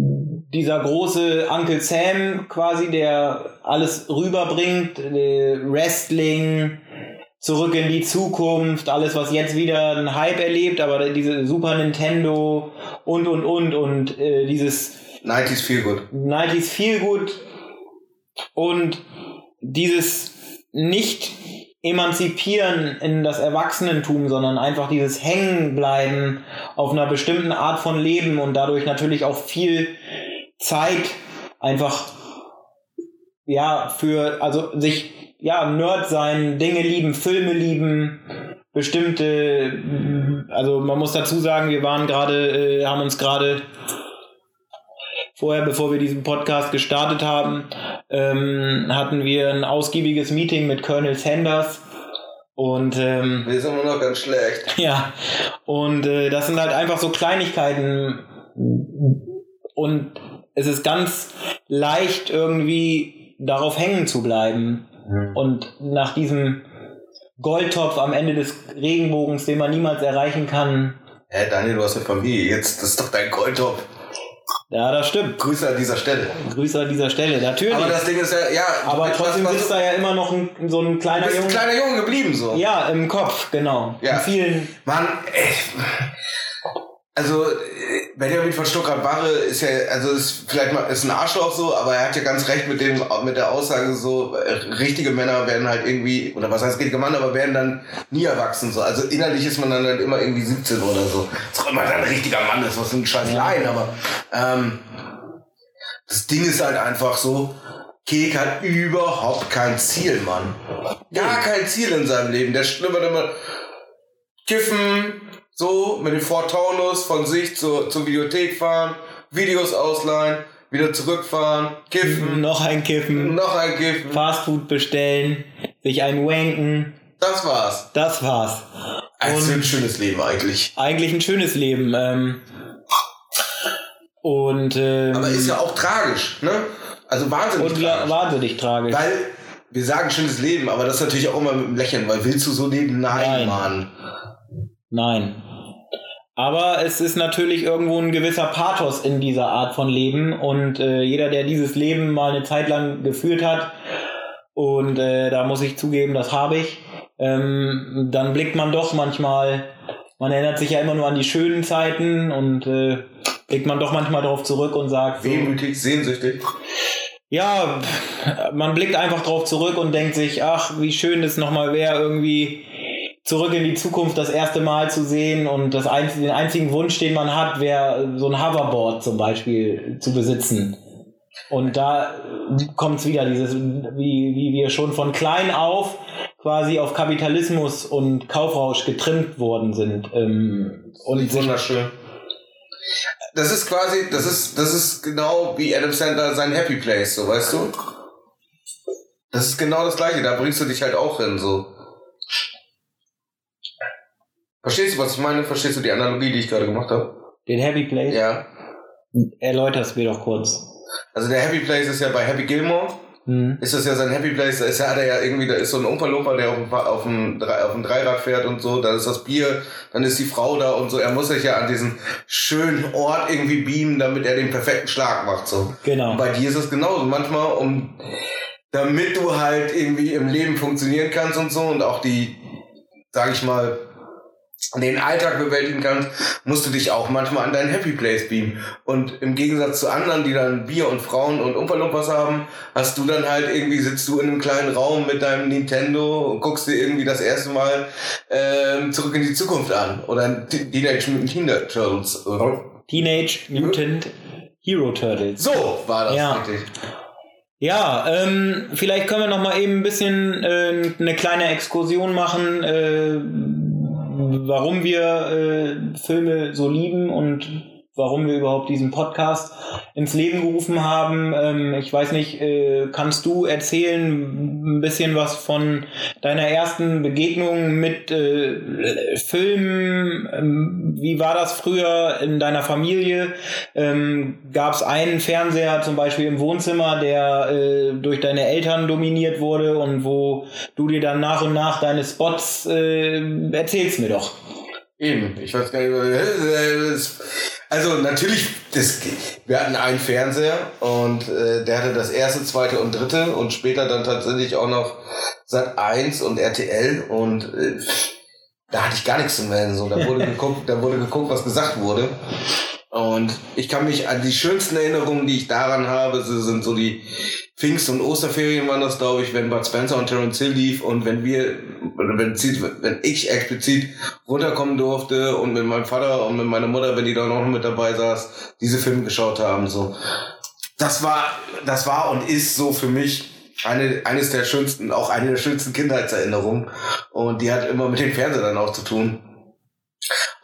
dieser 0.52 0.80
große 0.80 1.48
Uncle 1.50 1.80
Sam 1.80 2.46
quasi, 2.48 2.90
der 2.90 3.58
alles 3.62 4.08
rüberbringt, 4.08 4.98
äh, 4.98 5.58
Wrestling, 5.64 6.78
zurück 7.38 7.74
in 7.74 7.88
die 7.88 8.02
Zukunft, 8.02 8.88
alles 8.88 9.14
was 9.14 9.32
jetzt 9.32 9.54
wieder 9.54 9.96
ein 9.96 10.14
Hype 10.14 10.40
erlebt, 10.40 10.80
aber 10.80 11.10
diese 11.10 11.46
Super 11.46 11.76
Nintendo 11.76 12.72
und 13.04 13.26
und 13.28 13.44
und 13.44 13.74
und 13.74 14.18
äh, 14.18 14.46
dieses 14.46 14.96
90s 15.24 15.62
Feel 15.62 15.82
Good. 15.82 16.02
90s 16.12 16.68
Feel 16.70 17.00
Good 17.00 17.40
und 18.54 18.98
dieses 19.60 20.32
nicht 20.72 21.32
emanzipieren 21.82 22.96
in 23.00 23.22
das 23.22 23.38
Erwachsenentum, 23.38 24.28
sondern 24.28 24.58
einfach 24.58 24.88
dieses 24.88 25.22
Hängenbleiben 25.22 26.44
auf 26.74 26.90
einer 26.90 27.06
bestimmten 27.06 27.52
Art 27.52 27.78
von 27.78 28.00
Leben 28.00 28.38
und 28.38 28.54
dadurch 28.54 28.84
natürlich 28.84 29.24
auch 29.24 29.36
viel 29.36 29.88
Zeit 30.58 31.10
einfach 31.60 32.12
ja 33.44 33.88
für 33.88 34.42
also 34.42 34.78
sich 34.78 35.36
ja 35.38 35.70
Nerd 35.70 36.08
sein, 36.08 36.58
Dinge 36.58 36.82
lieben, 36.82 37.14
Filme 37.14 37.52
lieben, 37.52 38.56
bestimmte 38.72 39.72
also 40.50 40.80
man 40.80 40.98
muss 40.98 41.12
dazu 41.12 41.38
sagen, 41.38 41.70
wir 41.70 41.82
waren 41.82 42.06
gerade 42.06 42.80
äh, 42.80 42.86
haben 42.86 43.00
uns 43.00 43.18
gerade 43.18 43.62
vorher, 45.36 45.64
bevor 45.64 45.92
wir 45.92 45.98
diesen 45.98 46.22
Podcast 46.22 46.72
gestartet 46.72 47.22
haben, 47.22 47.68
ähm, 48.08 48.86
hatten 48.88 49.24
wir 49.24 49.50
ein 49.50 49.64
ausgiebiges 49.64 50.30
Meeting 50.30 50.66
mit 50.66 50.82
Colonel 50.82 51.14
Sanders. 51.14 51.82
Und 52.54 52.96
ähm, 52.98 53.44
Wir 53.46 53.60
sind 53.60 53.74
immer 53.74 53.92
noch 53.92 54.00
ganz 54.00 54.18
schlecht. 54.20 54.74
ja, 54.78 55.12
und 55.66 56.06
äh, 56.06 56.30
das 56.30 56.46
sind 56.46 56.58
halt 56.58 56.72
einfach 56.72 56.96
so 56.96 57.10
Kleinigkeiten. 57.10 58.20
Und 59.74 60.12
es 60.56 60.66
ist 60.66 60.82
ganz 60.82 61.28
leicht 61.68 62.30
irgendwie 62.30 63.36
darauf 63.38 63.78
hängen 63.78 64.06
zu 64.08 64.22
bleiben. 64.22 64.88
Und 65.36 65.72
nach 65.80 66.14
diesem 66.14 66.62
Goldtopf 67.40 67.96
am 67.98 68.12
Ende 68.12 68.34
des 68.34 68.54
Regenbogens, 68.74 69.44
den 69.46 69.58
man 69.58 69.70
niemals 69.70 70.02
erreichen 70.02 70.48
kann. 70.48 70.94
Hä, 71.28 71.46
Daniel, 71.48 71.76
du 71.76 71.82
hast 71.84 71.94
eine 71.96 72.04
Familie. 72.04 72.56
Jetzt, 72.56 72.82
das 72.82 72.90
ist 72.90 73.00
doch 73.00 73.10
dein 73.12 73.30
Goldtop. 73.30 73.80
Ja, 74.70 74.90
das 74.90 75.06
stimmt. 75.08 75.38
Grüße 75.38 75.68
an 75.68 75.76
dieser 75.76 75.96
Stelle. 75.96 76.26
Grüße 76.52 76.80
an 76.80 76.88
dieser 76.88 77.08
Stelle, 77.08 77.40
natürlich. 77.40 77.74
Aber 77.76 77.86
das 77.88 78.04
Ding 78.04 78.18
ist 78.18 78.32
ja, 78.32 78.50
ja. 78.52 78.64
Aber 78.86 79.02
was- 79.02 79.16
trotzdem 79.16 79.44
was- 79.44 79.52
sitzt 79.52 79.70
da 79.70 79.80
ja 79.80 79.92
immer 79.92 80.12
noch 80.14 80.32
ein, 80.32 80.48
so 80.66 80.80
ein 80.80 80.98
kleiner 80.98 81.26
bist 81.26 81.36
ein 81.38 81.42
Junge. 81.42 81.54
kleiner 81.54 81.76
Junge 81.76 81.96
geblieben, 82.00 82.34
so. 82.34 82.56
Ja, 82.56 82.88
im 82.88 83.06
Kopf, 83.06 83.50
genau. 83.52 83.94
Ja. 84.00 84.14
In 84.14 84.20
vielen. 84.20 84.68
Mann, 84.84 85.06
ey. 85.32 85.48
Also, 87.18 87.50
äh, 87.50 87.56
Benjamin 88.14 88.52
von 88.52 88.66
Stuttgart-Barre 88.66 89.30
ist 89.30 89.62
ja, 89.62 89.68
also 89.90 90.10
ist 90.10 90.44
vielleicht 90.48 90.74
mal, 90.74 90.82
ist 90.82 91.04
ein 91.04 91.10
Arschloch 91.10 91.50
so, 91.56 91.74
aber 91.74 91.96
er 91.96 92.08
hat 92.08 92.16
ja 92.16 92.22
ganz 92.22 92.46
recht 92.46 92.68
mit 92.68 92.78
dem, 92.78 93.02
mit 93.24 93.38
der 93.38 93.50
Aussage 93.52 93.94
so, 93.94 94.36
äh, 94.36 94.52
richtige 94.74 95.10
Männer 95.12 95.46
werden 95.46 95.66
halt 95.66 95.86
irgendwie, 95.86 96.34
oder 96.36 96.50
was 96.50 96.62
heißt 96.62 96.78
richtige 96.78 96.98
Mann, 96.98 97.14
aber 97.14 97.32
werden 97.32 97.54
dann 97.54 97.86
nie 98.10 98.24
erwachsen 98.24 98.70
so. 98.70 98.82
Also 98.82 99.04
innerlich 99.08 99.46
ist 99.46 99.58
man 99.58 99.70
dann 99.70 99.86
halt 99.86 100.02
immer 100.02 100.20
irgendwie 100.20 100.42
17 100.42 100.82
oder 100.82 101.06
so. 101.06 101.26
Was 101.54 101.64
auch 101.64 101.70
immer 101.70 101.84
dann 101.84 102.02
ein 102.02 102.08
richtiger 102.08 102.42
Mann 102.42 102.62
ist, 102.66 102.78
was 102.78 102.90
für 102.90 102.96
ein 102.96 103.06
scheiß 103.06 103.32
Laien, 103.32 103.66
aber, 103.66 103.88
ähm, 104.34 104.78
das 106.06 106.26
Ding 106.26 106.44
ist 106.44 106.62
halt 106.62 106.76
einfach 106.76 107.16
so, 107.16 107.54
Kek 108.04 108.36
hat 108.36 108.62
überhaupt 108.62 109.48
kein 109.50 109.78
Ziel, 109.78 110.20
Mann. 110.20 110.54
Gar 111.14 111.40
kein 111.40 111.66
Ziel 111.66 111.90
in 111.92 112.06
seinem 112.06 112.30
Leben. 112.30 112.52
Der 112.52 112.62
schlimmert 112.62 113.02
immer 113.02 113.30
kiffen, 114.46 115.20
so 115.58 115.98
mit 116.02 116.12
dem 116.12 116.20
Ford 116.20 116.50
Taunus 116.50 117.04
von 117.04 117.24
sich 117.26 117.56
zur, 117.56 117.88
zur 117.88 118.06
Videothek 118.06 118.58
fahren, 118.58 118.94
Videos 119.30 119.72
ausleihen, 119.72 120.44
wieder 120.70 120.92
zurückfahren, 120.92 121.70
kiffen, 121.90 122.42
Noch 122.42 122.60
ein 122.60 122.84
Kiffen, 122.84 123.34
noch 123.34 123.56
ein 123.56 123.76
Kiffen. 123.76 124.12
Fastfood 124.12 124.68
bestellen, 124.68 125.44
sich 125.82 126.02
ein 126.02 126.26
Wanken. 126.26 126.92
Das 127.18 127.44
war's. 127.46 127.88
Das 127.94 128.22
war's. 128.22 128.62
Also 129.18 129.52
ein 129.54 129.62
schönes 129.62 129.96
Leben 129.98 130.20
eigentlich. 130.20 130.74
Eigentlich 130.76 131.14
ein 131.14 131.22
schönes 131.22 131.54
Leben. 131.54 131.94
Ähm, 131.94 132.42
und 134.20 134.76
ähm, 134.76 135.16
Aber 135.16 135.28
ist 135.28 135.48
ja 135.48 135.56
auch 135.58 135.74
tragisch, 135.74 136.36
ne? 136.42 136.50
Also 137.08 137.30
wahnsinnig 137.30 137.70
und 137.72 137.82
tragisch. 137.82 138.10
wahnsinnig 138.10 138.56
tragisch. 138.58 138.94
Weil 138.94 139.12
wir 139.70 139.84
sagen 139.84 140.10
schönes 140.10 140.38
Leben, 140.38 140.68
aber 140.68 140.84
das 140.84 140.96
ist 140.96 141.00
natürlich 141.02 141.28
auch 141.28 141.40
immer 141.40 141.52
mit 141.54 141.66
dem 141.68 141.76
Lächeln, 141.76 142.06
weil 142.08 142.22
willst 142.24 142.46
du 142.46 142.50
so 142.52 142.66
leben? 142.66 143.00
Nein, 143.00 143.46
Nein. 143.46 143.46
Mann. 143.46 143.90
Nein. 144.90 145.42
Aber 146.38 146.84
es 146.84 147.00
ist 147.00 147.16
natürlich 147.16 147.64
irgendwo 147.64 147.98
ein 147.98 148.12
gewisser 148.12 148.44
Pathos 148.44 149.00
in 149.04 149.20
dieser 149.20 149.48
Art 149.48 149.74
von 149.74 149.88
Leben 149.88 150.38
und 150.38 150.78
äh, 150.78 151.00
jeder, 151.00 151.30
der 151.30 151.44
dieses 151.44 151.74
Leben 151.74 152.12
mal 152.12 152.32
eine 152.32 152.44
Zeit 152.44 152.68
lang 152.68 153.02
geführt 153.02 153.42
hat, 153.42 153.72
und 154.52 154.98
äh, 154.98 155.28
da 155.28 155.44
muss 155.44 155.60
ich 155.60 155.76
zugeben, 155.76 156.14
das 156.14 156.32
habe 156.32 156.56
ich, 156.56 156.78
ähm, 157.18 158.08
dann 158.10 158.32
blickt 158.32 158.54
man 158.54 158.72
doch 158.72 158.94
manchmal, 158.94 159.64
man 160.18 160.32
erinnert 160.32 160.58
sich 160.58 160.70
ja 160.70 160.80
immer 160.80 160.94
nur 160.94 161.06
an 161.06 161.14
die 161.14 161.24
schönen 161.24 161.62
Zeiten 161.62 162.30
und 162.30 162.66
äh, 162.66 162.98
blickt 163.48 163.66
man 163.66 163.80
doch 163.80 163.92
manchmal 163.92 164.22
darauf 164.22 164.44
zurück 164.44 164.74
und 164.74 164.88
sagt, 164.88 165.22
so, 165.22 165.30
Wehmütig, 165.30 165.80
sehnsüchtig. 165.80 166.42
ja, 167.28 167.80
man 168.54 168.74
blickt 168.74 168.94
einfach 168.94 169.22
drauf 169.22 169.44
zurück 169.44 169.76
und 169.76 169.92
denkt 169.92 170.14
sich, 170.14 170.42
ach, 170.42 170.80
wie 170.80 170.92
schön 170.92 171.22
es 171.22 171.36
nochmal 171.36 171.74
wäre, 171.74 171.98
irgendwie 171.98 172.64
zurück 173.26 173.52
in 173.52 173.64
die 173.64 173.74
Zukunft 173.74 174.16
das 174.16 174.30
erste 174.30 174.60
Mal 174.60 174.90
zu 174.90 175.04
sehen 175.04 175.46
und 175.46 175.74
das 175.74 175.86
einzige, 175.86 176.22
den 176.22 176.30
einzigen 176.30 176.72
Wunsch, 176.72 176.98
den 176.98 177.12
man 177.12 177.34
hat, 177.34 177.60
wäre 177.60 178.14
so 178.16 178.28
ein 178.28 178.40
Hoverboard 178.40 179.02
zum 179.02 179.16
Beispiel 179.18 179.98
zu 180.00 180.14
besitzen. 180.14 180.76
Und 181.50 181.76
da 181.76 182.14
kommt 182.76 183.00
es 183.00 183.06
wieder, 183.06 183.26
dieses, 183.26 183.54
wie, 183.54 184.32
wie 184.34 184.52
wir 184.54 184.70
schon 184.70 184.92
von 184.92 185.12
klein 185.12 185.50
auf 185.50 185.98
quasi 186.40 186.78
auf 186.78 186.94
Kapitalismus 186.94 187.84
und 187.84 188.28
Kaufrausch 188.28 188.86
getrimmt 188.86 189.38
worden 189.38 189.74
sind. 189.74 190.08
Ähm, 190.14 190.94
und 191.04 191.32
Wunderschön. 191.34 191.90
Das 193.34 193.52
ist 193.52 193.66
quasi, 193.66 194.08
das 194.10 194.24
ist, 194.24 194.56
das 194.56 194.72
ist 194.72 195.02
genau 195.02 195.54
wie 195.58 195.76
Adam 195.76 195.92
Sandler 195.92 196.34
sein 196.34 196.52
Happy 196.52 196.76
Place, 196.76 197.16
so, 197.16 197.26
weißt 197.26 197.52
du? 197.52 197.72
Das 199.32 199.48
ist 199.48 199.58
genau 199.58 199.84
das 199.84 199.96
Gleiche, 199.96 200.22
da 200.22 200.36
bringst 200.36 200.60
du 200.60 200.64
dich 200.64 200.82
halt 200.82 200.94
auch 200.94 201.18
hin, 201.18 201.38
so. 201.38 201.75
Verstehst 204.66 204.96
du, 204.96 205.02
was 205.02 205.12
ich 205.12 205.18
meine? 205.22 205.44
Verstehst 205.44 205.76
du 205.76 205.80
die 205.80 205.92
Analogie, 205.92 206.32
die 206.32 206.40
ich 206.40 206.48
gerade 206.48 206.66
gemacht 206.66 206.90
habe? 206.90 207.14
den 207.46 207.60
Happy 207.60 207.84
Place, 207.84 208.12
Ja. 208.12 208.44
erläuter 209.38 209.82
es 209.82 209.94
mir 209.94 210.10
doch 210.10 210.24
kurz. 210.24 210.60
Also 211.14 211.28
der 211.28 211.38
Happy 211.38 211.60
Place 211.60 211.86
ist 211.86 212.00
ja 212.00 212.08
bei 212.08 212.24
Happy 212.24 212.42
Gilmore, 212.42 212.88
Hm. 213.26 213.58
ist 213.60 213.72
das 213.72 213.86
ja 213.86 213.94
sein 213.94 214.10
Happy 214.10 214.30
Place, 214.30 214.58
da 214.58 214.64
ist 214.64 214.80
ja, 214.80 215.00
ja 215.00 215.20
irgendwie, 215.20 215.46
da 215.46 215.54
ist 215.54 215.70
so 215.70 215.78
ein 215.78 215.84
Umperlumper, 215.84 216.36
der 216.36 216.48
auf 216.50 216.56
dem, 216.56 216.74
auf, 216.74 217.02
dem, 217.04 217.40
auf 217.42 217.72
dem 217.74 217.84
Dreirad 217.84 218.18
fährt 218.18 218.44
und 218.46 218.60
so, 218.60 218.82
da 218.82 218.96
ist 218.96 219.06
das 219.06 219.22
Bier, 219.22 219.62
dann 219.92 220.02
ist 220.02 220.18
die 220.18 220.24
Frau 220.24 220.58
da 220.58 220.72
und 220.72 220.90
so, 220.90 220.98
er 220.98 221.12
muss 221.12 221.28
sich 221.28 221.44
ja 221.44 221.58
an 221.58 221.68
diesen 221.68 222.00
schönen 222.26 222.92
Ort 222.92 223.30
irgendwie 223.30 223.62
beamen, 223.62 224.00
damit 224.00 224.26
er 224.26 224.34
den 224.34 224.50
perfekten 224.50 224.88
Schlag 224.88 225.24
macht, 225.26 225.46
so. 225.46 225.72
Genau. 225.84 226.10
Und 226.12 226.16
bei 226.16 226.30
dir 226.30 226.48
ist 226.48 226.56
es 226.56 226.68
genauso, 226.68 227.04
manchmal, 227.04 227.52
um, 227.52 227.94
damit 228.72 229.16
du 229.16 229.38
halt 229.40 229.72
irgendwie 229.76 230.14
im 230.14 230.26
Leben 230.26 230.56
funktionieren 230.56 231.10
kannst 231.12 231.38
und 231.38 231.52
so 231.52 231.60
und 231.62 231.80
auch 231.82 232.00
die, 232.00 232.34
sag 233.12 233.30
ich 233.32 233.44
mal, 233.44 233.78
den 234.76 234.98
Alltag 234.98 235.38
bewältigen 235.38 235.80
kannst, 235.80 236.08
musst 236.44 236.66
du 236.66 236.70
dich 236.70 236.90
auch 236.90 237.08
manchmal 237.08 237.44
an 237.44 237.52
deinen 237.52 237.70
Happy 237.70 237.92
Place 237.92 238.28
beamen. 238.28 238.58
Und 238.84 239.20
im 239.22 239.34
Gegensatz 239.34 239.80
zu 239.80 239.88
anderen, 239.88 240.24
die 240.24 240.32
dann 240.32 240.66
Bier 240.66 240.88
und 240.88 241.00
Frauen 241.00 241.40
und 241.40 241.56
Umperlumpers 241.56 242.08
haben, 242.08 242.46
hast 242.74 242.98
du 242.98 243.04
dann 243.04 243.28
halt 243.28 243.48
irgendwie, 243.54 243.78
sitzt 243.78 244.08
du 244.08 244.20
in 244.20 244.28
einem 244.28 244.40
kleinen 244.40 244.74
Raum 244.74 245.06
mit 245.06 245.22
deinem 245.22 245.48
Nintendo 245.48 246.30
und 246.32 246.40
guckst 246.40 246.66
dir 246.66 246.74
irgendwie 246.74 247.04
das 247.04 247.20
erste 247.20 247.50
Mal 247.50 247.86
ähm, 248.30 248.92
zurück 248.92 249.14
in 249.14 249.22
die 249.22 249.34
Zukunft 249.34 249.72
an. 249.72 250.02
Oder 250.06 250.46
Teenage 250.48 251.10
Mutant 251.10 251.34
Ninja 251.36 251.60
Turtles. 251.60 252.26
Teenage 252.88 253.40
Mutant 253.50 254.08
Hero 254.60 254.90
Turtles. 254.92 255.42
So 255.42 255.82
war 255.86 256.06
das 256.06 256.16
Ja. 256.16 256.32
richtig. 256.34 256.60
Ja, 257.58 258.06
ähm, 258.06 258.68
vielleicht 258.74 259.06
können 259.06 259.22
wir 259.22 259.28
noch 259.28 259.40
mal 259.40 259.58
eben 259.58 259.78
ein 259.78 259.82
bisschen 259.82 260.44
äh, 260.44 260.92
eine 260.98 261.16
kleine 261.16 261.48
Exkursion 261.48 262.12
machen, 262.12 262.62
äh, 262.62 263.14
warum 264.18 264.82
wir 264.84 265.02
äh, 265.92 265.98
Filme 265.98 266.54
so 266.54 266.68
lieben 266.68 267.10
und 267.10 267.48
warum 267.96 268.26
wir 268.26 268.34
überhaupt 268.36 268.68
diesen 268.68 268.90
Podcast 268.90 269.52
ins 269.94 270.12
Leben 270.12 270.42
gerufen 270.42 270.84
haben. 270.84 271.34
Ähm, 271.34 271.74
ich 271.74 271.90
weiß 271.92 272.12
nicht, 272.12 272.40
äh, 272.40 272.88
kannst 272.92 273.24
du 273.24 273.46
erzählen 273.46 274.76
ein 274.76 274.80
bisschen 274.82 275.14
was 275.16 275.34
von 275.34 275.84
deiner 276.20 276.46
ersten 276.46 277.02
Begegnung 277.02 277.72
mit 277.76 278.10
äh, 278.10 279.16
Filmen? 279.16 280.28
Ähm, 280.32 280.94
wie 280.98 281.18
war 281.18 281.34
das 281.34 281.52
früher 281.54 282.18
in 282.22 282.38
deiner 282.38 282.62
Familie? 282.62 283.32
Ähm, 283.74 284.38
Gab 284.52 284.74
es 284.74 284.82
einen 284.82 285.20
Fernseher 285.20 285.80
zum 285.82 285.96
Beispiel 285.96 286.26
im 286.26 286.38
Wohnzimmer, 286.38 287.00
der 287.00 287.48
äh, 287.50 287.92
durch 287.94 288.20
deine 288.20 288.46
Eltern 288.46 288.86
dominiert 288.88 289.40
wurde 289.40 289.78
und 289.78 290.04
wo 290.04 290.46
du 290.74 290.88
dir 290.88 291.00
dann 291.00 291.20
nach 291.20 291.42
und 291.42 291.54
nach 291.54 291.80
deine 291.80 292.04
Spots 292.04 292.66
äh, 292.66 293.22
erzählst 293.52 294.00
mir 294.00 294.10
doch. 294.10 294.32
Eben, 294.98 295.34
ich 295.42 295.52
weiß 295.52 295.72
gar 295.72 295.80
nicht, 295.80 295.92
was- 295.92 297.55
also 297.76 297.94
natürlich, 297.96 298.48
das, 298.72 299.00
wir 299.44 299.60
hatten 299.60 299.76
einen 299.76 299.98
Fernseher 299.98 300.58
und 300.80 301.28
äh, 301.28 301.64
der 301.64 301.78
hatte 301.78 301.92
das 301.92 302.10
erste, 302.10 302.42
zweite 302.44 302.80
und 302.80 302.92
dritte 302.92 303.36
und 303.36 303.52
später 303.52 303.86
dann 303.86 304.02
tatsächlich 304.02 304.56
auch 304.56 304.68
noch 304.68 304.96
Sat 305.44 305.78
1 305.78 306.22
und 306.22 306.38
RTL 306.38 307.04
und 307.08 307.44
äh, 307.54 307.78
da 308.70 308.86
hatte 308.86 308.96
ich 308.96 309.04
gar 309.04 309.18
nichts 309.18 309.36
zu 309.36 309.42
melden. 309.42 309.76
So, 309.76 309.88
da 309.88 310.06
wurde 310.06 310.26
geguckt, 310.32 310.68
da 310.68 310.80
wurde 310.80 310.98
geguckt, 310.98 311.28
was 311.28 311.44
gesagt 311.44 311.78
wurde. 311.80 312.08
Und 312.96 313.34
ich 313.56 313.68
kann 313.68 313.84
mich 313.84 314.08
an 314.08 314.22
die 314.22 314.32
schönsten 314.32 314.76
Erinnerungen, 314.76 315.26
die 315.26 315.36
ich 315.36 315.48
daran 315.48 315.86
habe, 315.86 316.22
sind 316.22 316.64
so 316.64 316.74
die 316.74 317.02
Pfingst- 317.54 317.90
und 317.90 318.00
Osterferien 318.00 318.66
waren 318.68 318.80
das, 318.80 318.96
glaube 318.96 319.22
ich, 319.22 319.34
wenn 319.34 319.50
Bud 319.50 319.66
Spencer 319.66 319.98
und 319.98 320.06
Terence 320.06 320.38
Hill 320.38 320.52
lief 320.52 320.80
und 320.82 321.04
wenn 321.04 321.22
wir, 321.22 321.58
wenn, 321.98 322.18
wenn 322.18 322.98
ich 323.02 323.30
explizit 323.30 323.90
runterkommen 324.26 324.78
durfte 324.78 325.36
und 325.36 325.52
mit 325.52 325.66
meinem 325.66 325.84
Vater 325.84 326.26
und 326.26 326.38
mit 326.38 326.46
meiner 326.46 326.68
Mutter, 326.68 326.96
wenn 326.96 327.04
die 327.04 327.12
da 327.12 327.26
noch 327.26 327.44
mit 327.44 327.64
dabei 327.64 327.92
saß, 327.92 328.54
diese 328.62 328.78
Filme 328.78 329.04
geschaut 329.04 329.40
haben, 329.40 329.68
so. 329.68 329.94
Das 330.78 331.02
war, 331.02 331.26
das 331.66 331.86
war 331.86 332.10
und 332.12 332.26
ist 332.30 332.56
so 332.56 332.72
für 332.72 332.86
mich 332.86 333.30
eine, 333.64 334.06
eines 334.06 334.30
der 334.30 334.44
schönsten, 334.44 334.90
auch 334.90 335.10
eine 335.10 335.32
der 335.32 335.36
schönsten 335.36 335.74
Kindheitserinnerungen. 335.74 336.70
Und 337.10 337.42
die 337.42 337.52
hat 337.52 337.68
immer 337.68 337.90
mit 337.90 338.00
dem 338.00 338.14
Fernseher 338.14 338.40
dann 338.40 338.56
auch 338.56 338.72
zu 338.72 338.82
tun. 338.82 339.18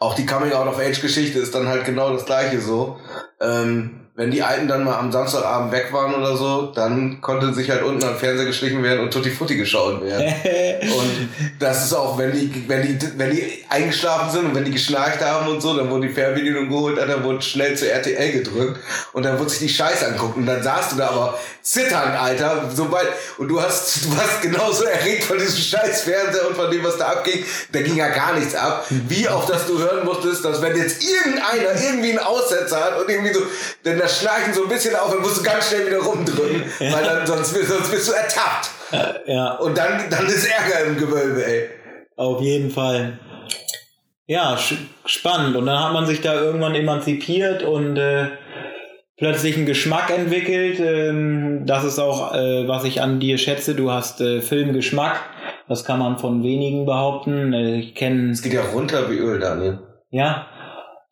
Auch 0.03 0.15
die 0.15 0.25
Coming-out-of-Age-Geschichte 0.25 1.39
ist 1.39 1.55
dann 1.55 1.69
halt 1.69 1.85
genau 1.85 2.11
das 2.11 2.25
gleiche 2.25 2.59
so. 2.59 2.97
Ähm, 3.39 4.01
wenn 4.15 4.31
die 4.31 4.43
Alten 4.43 4.67
dann 4.67 4.83
mal 4.83 4.99
am 4.99 5.13
Samstagabend 5.13 5.71
weg 5.71 5.93
waren 5.93 6.13
oder 6.13 6.35
so, 6.35 6.73
dann 6.73 7.21
konnte 7.21 7.53
sich 7.53 7.69
halt 7.71 7.83
unten 7.83 8.03
am 8.03 8.17
Fernseher 8.17 8.45
geschlichen 8.45 8.83
werden 8.83 8.99
und 8.99 9.13
Tutti 9.13 9.31
Frutti 9.31 9.55
geschaut 9.55 10.03
werden. 10.03 10.25
Und 10.93 11.29
das 11.57 11.85
ist 11.85 11.93
auch, 11.93 12.17
wenn 12.17 12.33
die, 12.33 12.65
wenn 12.67 12.81
die, 12.81 12.99
wenn 13.17 13.31
die 13.31 13.63
eingeschlafen 13.69 14.29
sind 14.29 14.45
und 14.47 14.55
wenn 14.55 14.65
die 14.65 14.71
geschnarcht 14.71 15.21
haben 15.21 15.47
und 15.47 15.61
so, 15.61 15.75
dann 15.75 15.89
wurde 15.89 16.07
die 16.07 16.13
Fernbedienung 16.13 16.67
geholt, 16.67 16.97
dann 16.97 17.23
wurde 17.23 17.41
schnell 17.41 17.75
zu 17.77 17.89
RTL 17.89 18.31
gedrückt 18.33 18.81
und 19.13 19.23
dann 19.23 19.39
wurde 19.39 19.49
sich 19.49 19.59
die 19.59 19.69
Scheiße 19.69 20.05
angucken 20.05 20.41
und 20.41 20.45
dann 20.45 20.61
saßt 20.61 20.91
du 20.91 20.97
da 20.97 21.07
aber 21.07 21.39
zitternd, 21.63 22.19
Alter, 22.19 22.69
sobald, 22.75 23.07
und 23.37 23.47
du 23.47 23.61
hast, 23.61 24.03
du 24.05 24.17
warst 24.17 24.41
genauso 24.41 24.83
erregt 24.83 25.23
von 25.23 25.37
diesem 25.39 25.57
scheiß 25.59 26.01
Fernseher 26.03 26.47
und 26.49 26.55
von 26.57 26.69
dem, 26.69 26.83
was 26.83 26.97
da 26.97 27.07
abging, 27.07 27.43
da 27.71 27.81
ging 27.81 27.95
ja 27.95 28.09
gar 28.09 28.33
nichts 28.37 28.53
ab, 28.53 28.85
wie 28.89 29.27
auch, 29.29 29.45
dass 29.45 29.65
du 29.65 29.79
hören 29.79 30.05
musstest, 30.05 30.43
dass 30.43 30.61
wenn 30.61 30.75
jetzt 30.75 31.01
irgendeiner 31.01 31.81
irgendwie 31.81 32.09
einen 32.11 32.19
Aussetzer 32.19 32.83
hat 32.83 32.99
und 32.99 33.09
irgendwie 33.09 33.33
so, 33.33 33.41
denn 33.85 33.97
das 33.97 34.19
Schnarchen 34.19 34.53
so 34.53 34.63
ein 34.63 34.69
bisschen 34.69 34.93
auf, 34.95 35.09
dann 35.11 35.21
musst 35.21 35.37
du 35.37 35.43
ganz 35.43 35.69
schnell 35.69 35.87
wieder 35.87 35.99
rumdrücken, 35.99 36.63
weil 36.79 37.03
dann, 37.03 37.25
sonst, 37.25 37.53
wirst- 37.55 37.69
sonst 37.69 37.89
bist 37.91 38.09
du 38.09 38.11
ertappt. 38.11 38.69
ja. 39.27 39.53
Und 39.53 39.77
dann, 39.77 40.09
dann 40.09 40.27
ist 40.27 40.45
Ärger 40.45 40.81
im 40.85 40.97
Gewölbe, 40.97 41.45
ey. 41.45 41.69
Auf 42.17 42.41
jeden 42.41 42.69
Fall. 42.71 43.19
Ja, 44.27 44.57
spannend. 45.05 45.55
Und 45.55 45.65
dann 45.65 45.83
hat 45.83 45.93
man 45.93 46.05
sich 46.05 46.21
da 46.21 46.33
irgendwann 46.35 46.75
emanzipiert 46.75 47.63
und 47.63 47.97
äh, 47.97 48.27
plötzlich 49.23 49.55
einen 49.55 49.65
Geschmack 49.65 50.09
entwickelt. 50.09 50.81
Ähm, 50.81 51.61
das 51.65 51.85
ist 51.85 51.97
auch, 51.97 52.33
äh, 52.33 52.67
was 52.67 52.83
ich 52.83 53.01
an 53.01 53.21
dir 53.21 53.37
schätze. 53.37 53.73
Du 53.73 53.89
hast 53.89 54.19
äh, 54.19 54.41
Filmgeschmack. 54.41 55.17
Das 55.69 55.85
kann 55.85 55.99
man 55.99 56.17
von 56.17 56.43
wenigen 56.43 56.85
behaupten. 56.85 57.53
Äh, 57.53 57.79
ich 57.79 57.95
kenne, 57.95 58.31
Es 58.31 58.41
geht 58.41 58.51
ja 58.51 58.63
runter 58.73 59.09
wie 59.09 59.15
Öl, 59.15 59.39
Daniel. 59.39 59.79
ja, 60.11 60.45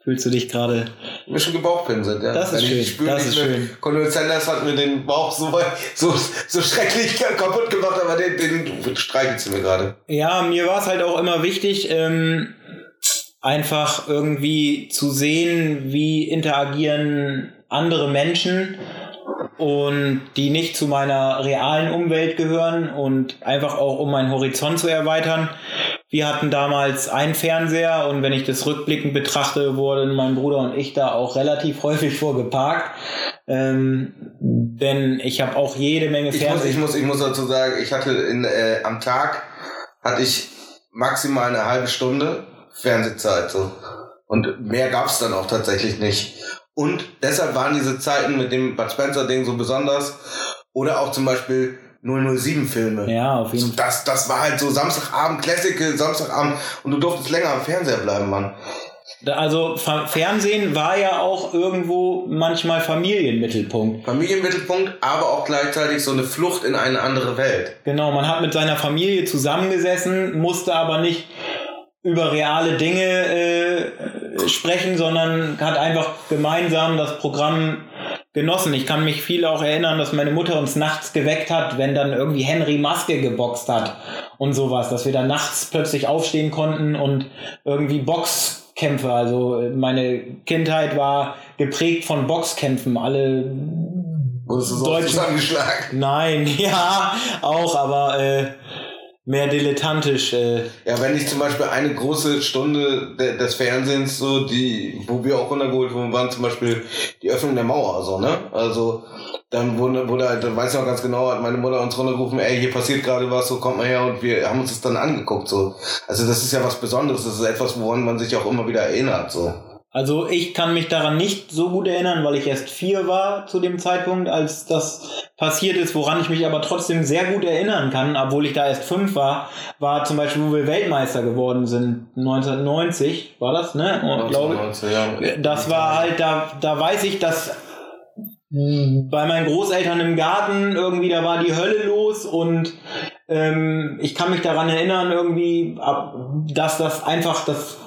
fühlst 0.04 0.26
du 0.26 0.30
dich 0.30 0.50
gerade. 0.50 0.88
Mir 1.26 1.40
schon 1.40 1.54
gebauchpinselt, 1.54 2.22
ja. 2.22 2.34
Das 2.34 2.52
ist 2.52 2.70
Wenn 2.70 2.84
schön, 2.84 3.08
das 3.08 3.26
ist 3.28 3.38
schön. 3.38 3.70
Colonel 3.80 4.12
Sanders 4.12 4.46
hat 4.46 4.66
mir 4.66 4.76
den 4.76 5.06
Bauch 5.06 5.32
so, 5.32 5.54
weit, 5.54 5.68
so, 5.96 6.14
so 6.50 6.62
schrecklich 6.62 7.16
kaputt 7.38 7.70
gemacht, 7.70 8.02
aber 8.04 8.18
den, 8.18 8.36
den 8.84 8.96
streichelst 8.98 9.48
du 9.48 9.52
mir 9.52 9.62
gerade. 9.62 9.96
Ja, 10.08 10.42
mir 10.42 10.68
war 10.68 10.82
es 10.82 10.88
halt 10.88 11.02
auch 11.02 11.18
immer 11.18 11.44
wichtig, 11.44 11.90
ähm, 11.90 12.56
einfach 13.40 14.10
irgendwie 14.10 14.90
zu 14.90 15.12
sehen, 15.12 15.94
wie 15.94 16.28
interagieren 16.30 17.54
andere 17.72 18.10
Menschen 18.10 18.78
und 19.58 20.22
die 20.36 20.50
nicht 20.50 20.76
zu 20.76 20.88
meiner 20.88 21.44
realen 21.44 21.94
Umwelt 21.94 22.36
gehören 22.38 22.90
und 22.90 23.36
einfach 23.42 23.78
auch 23.78 24.00
um 24.00 24.12
meinen 24.12 24.32
Horizont 24.32 24.80
zu 24.80 24.88
erweitern. 24.88 25.50
Wir 26.10 26.28
hatten 26.28 26.52
damals 26.52 27.08
einen 27.08 27.36
Fernseher 27.36 28.08
und 28.10 28.22
wenn 28.22 28.34
ich 28.34 28.44
das 28.44 28.66
rückblickend 28.66 29.14
betrachte, 29.14 29.78
wurden 29.78 30.14
mein 30.16 30.36
Bruder 30.36 30.58
und 30.58 30.78
ich 30.78 30.94
da 30.94 31.14
auch 31.14 31.36
relativ 31.36 31.84
häufig 31.84 32.18
vorgeparkt. 32.20 32.92
Ähm, 33.48 34.14
denn 34.40 35.20
ich 35.24 35.42
habe 35.42 35.56
auch 35.56 35.76
jede 35.76 36.10
Menge 36.10 36.30
Ich 36.30 36.36
muss, 36.36 36.44
Fernseher. 36.44 36.72
ich, 36.72 36.78
muss, 36.78 36.96
ich 36.96 37.04
muss 37.04 37.20
dazu 37.20 37.46
sagen, 37.46 37.76
ich 37.82 37.94
hatte 37.94 38.12
in, 38.12 38.44
äh, 38.44 38.82
am 38.84 39.00
Tag 39.00 39.44
hatte 40.02 40.22
ich 40.22 40.50
maximal 40.92 41.50
eine 41.50 41.66
halbe 41.66 41.88
Stunde 41.88 42.48
Fernsehzeit. 42.74 43.52
So. 43.52 43.72
Und 44.28 44.66
mehr 44.66 44.90
gab's 44.90 45.20
dann 45.20 45.34
auch 45.34 45.46
tatsächlich 45.46 46.00
nicht. 46.00 46.36
Und 46.74 47.04
deshalb 47.22 47.54
waren 47.56 47.74
diese 47.74 48.00
Zeiten 48.00 48.38
mit 48.38 48.52
dem 48.52 48.76
Bud 48.76 48.92
Spencer-Ding 48.92 49.46
so 49.46 49.58
besonders. 49.58 50.16
Oder 50.74 51.02
auch 51.02 51.12
zum 51.12 51.26
Beispiel 51.26 51.78
007-Filme. 52.04 53.14
Ja, 53.14 53.40
auf 53.40 53.54
jeden 53.54 53.68
So, 53.68 53.74
das, 53.76 54.04
das 54.04 54.28
war 54.30 54.42
halt 54.42 54.60
so 54.60 54.70
Samstagabend, 54.70 55.42
Classical, 55.42 55.98
Samstagabend 55.98 56.56
und 56.84 56.92
du 56.92 56.98
durftest 56.98 57.30
länger 57.30 57.50
am 57.50 57.62
Fernseher 57.62 57.98
bleiben, 57.98 58.30
Mann. 58.30 58.54
Also 59.26 59.78
Fernsehen 59.78 60.74
war 60.74 60.98
ja 60.98 61.20
auch 61.20 61.54
irgendwo 61.54 62.26
manchmal 62.28 62.82
Familienmittelpunkt. 62.82 64.06
Familienmittelpunkt, 64.06 64.94
aber 65.02 65.30
auch 65.30 65.46
gleichzeitig 65.46 66.04
so 66.04 66.12
eine 66.12 66.24
Flucht 66.24 66.64
in 66.64 66.74
eine 66.74 67.02
andere 67.02 67.38
Welt. 67.38 67.76
Genau, 67.84 68.12
man 68.12 68.28
hat 68.28 68.42
mit 68.42 68.52
seiner 68.52 68.78
Familie 68.78 69.26
zusammengesessen, 69.26 70.40
musste 70.40 70.74
aber 70.74 71.02
nicht 71.02 71.28
über 72.04 72.32
reale 72.32 72.78
Dinge 72.78 73.04
äh, 73.04 74.48
sprechen, 74.50 74.98
sondern 74.98 75.60
hat 75.60 75.78
einfach 75.78 76.10
gemeinsam 76.30 76.98
das 76.98 77.20
Programm 77.20 77.78
genossen. 78.34 78.74
Ich 78.74 78.88
kann 78.88 79.04
mich 79.04 79.22
viel 79.22 79.46
auch 79.46 79.62
erinnern, 79.62 80.00
dass 80.00 80.14
meine 80.14 80.32
Mutter 80.32 80.58
uns 80.58 80.76
nachts 80.76 81.14
geweckt 81.14 81.52
hat, 81.52 81.78
wenn 81.78 81.94
dann 81.94 82.14
irgendwie 82.14 82.42
Henry 82.42 82.78
Maske 82.78 83.22
geboxt 83.22 83.70
hat 83.70 83.98
und 84.38 84.54
sowas, 84.54 84.90
dass 84.90 85.06
wir 85.06 85.14
dann 85.14 85.28
nachts 85.28 85.68
plötzlich 85.70 86.08
aufstehen 86.08 86.50
konnten 86.50 86.96
und 86.96 87.26
irgendwie 87.66 88.00
Boxkämpfe, 88.00 89.12
also 89.12 89.70
meine 89.76 90.22
Kindheit 90.46 90.98
war 90.98 91.36
geprägt 91.58 92.06
von 92.06 92.26
Boxkämpfen, 92.26 92.98
alle 92.98 93.52
Wurdest 94.46 94.72
du 94.72 94.76
so 94.76 94.86
Deutschen- 94.86 95.10
zusammengeschlagen? 95.10 96.00
Nein, 96.00 96.48
ja, 96.58 97.14
auch, 97.42 97.76
aber 97.76 98.20
äh, 98.20 98.46
mehr 99.26 99.48
dilettantisch. 99.48 100.34
Äh, 100.34 100.64
Ja, 100.86 101.00
wenn 101.00 101.16
ich 101.16 101.28
zum 101.28 101.40
Beispiel 101.40 101.66
eine 101.66 101.94
große 101.94 102.42
Stunde 102.42 103.16
de 103.18 103.38
des 103.38 103.56
Fernsehens, 103.56 104.18
so 104.18 104.46
die, 104.48 105.02
wo 105.08 105.24
wir 105.24 105.38
auch 105.38 105.50
runtergeholt 105.50 105.94
wurden, 105.94 106.12
waren 106.14 106.32
zum 106.32 106.42
Beispiel 106.44 106.84
die 107.22 107.30
Öffnung 107.32 107.56
der 107.56 107.64
Mauer, 107.64 108.04
so, 108.04 108.20
ne? 108.20 108.38
Also, 108.52 109.04
dann 109.50 109.78
wurde, 109.78 110.08
wurde 110.08 110.28
halt, 110.30 110.44
dann 110.44 110.56
weiß 110.56 110.74
ich 110.74 110.80
noch 110.80 110.86
ganz 110.86 111.02
genau, 111.02 111.30
hat 111.32 111.42
meine 111.42 111.58
Mutter 111.58 111.82
uns 111.82 111.98
runtergerufen, 111.98 112.40
ey, 112.40 112.60
hier 112.60 112.72
passiert 112.72 113.04
gerade 113.04 113.30
was, 113.30 113.48
so 113.48 113.60
kommt 113.60 113.78
mal 113.78 113.86
her 113.88 114.04
und 114.04 114.22
wir 114.24 114.48
haben 114.50 114.60
uns 114.62 114.70
das 114.72 114.82
dann 114.82 114.98
angeguckt, 114.98 115.48
so. 115.48 115.76
Also, 116.08 116.26
das 116.28 116.44
ist 116.44 116.52
ja 116.54 116.64
was 116.64 116.76
Besonderes, 116.76 117.26
das 117.26 117.36
ist 117.40 117.46
etwas, 117.46 117.80
woran 117.80 118.04
man 118.04 118.18
sich 118.18 118.36
auch 118.36 118.46
immer 118.46 118.68
wieder 118.68 118.82
erinnert, 118.82 119.32
so. 119.32 119.54
Also 119.94 120.30
ich 120.30 120.54
kann 120.54 120.74
mich 120.74 120.88
daran 120.88 121.18
nicht 121.18 121.52
so 121.52 121.70
gut 121.70 121.86
erinnern, 121.86 122.24
weil 122.24 122.36
ich 122.36 122.48
erst 122.48 122.70
vier 122.70 123.08
war 123.10 123.46
zu 123.48 123.60
dem 123.60 123.78
Zeitpunkt, 123.78 124.30
als 124.30 124.66
das 124.66 125.30
passiert 125.36 125.76
ist, 125.76 125.94
woran 125.96 126.22
ich 126.22 126.30
mich 126.30 126.46
aber 126.46 126.62
trotzdem 126.62 127.04
sehr 127.04 127.26
gut 127.26 127.44
erinnern 127.44 127.90
kann, 127.90 128.16
obwohl 128.16 128.46
ich 128.46 128.54
da 128.54 128.68
erst 128.68 128.86
fünf 128.86 129.16
war, 129.16 129.50
war 129.80 130.06
zum 130.06 130.16
Beispiel, 130.16 130.44
wo 130.44 130.54
wir 130.54 130.66
Weltmeister 130.66 131.24
geworden 131.24 131.68
sind, 131.68 132.08
1990 132.16 133.36
war 133.40 133.52
das, 133.52 133.76
ne? 133.76 134.02
Und, 134.02 134.30
glaube, 134.30 134.56
19, 134.56 134.92
ja. 134.92 135.08
das 135.38 135.70
war 135.70 135.98
halt, 135.98 136.20
da, 136.22 136.54
da 136.62 136.80
weiß 136.80 137.04
ich, 137.04 137.20
dass 137.20 137.52
bei 138.50 139.26
meinen 139.26 139.48
Großeltern 139.48 140.00
im 140.00 140.16
Garten 140.16 140.76
irgendwie, 140.76 141.10
da 141.10 141.24
war 141.24 141.44
die 141.44 141.56
Hölle 141.56 141.84
los 141.86 142.26
und 142.26 142.74
ähm, 143.30 143.98
ich 144.02 144.14
kann 144.14 144.30
mich 144.30 144.42
daran 144.42 144.68
erinnern 144.68 145.12
irgendwie, 145.12 145.78
dass 146.54 146.78
das 146.78 147.04
einfach 147.04 147.46
das 147.46 147.78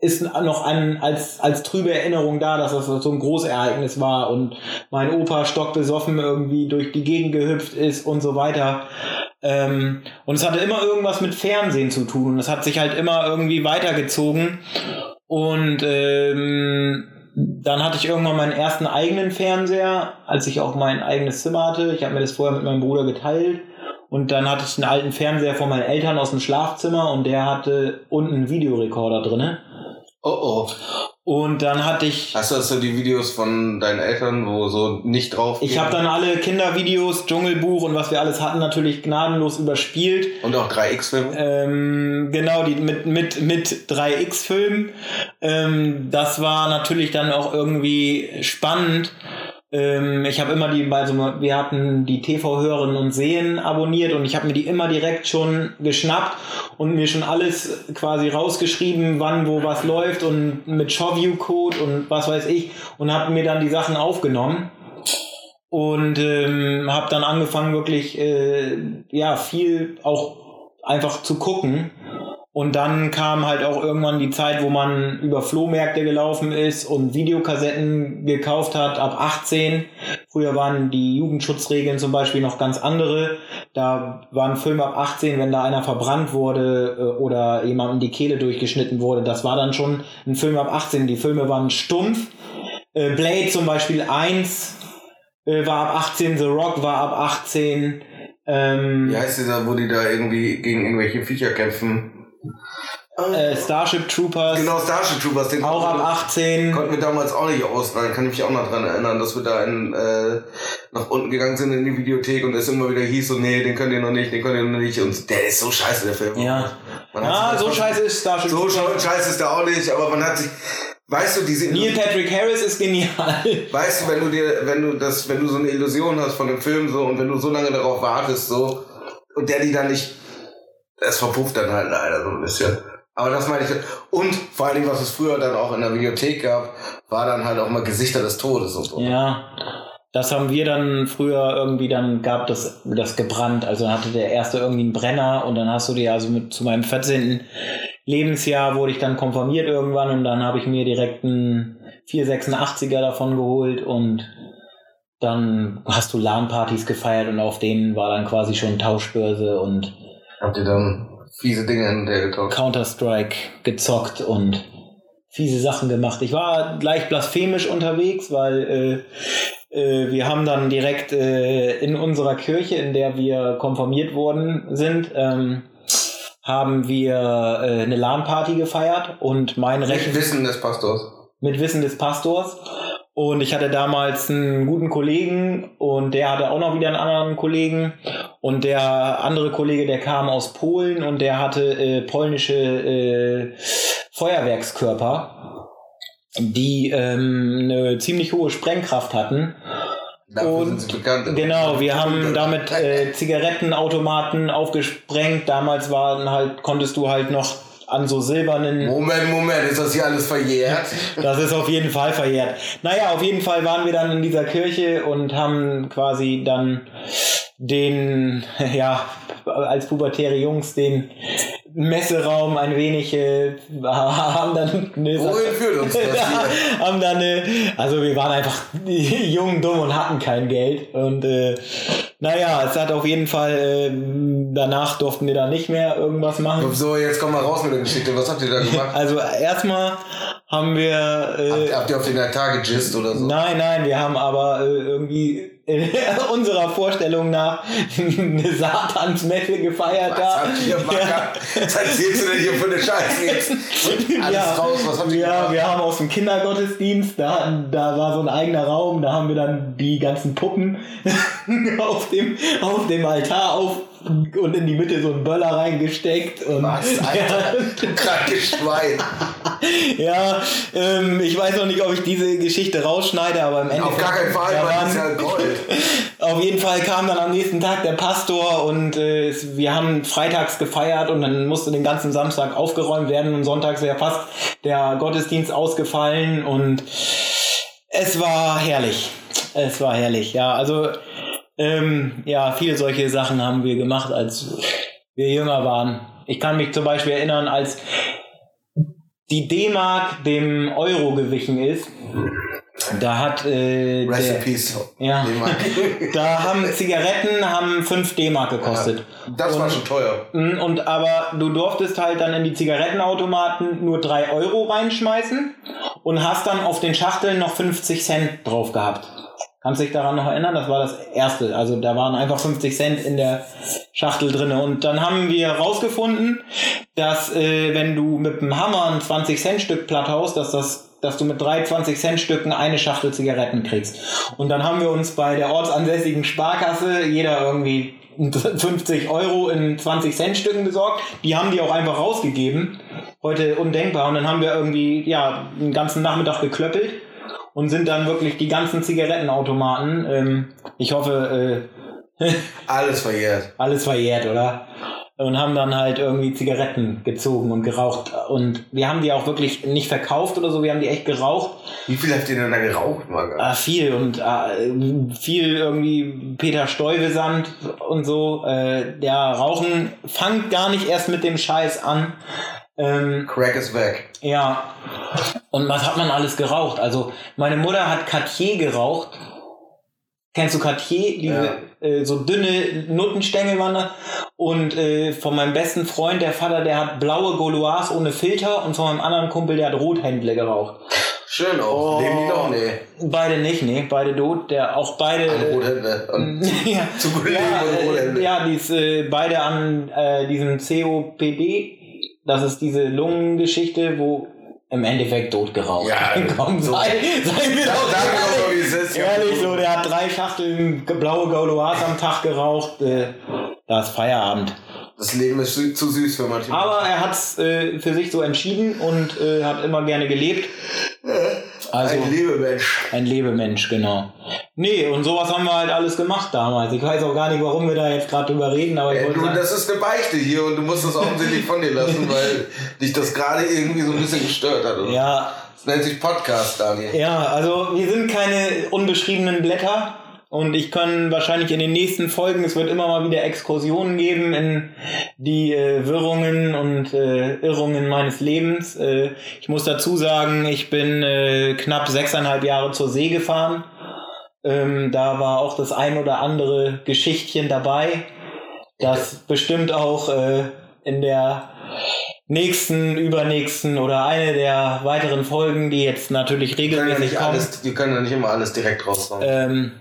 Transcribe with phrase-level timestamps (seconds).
[0.00, 4.56] ist noch ein, als, als trübe Erinnerung da, dass das so ein Großereignis war und
[4.90, 8.82] mein Opa stockbesoffen irgendwie durch die Gegend gehüpft ist und so weiter.
[9.42, 12.96] Ähm, und es hatte immer irgendwas mit Fernsehen zu tun und es hat sich halt
[12.96, 14.58] immer irgendwie weitergezogen.
[15.26, 21.42] Und ähm, dann hatte ich irgendwann meinen ersten eigenen Fernseher, als ich auch mein eigenes
[21.42, 21.94] Zimmer hatte.
[21.94, 23.60] Ich habe mir das vorher mit meinem Bruder geteilt.
[24.10, 27.44] Und dann hatte ich einen alten Fernseher von meinen Eltern aus dem Schlafzimmer und der
[27.44, 29.58] hatte unten einen Videorekorder drinne.
[30.28, 30.70] Oh oh.
[31.28, 32.34] Und dann hatte ich.
[32.34, 35.58] Hast du also die Videos von deinen Eltern, wo so nicht drauf.
[35.60, 40.26] Ich habe dann alle Kindervideos, Dschungelbuch und was wir alles hatten, natürlich gnadenlos überspielt.
[40.42, 41.36] Und auch 3X-Filme?
[41.36, 44.88] Ähm, genau, die mit, mit, mit 3X-Filmen.
[45.42, 49.12] Ähm, das war natürlich dann auch irgendwie spannend
[49.70, 54.34] ähm, ich habe immer die, also wir hatten die TV-Hörerinnen und Sehen abonniert und ich
[54.34, 56.36] habe mir die immer direkt schon geschnappt
[56.78, 62.28] und mir schon alles quasi rausgeschrieben, wann wo was läuft und mit Showview-Code und was
[62.28, 64.70] weiß ich und habe mir dann die Sachen aufgenommen
[65.68, 68.78] und ähm, habe dann angefangen wirklich äh,
[69.10, 70.36] ja viel auch
[70.82, 71.90] einfach zu gucken
[72.58, 77.14] und dann kam halt auch irgendwann die Zeit, wo man über Flohmärkte gelaufen ist und
[77.14, 79.84] Videokassetten gekauft hat ab 18.
[80.28, 83.36] Früher waren die Jugendschutzregeln zum Beispiel noch ganz andere.
[83.74, 88.38] Da waren Filme ab 18, wenn da einer verbrannt wurde äh, oder jemandem die Kehle
[88.38, 89.22] durchgeschnitten wurde.
[89.22, 91.06] Das war dann schon ein Film ab 18.
[91.06, 92.26] Die Filme waren stumpf.
[92.92, 94.78] Äh, Blade zum Beispiel 1
[95.44, 98.02] äh, war ab 18, The Rock war ab 18.
[98.48, 102.17] Ähm, Wie heißt dieser, wo die da irgendwie gegen irgendwelche Viecher kämpfen?
[103.34, 104.58] Äh, Starship Troopers.
[104.58, 105.48] Genau, Starship Troopers.
[105.48, 106.72] Den auch ab 18.
[106.72, 108.12] Konnten wir damals auch nicht ausleihen.
[108.12, 110.40] Kann ich mich auch noch dran erinnern, dass wir da in, äh,
[110.92, 113.74] nach unten gegangen sind in die Videothek und es immer wieder hieß so, nee, den
[113.74, 115.00] könnt ihr noch nicht, den könnt ihr noch nicht.
[115.00, 116.38] Und der ist so scheiße, der Film.
[116.38, 116.70] Ja.
[117.12, 120.38] Man ja, so scheiße ist Starship So scheiße ist der auch nicht, aber man hat
[120.38, 120.48] sich,
[121.10, 123.08] Weißt du, diese Neil Patrick Harris ist genial.
[123.72, 126.48] Weißt du, wenn du dir, wenn du das, wenn du so eine Illusion hast von
[126.48, 128.84] dem Film so und wenn du so lange darauf wartest so
[129.34, 130.14] und der die dann nicht
[131.00, 132.78] es verpufft dann halt leider so ein bisschen.
[133.14, 133.70] Aber das meine ich.
[134.10, 136.72] Und vor allen Dingen, was es früher dann auch in der Videothek gab,
[137.08, 139.00] war dann halt auch mal Gesichter des Todes und so.
[139.00, 139.56] Ja.
[140.12, 143.66] Das haben wir dann früher irgendwie, dann gab das, das gebrannt.
[143.66, 146.64] Also hatte der erste irgendwie einen Brenner und dann hast du dir also mit zu
[146.64, 147.40] meinem 14.
[148.06, 151.78] Lebensjahr wurde ich dann konfirmiert irgendwann und dann habe ich mir direkt einen
[152.08, 154.26] 486er davon geholt und
[155.20, 159.92] dann hast du LAN-Partys gefeiert und auf denen war dann quasi schon Tauschbörse und
[160.40, 162.54] Habt ihr dann fiese Dinge in der getaucht?
[162.54, 164.64] Counter-Strike gezockt und
[165.30, 166.22] fiese Sachen gemacht.
[166.22, 169.04] Ich war gleich blasphemisch unterwegs, weil
[169.72, 174.66] äh, äh, wir haben dann direkt äh, in unserer Kirche, in der wir konformiert worden
[174.70, 175.62] sind, ähm,
[176.42, 180.06] haben wir äh, eine LAN-Party gefeiert und mein Recht.
[180.06, 181.00] Mit Wissen des Pastors.
[181.40, 182.56] Mit Wissen des Pastors.
[183.18, 187.34] Und ich hatte damals einen guten Kollegen und der hatte auch noch wieder einen anderen
[187.34, 187.92] Kollegen.
[188.40, 193.54] Und der andere Kollege, der kam aus Polen und der hatte äh, polnische äh,
[194.12, 195.68] Feuerwerkskörper,
[196.38, 199.56] die ähm, eine ziemlich hohe Sprengkraft hatten.
[200.28, 205.48] Dafür und bekannt, genau, wir haben damit äh, Zigarettenautomaten aufgesprengt.
[205.48, 207.56] Damals waren halt, konntest du halt noch
[207.88, 208.86] an so silbernen.
[208.86, 210.86] Moment, Moment, ist das hier alles verjährt?
[211.22, 212.56] Das ist auf jeden Fall verjährt.
[212.82, 216.86] Naja, auf jeden Fall waren wir dann in dieser Kirche und haben quasi dann
[217.58, 219.04] den, ja,
[219.44, 221.10] als pubertäre Jungs den
[221.74, 223.52] Messeraum ein wenig äh,
[223.84, 226.86] haben dann eine Wohin führt uns das hier?
[226.86, 227.42] haben dann eine,
[227.76, 231.54] also wir waren einfach jung, dumm und hatten kein Geld und äh,
[232.20, 233.90] naja, es hat auf jeden Fall äh,
[234.52, 236.74] danach durften wir da nicht mehr irgendwas machen.
[236.74, 238.16] So, jetzt komm mal raus mit der Geschichte.
[238.16, 238.88] Was habt ihr da gemacht?
[238.94, 239.92] Also erstmal
[240.48, 241.36] haben wir.
[241.38, 243.24] Äh, habt, habt, ihr auf den Altar gejist oder so?
[243.24, 245.57] Nein, nein, wir haben aber äh, irgendwie
[246.32, 247.62] unserer Vorstellung nach
[247.98, 250.42] eine Satansmesse gefeiert was da.
[250.42, 251.32] Habt ihr, ja.
[251.62, 253.50] Was erzählst du denn hier für eine Scheiße jetzt?
[254.22, 255.52] Alles ja, raus, was habt ihr Ja, gemacht?
[255.52, 259.36] wir haben aus dem Kindergottesdienst, da, da war so ein eigener Raum, da haben wir
[259.36, 260.78] dann die ganzen Puppen
[261.78, 266.42] auf dem, auf dem Altar auf und in die Mitte so einen Böller reingesteckt.
[266.44, 267.18] Und, Was, Alter?
[267.18, 267.54] Ja.
[267.80, 268.98] Du krankes Schwein.
[269.98, 270.40] ja,
[270.74, 273.94] ähm, ich weiß noch nicht, ob ich diese Geschichte rausschneide, aber im Endeffekt.
[273.94, 275.56] Auf gar keinen Fall, weil ist ja Gold.
[276.20, 280.58] Auf jeden Fall kam dann am nächsten Tag der Pastor und äh, wir haben freitags
[280.58, 284.20] gefeiert und dann musste den ganzen Samstag aufgeräumt werden und sonntags wäre fast
[284.64, 286.82] der Gottesdienst ausgefallen und
[287.90, 289.10] es war herrlich.
[289.54, 290.52] Es war herrlich, ja.
[290.52, 290.88] Also
[291.58, 294.56] ähm, ja, viele solche Sachen haben wir gemacht, als
[295.14, 296.00] wir jünger waren.
[296.26, 297.78] Ich kann mich zum Beispiel erinnern, als
[299.30, 301.88] die D-Mark dem Euro gewichen ist,
[303.00, 304.46] da hat äh, Rest
[304.98, 305.26] der, ja,
[306.14, 309.04] da haben Zigaretten haben 5 D-Mark gekostet.
[309.36, 310.26] Das war schon teuer.
[310.32, 315.54] Mm, Und aber du durftest halt dann in die Zigarettenautomaten nur 3 Euro reinschmeißen
[316.02, 319.06] und hast dann auf den Schachteln noch 50 Cent drauf gehabt.
[319.68, 320.54] Kannst dich daran noch erinnern?
[320.54, 321.54] Das war das erste.
[321.54, 323.44] Also da waren einfach 50 Cent in der
[323.92, 324.62] Schachtel drinne.
[324.62, 326.40] Und dann haben wir herausgefunden,
[326.94, 330.88] dass äh, wenn du mit dem Hammer ein 20 Cent Stück platt haust, dass das
[331.02, 334.00] dass du mit drei 20 Cent Stücken eine Schachtel Zigaretten kriegst.
[334.38, 340.16] Und dann haben wir uns bei der ortsansässigen Sparkasse jeder irgendwie 50 Euro in 20
[340.16, 341.02] Cent Stücken besorgt.
[341.24, 342.80] Die haben die auch einfach rausgegeben.
[343.22, 344.08] Heute undenkbar.
[344.08, 346.90] Und dann haben wir irgendwie, ja, den ganzen Nachmittag geklöppelt
[347.58, 350.48] und sind dann wirklich die ganzen Zigarettenautomaten, ähm,
[350.78, 351.66] ich hoffe,
[352.20, 352.24] äh,
[352.68, 353.52] Alles verjährt.
[353.58, 354.68] alles verjährt, oder?
[355.16, 358.12] Und haben dann halt irgendwie Zigaretten gezogen und geraucht.
[358.28, 361.50] Und wir haben die auch wirklich nicht verkauft oder so, wir haben die echt geraucht.
[361.88, 363.34] Wie viel habt ihr denn da geraucht, Marga?
[363.40, 367.48] Ah, viel und äh, viel irgendwie Peter Stuyvesant
[367.88, 368.44] und so.
[368.46, 372.12] Äh, ja, Rauchen fangt gar nicht erst mit dem Scheiß an.
[372.78, 374.08] Ähm, Crack ist weg.
[374.20, 374.62] ja.
[375.50, 376.78] Und was hat man alles geraucht?
[376.78, 379.10] Also, meine Mutter hat Cartier geraucht.
[380.34, 381.18] Kennst du Cartier?
[381.18, 383.90] Diese äh, so dünne Nuttenstängel waren da.
[384.36, 388.64] Und äh, von meinem besten Freund, der Vater, der hat blaue Gauloise ohne Filter.
[388.64, 390.76] Und von meinem anderen Kumpel, der hat Rothändle geraucht.
[391.26, 391.98] Schön auch.
[391.98, 392.00] Oh.
[392.00, 392.50] Leben die noch?
[392.50, 393.08] Nee.
[393.10, 394.50] Beide nicht, nee, beide tot.
[394.50, 395.30] Der auch beide.
[395.30, 396.08] An Rothände.
[396.12, 398.22] Und ja, zu guten ja, Leben und äh, Rothände.
[398.22, 401.77] ja, die ist äh, beide an äh, diesem COPD.
[402.28, 404.28] Das ist diese Lungengeschichte, wo
[404.70, 405.88] im Endeffekt tot geraucht.
[405.88, 406.84] Ja, komm, so- sei,
[407.24, 408.54] sei mir doch mir doch so, ehrlich.
[408.54, 408.96] wie es ist.
[408.98, 409.04] ja.
[409.04, 412.82] Ehrlich, so, der hat drei Schachteln blaue Gauloise am Tag geraucht.
[412.82, 413.06] Äh,
[413.66, 414.54] da ist Feierabend.
[414.98, 416.52] Das Leben ist zu, zu süß für manche.
[416.52, 420.48] Aber er hat's äh, für sich so entschieden und äh, hat immer gerne gelebt.
[421.72, 422.78] Also Ein Lebemensch.
[422.92, 424.12] ein Lebemensch, genau.
[424.56, 426.72] Nee, und sowas haben wir halt alles gemacht damals.
[426.72, 429.04] Ich weiß auch gar nicht, warum wir da jetzt gerade drüber reden, aber ich Äh,
[429.06, 431.72] wollte du, sagen, das ist eine Beichte hier und du musst das offensichtlich von dir
[431.72, 432.46] lassen, weil
[432.80, 434.78] dich das gerade irgendwie so ein bisschen gestört hat.
[434.78, 434.90] Oder?
[434.90, 436.94] ja, Das nennt sich Podcast, Daniel.
[436.94, 439.94] ja, also wir sind keine unbeschriebenen Blätter
[440.30, 444.34] und ich kann wahrscheinlich in den nächsten Folgen, es wird immer mal wieder Exkursionen geben
[444.34, 444.70] in
[445.16, 448.76] die äh, Wirrungen und äh, Irrungen meines Lebens.
[448.76, 453.64] Äh, ich muss dazu sagen, ich bin äh, knapp sechseinhalb Jahre zur See gefahren.
[454.44, 458.04] Ähm, da war auch das ein oder andere Geschichtchen dabei,
[458.78, 460.44] das bestimmt auch äh,
[460.84, 461.50] in der
[462.26, 467.30] nächsten, übernächsten oder eine der weiteren Folgen, die jetzt natürlich regelmäßig kommen.
[467.30, 469.22] alles, wir können ja nicht immer alles direkt raushauen.
[469.26, 469.72] Ähm,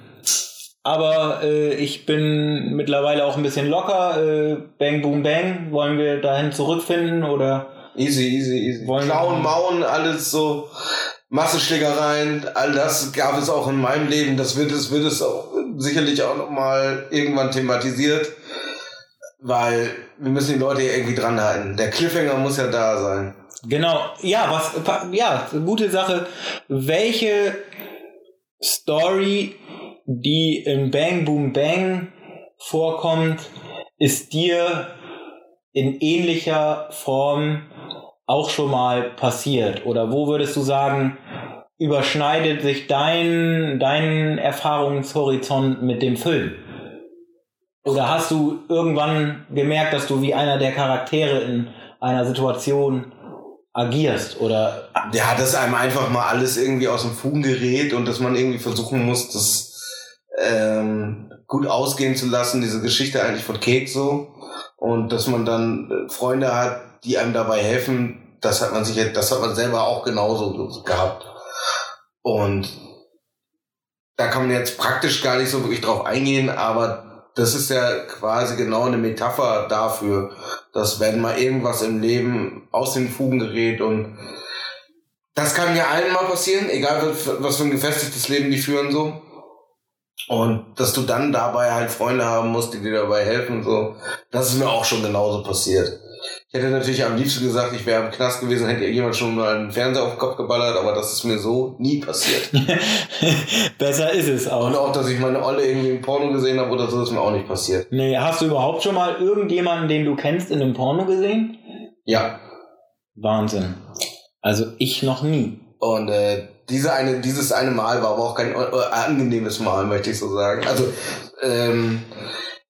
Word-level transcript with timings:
aber 0.87 1.43
äh, 1.43 1.73
ich 1.73 2.05
bin 2.05 2.73
mittlerweile 2.73 3.25
auch 3.25 3.35
ein 3.35 3.43
bisschen 3.43 3.67
locker. 3.67 4.23
Äh, 4.23 4.55
bang, 4.79 5.01
boom, 5.01 5.21
bang. 5.21 5.67
Wollen 5.71 5.97
wir 5.97 6.21
dahin 6.21 6.53
zurückfinden 6.53 7.25
oder? 7.25 7.65
Easy, 7.97 8.23
easy, 8.23 8.57
easy. 8.57 8.87
Wollen 8.87 9.03
Klauen, 9.03 9.43
Mauen, 9.43 9.83
alles 9.83 10.31
so. 10.31 10.69
Massenschlägereien, 11.27 12.45
all 12.53 12.71
das 12.71 13.11
gab 13.11 13.37
es 13.37 13.49
auch 13.49 13.67
in 13.67 13.81
meinem 13.81 14.07
Leben. 14.07 14.37
Das 14.37 14.55
wird 14.55 14.71
es, 14.71 14.89
wird 14.89 15.03
es 15.03 15.21
auch 15.21 15.49
sicherlich 15.75 16.23
auch 16.23 16.37
nochmal 16.37 17.07
irgendwann 17.11 17.51
thematisiert. 17.51 18.31
Weil 19.41 19.89
wir 20.17 20.31
müssen 20.31 20.53
die 20.53 20.59
Leute 20.59 20.83
irgendwie 20.83 21.15
dran 21.15 21.41
halten. 21.41 21.75
Der 21.75 21.89
Cliffhanger 21.89 22.35
muss 22.35 22.55
ja 22.55 22.67
da 22.67 23.01
sein. 23.01 23.35
Genau. 23.67 24.05
Ja, 24.21 24.49
was? 24.49 24.71
Ja, 25.11 25.49
gute 25.65 25.91
Sache. 25.91 26.27
Welche 26.69 27.57
Story, 28.63 29.55
die 30.07 30.63
in 30.63 30.89
Bang, 30.89 31.25
boom, 31.25 31.51
bang 31.51 32.07
vorkommt, 32.57 33.41
ist 33.99 34.33
dir 34.33 34.87
in 35.73 35.99
ähnlicher 35.99 36.87
Form 36.91 37.63
auch 38.25 38.49
schon 38.49 38.71
mal 38.71 39.11
passiert? 39.11 39.85
Oder 39.85 40.11
wo 40.11 40.27
würdest 40.27 40.55
du 40.55 40.61
sagen, 40.61 41.17
überschneidet 41.77 42.61
sich 42.61 42.87
dein, 42.87 43.79
dein 43.79 44.37
Erfahrungshorizont 44.37 45.83
mit 45.83 46.01
dem 46.01 46.15
Film? 46.15 46.53
Oder 47.83 48.09
hast 48.09 48.31
du 48.31 48.59
irgendwann 48.69 49.45
gemerkt, 49.53 49.93
dass 49.93 50.07
du 50.07 50.21
wie 50.21 50.33
einer 50.33 50.57
der 50.57 50.71
Charaktere 50.71 51.39
in 51.39 51.67
einer 51.99 52.25
Situation 52.25 53.11
agierst? 53.73 54.39
Oder 54.39 54.89
Ja, 55.13 55.35
dass 55.37 55.53
einem 55.55 55.75
einfach 55.75 56.09
mal 56.09 56.27
alles 56.27 56.57
irgendwie 56.57 56.87
aus 56.87 57.03
dem 57.03 57.11
Fugen 57.11 57.43
gerät 57.43 57.93
und 57.93 58.05
dass 58.05 58.19
man 58.19 58.35
irgendwie 58.35 58.59
versuchen 58.59 59.05
muss, 59.05 59.31
das 59.31 59.66
ähm, 60.37 61.31
gut 61.47 61.67
ausgehen 61.67 62.15
zu 62.15 62.27
lassen, 62.27 62.61
diese 62.61 62.81
Geschichte 62.81 63.23
eigentlich 63.23 63.43
von 63.43 63.59
Kate 63.59 63.87
so. 63.87 64.33
Und 64.75 65.11
dass 65.11 65.27
man 65.27 65.45
dann 65.45 65.91
äh, 65.91 66.09
Freunde 66.09 66.55
hat, 66.55 67.03
die 67.03 67.17
einem 67.17 67.33
dabei 67.33 67.61
helfen, 67.61 68.37
das 68.41 68.61
hat 68.61 68.71
man 68.71 68.85
sich 68.85 69.13
das 69.13 69.31
hat 69.31 69.41
man 69.41 69.55
selber 69.55 69.87
auch 69.87 70.03
genauso 70.03 70.83
gehabt. 70.83 71.25
Und 72.21 72.69
da 74.15 74.27
kann 74.27 74.43
man 74.43 74.51
jetzt 74.51 74.77
praktisch 74.77 75.21
gar 75.23 75.37
nicht 75.37 75.49
so 75.49 75.61
wirklich 75.61 75.81
drauf 75.81 76.05
eingehen, 76.05 76.49
aber 76.49 77.31
das 77.35 77.53
ist 77.53 77.69
ja 77.69 77.99
quasi 78.05 78.55
genau 78.55 78.85
eine 78.85 78.97
Metapher 78.97 79.67
dafür, 79.69 80.31
dass 80.73 80.99
wenn 80.99 81.21
mal 81.21 81.37
irgendwas 81.37 81.83
im 81.83 82.01
Leben 82.01 82.67
aus 82.71 82.93
den 82.93 83.09
Fugen 83.09 83.39
gerät 83.39 83.79
und 83.79 84.17
das 85.35 85.53
kann 85.53 85.75
ja 85.75 85.87
allen 85.87 86.13
mal 86.13 86.25
passieren, 86.25 86.67
egal 86.71 87.13
was 87.39 87.57
für 87.57 87.63
ein 87.63 87.71
gefestigtes 87.71 88.27
Leben 88.27 88.49
die 88.49 88.57
führen 88.57 88.91
so. 88.91 89.21
Und 90.27 90.65
dass 90.75 90.93
du 90.93 91.01
dann 91.01 91.31
dabei 91.31 91.71
halt 91.71 91.89
Freunde 91.89 92.25
haben 92.25 92.49
musst, 92.49 92.73
die 92.73 92.81
dir 92.81 92.93
dabei 92.93 93.23
helfen, 93.23 93.63
so. 93.63 93.95
Das 94.31 94.49
ist 94.49 94.59
mir 94.59 94.69
auch 94.69 94.83
schon 94.83 95.03
genauso 95.03 95.43
passiert. 95.43 95.99
Ich 96.49 96.53
hätte 96.53 96.69
natürlich 96.69 97.03
am 97.05 97.15
liebsten 97.15 97.43
gesagt, 97.43 97.73
ich 97.73 97.85
wäre 97.85 98.05
im 98.05 98.11
Knast 98.11 98.41
gewesen, 98.41 98.67
hätte 98.67 98.85
jemand 98.85 99.15
schon 99.15 99.35
mal 99.35 99.55
einen 99.55 99.71
Fernseher 99.71 100.03
auf 100.03 100.11
den 100.11 100.19
Kopf 100.19 100.37
geballert, 100.37 100.77
aber 100.77 100.93
das 100.93 101.13
ist 101.13 101.23
mir 101.23 101.37
so 101.37 101.75
nie 101.79 101.99
passiert. 101.99 102.49
besser 103.77 104.11
ist 104.11 104.27
es 104.27 104.47
auch. 104.47 104.67
Und 104.67 104.75
auch, 104.75 104.91
dass 104.91 105.09
ich 105.09 105.19
meine 105.19 105.43
Olle 105.43 105.65
irgendwie 105.65 105.91
im 105.91 106.01
Porno 106.01 106.31
gesehen 106.31 106.59
habe 106.59 106.71
oder 106.71 106.89
so, 106.89 107.01
ist 107.01 107.11
mir 107.11 107.21
auch 107.21 107.31
nicht 107.31 107.47
passiert. 107.47 107.87
Nee, 107.91 108.17
hast 108.17 108.41
du 108.41 108.45
überhaupt 108.45 108.83
schon 108.83 108.95
mal 108.95 109.17
irgendjemanden, 109.21 109.87
den 109.87 110.05
du 110.05 110.15
kennst, 110.15 110.49
in 110.51 110.61
einem 110.61 110.73
Porno 110.73 111.05
gesehen? 111.05 111.57
Ja. 112.05 112.39
Wahnsinn. 113.15 113.75
Also 114.41 114.65
ich 114.77 115.03
noch 115.03 115.21
nie. 115.23 115.59
Und 115.79 116.09
äh, 116.09 116.47
diese 116.69 116.93
eine, 116.93 117.21
dieses 117.21 117.51
eine 117.51 117.71
Mal 117.71 118.01
war 118.01 118.11
aber 118.11 118.23
auch 118.23 118.35
kein 118.35 118.53
äh, 118.53 118.55
angenehmes 118.91 119.59
Mal, 119.59 119.85
möchte 119.85 120.11
ich 120.11 120.19
so 120.19 120.33
sagen. 120.33 120.65
Also 120.67 120.91
ähm, 121.41 122.03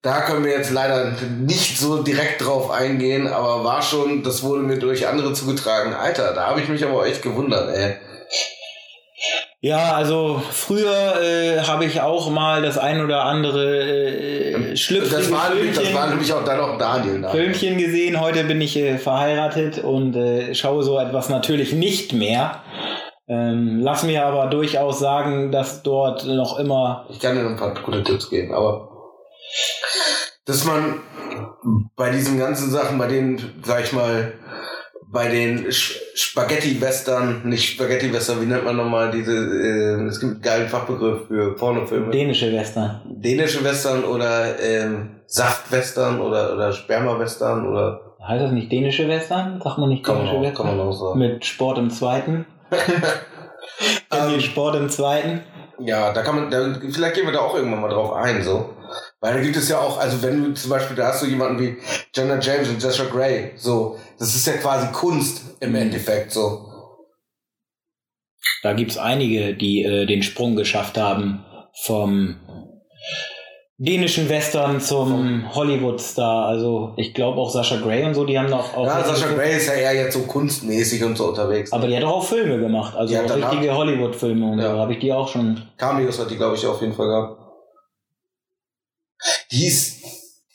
Da 0.04 0.22
können 0.22 0.46
wir 0.46 0.52
jetzt 0.52 0.72
leider 0.72 1.14
nicht 1.40 1.78
so 1.80 2.02
direkt 2.04 2.46
drauf 2.46 2.70
eingehen, 2.72 3.28
aber 3.28 3.64
war 3.64 3.82
schon, 3.82 4.24
das 4.24 4.44
wurde 4.44 4.62
mir 4.62 4.78
durch 4.78 5.08
andere 5.08 5.34
zugetragen. 5.34 5.94
Alter, 5.94 6.34
da 6.34 6.48
habe 6.48 6.62
ich 6.62 6.70
mich 6.70 6.86
aber 6.86 7.06
echt 7.08 7.22
gewundert, 7.24 7.76
ey. 7.76 7.96
Ja, 9.60 9.96
also 9.96 10.42
früher 10.52 11.20
äh, 11.20 11.60
habe 11.62 11.86
ich 11.86 12.00
auch 12.00 12.30
mal 12.30 12.62
das 12.62 12.78
ein 12.78 13.04
oder 13.04 13.24
andere 13.24 13.82
äh, 13.82 14.78
schlüpfrige 14.78 15.16
Das 15.16 15.32
war, 15.32 15.50
nämlich, 15.50 15.70
das 15.70 15.80
Filmchen, 15.80 15.96
war 15.96 16.08
nämlich 16.08 16.32
auch 16.32 16.44
dann 16.46 16.60
auch 16.60 16.78
Daniel. 16.78 17.22
Da. 17.24 17.30
Filmchen 17.32 17.78
gesehen. 17.80 18.22
Heute 18.22 18.44
bin 18.44 18.62
ich 18.62 18.78
äh, 18.78 19.00
verheiratet 19.00 19.80
und 19.80 20.16
äh, 20.16 20.54
schaue 20.54 20.84
so 20.84 21.00
etwas 21.00 21.30
natürlich 21.30 21.74
nicht 21.74 22.14
mehr. 22.14 22.62
Ähm, 23.30 23.80
lass 23.82 24.04
mir 24.04 24.26
aber 24.26 24.48
durchaus 24.48 25.00
sagen, 25.00 25.52
dass 25.52 25.84
dort 25.84 26.26
noch 26.26 26.60
immer 26.60 27.06
Ich 27.10 27.20
kann 27.20 27.36
dir 27.36 27.44
noch 27.44 27.52
ein 27.52 27.58
paar 27.58 27.74
gute 27.84 28.04
Tipps 28.04 28.30
geben, 28.30 28.54
aber 28.54 28.90
dass 30.46 30.64
man 30.64 31.02
bei 31.98 32.10
diesen 32.10 32.40
ganzen 32.40 32.72
Sachen, 32.72 32.98
bei 32.98 33.08
denen, 33.08 33.62
sag 33.66 33.84
ich 33.84 33.92
mal, 33.92 34.34
bei 35.10 35.30
den 35.30 35.66
Spaghetti-Western, 35.72 37.42
nicht 37.48 37.74
Spaghetti-Western, 37.74 38.42
wie 38.42 38.46
nennt 38.46 38.66
man 38.66 38.76
nochmal 38.76 39.12
diese, 39.12 39.34
äh, 39.34 40.06
es 40.06 40.20
gibt 40.20 40.34
einen 40.34 40.42
geilen 40.42 40.68
Fachbegriff 40.70 41.28
für 41.28 41.56
Pornofilme. 41.56 42.12
dänische 42.12 42.52
Western. 42.54 43.02
Dänische 43.06 43.64
Western 43.64 44.04
oder 44.04 44.60
ähm, 44.60 45.22
Saft-Western 45.28 46.22
oder, 46.22 46.54
oder 46.54 46.72
Sperma-Western 46.72 47.68
oder 47.68 48.02
Heißt 48.26 48.44
das 48.44 48.52
nicht 48.52 48.72
dänische 48.72 49.08
Western? 49.08 49.62
Sagt 49.62 49.78
man 49.78 49.90
nicht 49.90 50.04
kann 50.04 50.16
man, 50.16 50.26
dänische 50.26 50.38
auch, 50.38 50.44
Western? 50.44 50.68
kann 50.68 50.78
man 50.78 50.88
auch 50.88 50.92
sagen. 50.92 51.20
Mit 51.20 51.46
Sport 51.46 51.78
im 51.78 51.90
Zweiten. 51.90 52.46
Ihr 54.12 54.34
Ähm, 54.34 54.42
Sport 54.42 54.76
im 54.76 54.90
Zweiten? 54.90 55.44
Ja, 55.80 56.12
da 56.12 56.24
kann 56.24 56.36
man, 56.36 56.52
da, 56.52 56.80
vielleicht 56.92 57.16
gehen 57.16 57.26
wir 57.26 57.34
da 57.34 57.40
auch 57.40 57.56
irgendwann 57.56 57.82
mal 57.82 57.90
drauf 57.90 58.14
ein, 58.14 58.44
so. 58.44 58.74
Weil 59.20 59.36
da 59.36 59.42
gibt 59.42 59.56
es 59.56 59.70
ja 59.70 59.80
auch, 59.80 60.00
also 60.00 60.22
wenn 60.24 60.44
du 60.44 60.54
zum 60.54 60.72
Beispiel, 60.72 60.96
da 60.96 61.08
hast 61.08 61.22
du 61.22 61.28
jemanden 61.28 61.60
wie 61.60 61.78
Jenna 62.16 62.40
James 62.40 62.70
und 62.70 62.82
Joshua 62.82 63.06
Gray, 63.06 63.52
so, 63.58 64.00
das 64.18 64.36
ist 64.36 64.48
ja 64.48 64.54
quasi 64.54 64.88
Kunst 64.92 65.42
im 65.60 65.76
Endeffekt, 65.76 66.32
so. 66.32 66.66
Da 68.64 68.74
gibt's 68.74 68.98
einige, 68.98 69.54
die 69.54 69.84
äh, 69.84 70.06
den 70.06 70.24
Sprung 70.24 70.56
geschafft 70.56 70.98
haben 70.98 71.46
vom 71.84 72.38
dänischen 73.78 74.28
Western 74.28 74.82
zum 74.82 75.54
Hollywood-Star. 75.54 76.48
Also 76.48 76.94
ich 76.98 77.14
glaube 77.14 77.40
auch 77.40 77.52
Sascha 77.52 77.78
Grey 77.78 78.06
und 78.06 78.16
so, 78.16 78.26
die 78.26 78.38
haben 78.38 78.50
doch 78.50 78.76
auch. 78.76 78.86
Ja, 78.86 79.04
Sascha 79.04 79.28
Gray 79.34 79.58
ist 79.58 79.68
ja 79.68 79.74
eher 79.74 79.94
jetzt 79.94 80.14
so 80.14 80.22
kunstmäßig 80.22 81.04
und 81.04 81.16
so 81.18 81.28
unterwegs. 81.28 81.72
Aber 81.72 81.88
die 81.88 81.96
hat 81.96 82.04
doch 82.04 82.12
auch 82.12 82.24
Filme 82.26 82.60
gemacht, 82.60 82.96
also 82.96 83.16
auch 83.18 83.36
richtige 83.36 83.76
Hollywood-Filme 83.76 84.46
und 84.52 84.60
Ja. 84.60 84.72
so. 84.72 84.80
Habe 84.80 84.94
ich 84.94 85.00
die 85.00 85.14
auch 85.14 85.28
schon. 85.28 85.62
Cameos 85.78 86.20
hat 86.20 86.32
die, 86.32 86.38
glaube 86.38 86.56
ich, 86.56 86.66
auf 86.66 86.82
jeden 86.82 86.94
Fall 86.94 87.08
gehabt. 87.08 87.42
Die 89.52 89.66
ist, 89.66 90.04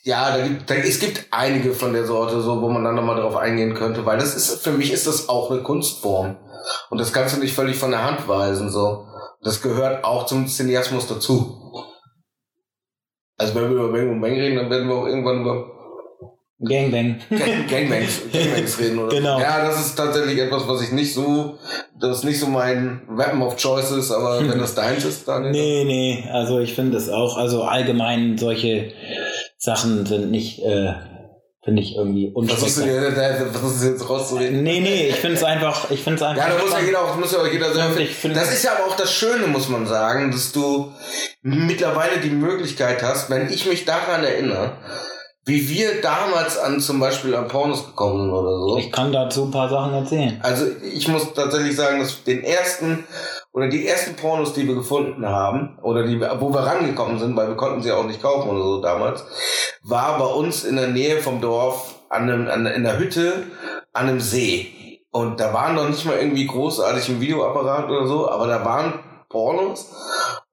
ja, 0.03 0.37
da 0.37 0.45
gibt, 0.45 0.69
da, 0.69 0.75
es 0.75 0.99
gibt 0.99 1.27
einige 1.31 1.73
von 1.73 1.93
der 1.93 2.05
Sorte, 2.05 2.41
so, 2.41 2.61
wo 2.61 2.69
man 2.69 2.83
dann 2.83 2.95
nochmal 2.95 3.19
drauf 3.19 3.35
eingehen 3.35 3.73
könnte, 3.73 4.05
weil 4.05 4.17
das 4.17 4.35
ist, 4.35 4.61
für 4.63 4.71
mich 4.71 4.91
ist 4.91 5.07
das 5.07 5.29
auch 5.29 5.49
eine 5.49 5.61
Kunstform. 5.61 6.37
Und 6.89 6.97
das 6.99 7.11
kannst 7.11 7.35
du 7.35 7.39
nicht 7.41 7.53
völlig 7.53 7.77
von 7.77 7.91
der 7.91 8.03
Hand 8.05 8.27
weisen, 8.27 8.69
so. 8.69 9.05
Das 9.43 9.61
gehört 9.61 10.03
auch 10.05 10.25
zum 10.25 10.47
Cineasmus 10.47 11.07
dazu. 11.07 11.62
Also 13.43 13.55
wenn 13.55 13.69
wir 13.69 13.77
über 13.83 13.91
Bang 13.91 14.09
und 14.09 14.21
Bang 14.21 14.33
reden, 14.33 14.55
dann 14.57 14.69
werden 14.69 14.87
wir 14.87 14.95
auch 14.95 15.05
irgendwann 15.07 15.41
über 15.41 15.69
Gangbang. 16.65 17.17
Gang- 17.29 17.67
Gangbangs, 17.69 18.21
Gangbangs 18.31 18.79
reden 18.79 18.99
oder 18.99 19.09
Genau. 19.17 19.39
Ja, 19.39 19.65
das 19.65 19.85
ist 19.85 19.95
tatsächlich 19.95 20.39
etwas, 20.39 20.65
was 20.67 20.81
ich 20.81 20.91
nicht 20.93 21.13
so, 21.13 21.57
das 21.99 22.19
ist 22.19 22.23
nicht 22.23 22.39
so 22.39 22.47
mein 22.47 23.01
Weapon 23.09 23.41
of 23.41 23.57
Choice 23.57 23.91
ist, 23.91 24.11
aber 24.11 24.39
wenn 24.47 24.59
das 24.59 24.73
deins 24.73 25.03
ist, 25.03 25.27
dann 25.27 25.51
Nee, 25.51 25.83
nee, 25.85 26.23
also 26.31 26.59
ich 26.59 26.73
finde 26.73 26.97
es 26.97 27.09
auch, 27.09 27.37
also 27.37 27.63
allgemein 27.63 28.37
solche 28.37 28.93
Sachen 29.57 30.05
sind 30.05 30.31
nicht, 30.31 30.59
äh, 30.63 30.93
finde 31.63 31.81
ich 31.81 31.95
irgendwie 31.95 32.31
Versuchst 32.45 32.77
du 32.77 32.81
unspektakulär. 32.81 33.33
dir 33.39 33.45
versuchst 33.51 33.83
du 33.83 33.87
jetzt 33.87 34.09
rauszureden? 34.09 34.63
Nee, 34.63 34.79
nee, 34.81 35.07
ich 35.09 35.15
finde 35.15 35.37
es 35.37 35.43
einfach, 35.43 35.89
ich 35.91 36.01
finde 36.03 36.17
es 36.17 36.21
einfach. 36.23 36.47
Ja, 36.47 36.53
da 36.55 36.61
muss 36.63 36.71
ja 36.73 36.79
jeder 36.79 37.01
auch, 37.01 37.15
muss 37.17 37.31
ja 37.31 37.39
auch 37.39 37.47
jeder 37.47 37.73
selber 37.73 37.93
finden. 37.93 38.11
find- 38.13 38.35
Das 38.35 38.51
ist 38.53 38.63
ja 38.63 38.71
aber 38.75 38.85
auch 38.91 38.95
das 38.97 39.13
Schöne, 39.13 39.47
muss 39.47 39.69
man 39.69 39.85
sagen, 39.87 40.31
dass 40.31 40.51
du 40.51 40.91
mittlerweile 41.41 42.19
die 42.21 42.29
Möglichkeit 42.29 43.01
hast, 43.01 43.29
wenn 43.29 43.49
ich 43.49 43.65
mich 43.65 43.85
daran 43.85 44.23
erinnere, 44.23 44.71
wie 45.45 45.67
wir 45.69 46.01
damals 46.01 46.57
an 46.57 46.79
zum 46.79 46.99
Beispiel 47.01 47.35
an 47.35 47.49
Pornos 47.49 47.85
gekommen 47.85 48.21
sind 48.21 48.31
oder 48.31 48.57
so. 48.59 48.77
Ich 48.77 48.91
kann 48.91 49.11
dazu 49.11 49.43
ein 49.45 49.51
paar 49.51 49.69
Sachen 49.69 49.93
erzählen. 49.93 50.39
Also 50.41 50.65
ich 50.93 51.07
muss 51.09 51.33
tatsächlich 51.33 51.75
sagen, 51.75 51.99
dass 51.99 52.23
den 52.23 52.43
ersten 52.45 53.03
oder 53.53 53.67
die 53.67 53.87
ersten 53.87 54.15
Pornos, 54.15 54.53
die 54.53 54.67
wir 54.67 54.75
gefunden 54.75 55.25
haben 55.25 55.77
oder 55.81 56.03
die 56.03 56.19
wo 56.19 56.53
wir 56.53 56.61
rangekommen 56.61 57.19
sind, 57.19 57.35
weil 57.37 57.47
wir 57.47 57.55
konnten 57.55 57.81
sie 57.81 57.91
auch 57.91 58.03
nicht 58.03 58.21
kaufen 58.21 58.49
oder 58.49 58.63
so 58.63 58.81
damals, 58.81 59.23
war 59.83 60.17
bei 60.17 60.25
uns 60.25 60.63
in 60.63 60.75
der 60.75 60.87
Nähe 60.87 61.19
vom 61.19 61.39
Dorf 61.39 61.95
an 62.09 62.23
einem, 62.23 62.47
an, 62.47 62.65
in 62.65 62.83
der 62.83 62.97
Hütte 62.97 63.43
an 63.93 64.09
einem 64.09 64.19
See. 64.19 64.99
Und 65.11 65.39
da 65.39 65.53
waren 65.53 65.75
noch 65.75 65.87
nicht 65.87 66.03
mal 66.05 66.17
irgendwie 66.17 66.47
großartig 66.47 67.07
ein 67.09 67.21
Videoapparat 67.21 67.87
oder 67.89 68.07
so, 68.07 68.29
aber 68.29 68.47
da 68.47 68.65
waren 68.65 68.99
Pornos 69.29 69.93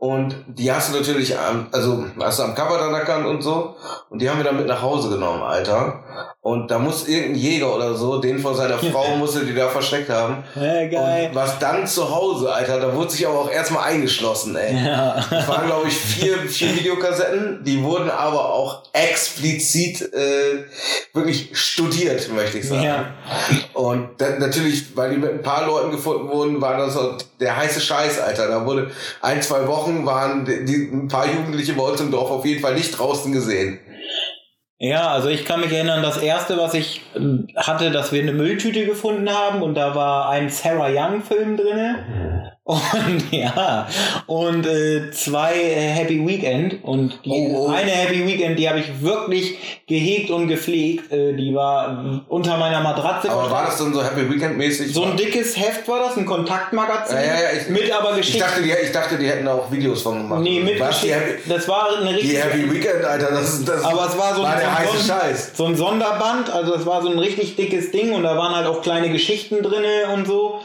und 0.01 0.35
die 0.47 0.73
hast 0.73 0.89
du 0.89 0.99
natürlich 0.99 1.39
am, 1.39 1.67
also 1.73 2.07
hast 2.19 2.39
du 2.39 2.45
am 2.45 2.55
Cover 2.55 2.79
dann 2.79 2.95
erkannt 2.95 3.27
und 3.27 3.43
so 3.43 3.77
und 4.09 4.23
die 4.23 4.31
haben 4.31 4.39
wir 4.39 4.45
dann 4.45 4.57
mit 4.57 4.67
nach 4.67 4.81
Hause 4.81 5.11
genommen, 5.11 5.43
Alter. 5.43 6.03
Und 6.43 6.71
da 6.71 6.79
muss 6.79 7.07
irgendein 7.07 7.35
Jäger 7.35 7.77
oder 7.77 7.95
so, 7.95 8.19
den 8.19 8.39
von 8.39 8.55
seiner 8.55 8.79
Frau 8.93 9.17
musste 9.17 9.45
die 9.45 9.55
da 9.55 9.69
versteckt 9.69 10.09
haben. 10.09 10.43
Ja, 10.55 10.87
geil. 10.87 11.29
Und 11.29 11.35
was 11.35 11.59
dann 11.59 11.87
zu 11.87 12.09
Hause, 12.09 12.51
Alter, 12.51 12.81
da 12.81 12.95
wurde 12.95 13.11
sich 13.11 13.27
aber 13.27 13.41
auch 13.41 13.51
erstmal 13.51 13.91
eingeschlossen, 13.91 14.57
ey. 14.57 14.87
Ja. 14.87 15.23
Das 15.31 15.47
waren, 15.47 15.67
glaube 15.67 15.89
ich, 15.89 15.95
vier, 15.95 16.39
vier 16.39 16.75
Videokassetten, 16.77 17.63
die 17.63 17.83
wurden 17.83 18.09
aber 18.09 18.55
auch 18.55 18.85
explizit 18.95 20.01
äh, 20.15 20.65
wirklich 21.13 21.51
studiert, 21.53 22.33
möchte 22.33 22.57
ich 22.57 22.69
sagen. 22.69 22.85
Ja. 22.85 23.07
Und 23.75 24.19
dann 24.19 24.39
natürlich, 24.39 24.97
weil 24.97 25.11
die 25.11 25.19
mit 25.19 25.31
ein 25.31 25.43
paar 25.43 25.67
Leuten 25.67 25.91
gefunden 25.91 26.29
wurden, 26.31 26.61
war 26.63 26.79
das 26.79 26.95
so 26.95 27.19
der 27.39 27.57
heiße 27.57 27.81
Scheiß, 27.81 28.19
Alter. 28.19 28.49
Da 28.49 28.65
wurde 28.65 28.91
ein, 29.21 29.43
zwei 29.43 29.67
Wochen 29.67 29.90
waren 30.07 30.45
die, 30.45 30.91
ein 30.93 31.09
paar 31.09 31.27
Jugendliche 31.27 31.75
bei 31.75 31.83
uns 31.83 32.01
im 32.01 32.11
Dorf 32.11 32.31
auf 32.31 32.45
jeden 32.45 32.61
Fall 32.61 32.75
nicht 32.75 32.99
draußen 32.99 33.33
gesehen. 33.33 33.81
Ja, 34.79 35.09
also 35.09 35.29
ich 35.29 35.45
kann 35.45 35.61
mich 35.61 35.73
erinnern, 35.73 36.03
das 36.03 36.17
erste, 36.17 36.57
was 36.57 36.73
ich 36.73 37.03
ähm, 37.15 37.49
hatte, 37.55 37.91
dass 37.91 38.13
wir 38.13 38.23
eine 38.23 38.33
Mülltüte 38.33 38.87
gefunden 38.87 39.29
haben 39.31 39.63
und 39.63 39.75
da 39.75 39.95
war 39.95 40.31
ein 40.31 40.49
Sarah 40.49 40.89
Young 40.89 41.23
Film 41.23 41.59
drinne 41.59 42.51
und 42.71 43.25
ja 43.33 43.87
und 44.27 44.67
äh, 44.67 45.11
zwei 45.11 45.55
äh, 45.55 45.75
Happy 45.91 46.27
Weekend 46.27 46.83
und 46.85 47.19
die 47.25 47.31
Oh, 47.31 47.67
oh. 47.67 47.69
eine 47.71 47.91
Happy 47.91 48.27
Weekend, 48.27 48.59
die 48.59 48.69
habe 48.69 48.81
ich 48.81 48.87
wirklich 49.03 49.57
gehegt 49.87 50.31
und 50.31 50.49
gepflegt, 50.49 51.11
äh, 51.13 51.33
die 51.35 51.55
war 51.55 52.23
unter 52.29 52.57
meiner 52.57 52.81
Matratze. 52.81 53.31
Aber 53.31 53.51
war 53.51 53.67
das 53.67 53.79
dann 53.79 53.93
so 53.93 54.03
Happy 54.03 54.31
Weekend 54.31 54.57
mäßig? 54.57 54.93
so 54.93 55.05
ein 55.05 55.17
dickes 55.17 55.57
Heft 55.57 55.89
war 55.89 56.01
das, 56.01 56.17
ein 56.17 56.27
Kontaktmagazin 56.27 57.17
Ja, 57.17 57.23
ja, 57.23 57.33
ja, 57.33 57.49
ich- 57.61 57.69
mit 57.69 57.91
aber 57.93 58.11
ich 58.13 58.17
Geschichten. 58.19 58.41
dachte, 58.41 58.63
die, 58.63 58.71
ich 58.71 58.93
dachte, 58.93 59.17
die 59.19 59.27
hätten 59.29 59.49
auch 59.49 59.71
Videos 59.71 60.03
von 60.03 60.19
gemacht. 60.19 60.41
Nee, 60.43 60.61
mit 60.61 60.79
Was, 60.79 61.01
die 61.01 61.13
Happy. 61.13 61.35
Das 61.49 61.67
war 61.69 61.89
eine 61.99 62.09
die 62.11 62.15
richtige 62.15 62.39
Happy 62.43 62.73
Weekend, 62.73 63.05
Alter, 63.05 63.31
das 63.31 63.55
ist 63.55 63.69
das. 63.69 63.83
Aber 63.85 64.07
es 64.07 64.17
war 64.19 64.35
so 64.35 64.43
war 64.43 64.53
ein, 64.53 64.61
der 64.61 64.79
heiße 64.79 64.97
Son- 64.99 65.07
Scheiß. 65.19 65.51
so 65.55 65.65
ein 65.67 65.77
Sonderband, 65.77 66.51
also 66.51 66.75
es 66.75 66.87
war 66.87 67.03
so 67.03 67.09
ein 67.11 67.19
richtig 67.19 67.57
dickes 67.57 67.91
Ding 67.91 68.13
und 68.13 68.23
da 68.23 68.37
waren 68.37 68.55
halt 68.55 68.67
auch 68.67 68.83
kleine 68.83 69.11
Geschichten 69.11 69.63
drinne 69.63 70.09
und 70.15 70.27
so. 70.27 70.61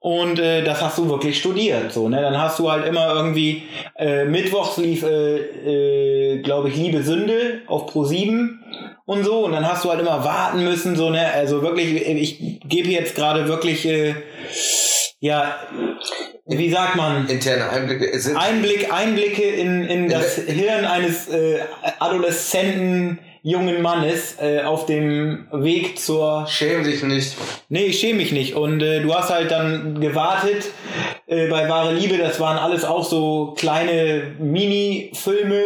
Und 0.00 0.38
äh, 0.38 0.62
das 0.62 0.80
hast 0.80 0.98
du 0.98 1.08
wirklich 1.08 1.38
studiert, 1.38 1.92
so, 1.92 2.08
ne? 2.08 2.20
Dann 2.20 2.40
hast 2.40 2.60
du 2.60 2.70
halt 2.70 2.86
immer 2.86 3.12
irgendwie, 3.14 3.64
äh, 3.96 4.24
mittwochs 4.24 4.76
lief, 4.76 5.02
äh, 5.02 5.38
äh, 5.38 6.42
glaube 6.42 6.68
ich, 6.68 6.76
Liebe 6.76 7.02
Sünde 7.02 7.62
auf 7.66 7.86
Pro 7.86 8.04
7 8.04 8.62
und 9.06 9.24
so. 9.24 9.44
Und 9.44 9.52
dann 9.52 9.68
hast 9.68 9.84
du 9.84 9.90
halt 9.90 10.00
immer 10.00 10.24
warten 10.24 10.62
müssen, 10.62 10.94
so, 10.94 11.10
ne? 11.10 11.32
Also 11.32 11.62
wirklich, 11.62 12.06
ich 12.06 12.60
gebe 12.64 12.90
jetzt 12.90 13.16
gerade 13.16 13.48
wirklich, 13.48 13.86
äh, 13.86 14.14
ja, 15.18 15.56
wie 16.46 16.70
sagt 16.70 16.94
man? 16.94 17.26
Interne 17.26 17.68
Einblicke 17.68 18.36
Einblick, 18.36 18.92
Einblicke 18.92 19.42
in, 19.42 19.84
in 19.84 20.08
das 20.08 20.36
Hirn 20.36 20.84
eines 20.84 21.28
äh, 21.28 21.58
adoleszenten 21.98 23.18
jungen 23.42 23.82
Mannes 23.82 24.36
äh, 24.40 24.62
auf 24.62 24.86
dem 24.86 25.46
Weg 25.52 25.98
zur. 25.98 26.46
schämen 26.48 26.84
dich 26.84 27.02
nicht. 27.02 27.36
Nee, 27.68 27.86
ich 27.86 28.00
schäme 28.00 28.18
mich 28.18 28.32
nicht. 28.32 28.54
Und 28.54 28.82
äh, 28.82 29.00
du 29.00 29.14
hast 29.14 29.30
halt 29.30 29.50
dann 29.50 30.00
gewartet 30.00 30.66
äh, 31.26 31.48
bei 31.48 31.68
Wahre 31.68 31.94
Liebe. 31.94 32.18
Das 32.18 32.40
waren 32.40 32.58
alles 32.58 32.84
auch 32.84 33.04
so 33.04 33.54
kleine 33.56 34.34
Mini-Filme. 34.38 35.62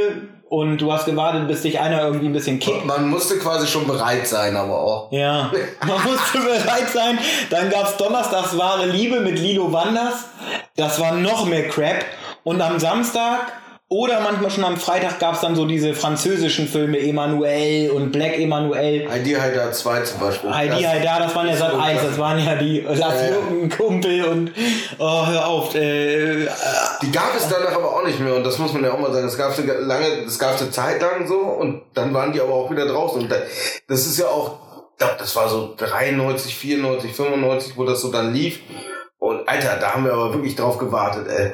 Und 0.48 0.82
du 0.82 0.92
hast 0.92 1.06
gewartet, 1.06 1.48
bis 1.48 1.62
dich 1.62 1.80
einer 1.80 2.02
irgendwie 2.02 2.26
ein 2.26 2.34
bisschen 2.34 2.58
kickt. 2.58 2.84
Man 2.84 3.08
musste 3.08 3.38
quasi 3.38 3.66
schon 3.66 3.86
bereit 3.86 4.26
sein, 4.26 4.54
aber 4.54 4.80
auch. 4.80 5.10
Ja, 5.10 5.50
man 5.86 6.02
musste 6.04 6.40
bereit 6.40 6.90
sein. 6.92 7.18
Dann 7.48 7.70
gab's 7.70 7.96
Donnerstags 7.96 8.58
wahre 8.58 8.84
Liebe 8.84 9.20
mit 9.20 9.38
Lilo 9.38 9.72
Wanders. 9.72 10.24
Das 10.76 11.00
war 11.00 11.14
noch 11.14 11.46
mehr 11.46 11.68
Crap. 11.68 12.04
Und 12.44 12.60
am 12.60 12.78
Samstag 12.78 13.50
oder 13.92 14.20
manchmal 14.20 14.50
schon 14.50 14.64
am 14.64 14.76
Freitag 14.78 15.18
gab 15.18 15.34
es 15.34 15.40
dann 15.42 15.54
so 15.54 15.66
diese 15.66 15.92
französischen 15.92 16.66
Filme, 16.66 16.98
Emanuel 16.98 17.90
und 17.90 18.10
Black 18.10 18.38
Emanuel. 18.38 19.06
Heidi 19.10 19.32
Haidar 19.34 19.70
2 19.70 20.00
zum 20.00 20.20
Beispiel. 20.20 20.50
Heidi 20.50 20.82
Haidar, 20.82 21.20
das 21.20 21.34
waren 21.34 21.48
ja 21.48 21.56
Sat 21.56 21.74
1, 21.78 22.00
das 22.02 22.18
waren 22.18 22.38
ja 22.42 22.54
die 22.56 22.80
Lars 22.80 23.14
Ja. 23.30 23.76
Kumpel 23.76 24.24
und 24.24 24.52
oh, 24.98 25.26
hör 25.26 25.46
auf. 25.46 25.74
Äh, 25.74 26.46
Die 27.02 27.12
gab 27.12 27.36
es 27.36 27.48
danach 27.48 27.76
aber 27.76 27.94
auch 27.96 28.04
nicht 28.06 28.18
mehr 28.18 28.34
und 28.34 28.44
das 28.44 28.58
muss 28.58 28.72
man 28.72 28.82
ja 28.82 28.92
auch 28.92 28.98
mal 28.98 29.12
sagen. 29.12 29.26
Es 29.26 29.36
gab 29.36 29.56
eine 29.58 29.72
lange, 29.74 30.06
es 30.26 30.38
gab 30.38 30.58
eine 30.58 30.70
Zeit 30.70 31.00
lang 31.02 31.28
so 31.28 31.36
und 31.38 31.82
dann 31.92 32.14
waren 32.14 32.32
die 32.32 32.40
aber 32.40 32.54
auch 32.54 32.70
wieder 32.70 32.86
draußen. 32.86 33.22
Und 33.22 33.30
da- 33.30 33.36
das 33.88 34.06
ist 34.06 34.18
ja 34.18 34.26
auch, 34.26 34.56
das 34.98 35.36
war 35.36 35.48
so 35.50 35.74
93, 35.76 36.54
94, 36.56 37.12
95, 37.14 37.76
wo 37.76 37.84
das 37.84 38.00
so 38.00 38.10
dann 38.10 38.32
lief. 38.32 38.60
Und 39.18 39.48
Alter, 39.48 39.76
da 39.80 39.92
haben 39.92 40.04
wir 40.04 40.12
aber 40.14 40.32
wirklich 40.34 40.56
drauf 40.56 40.78
gewartet, 40.78 41.26
ey. 41.28 41.52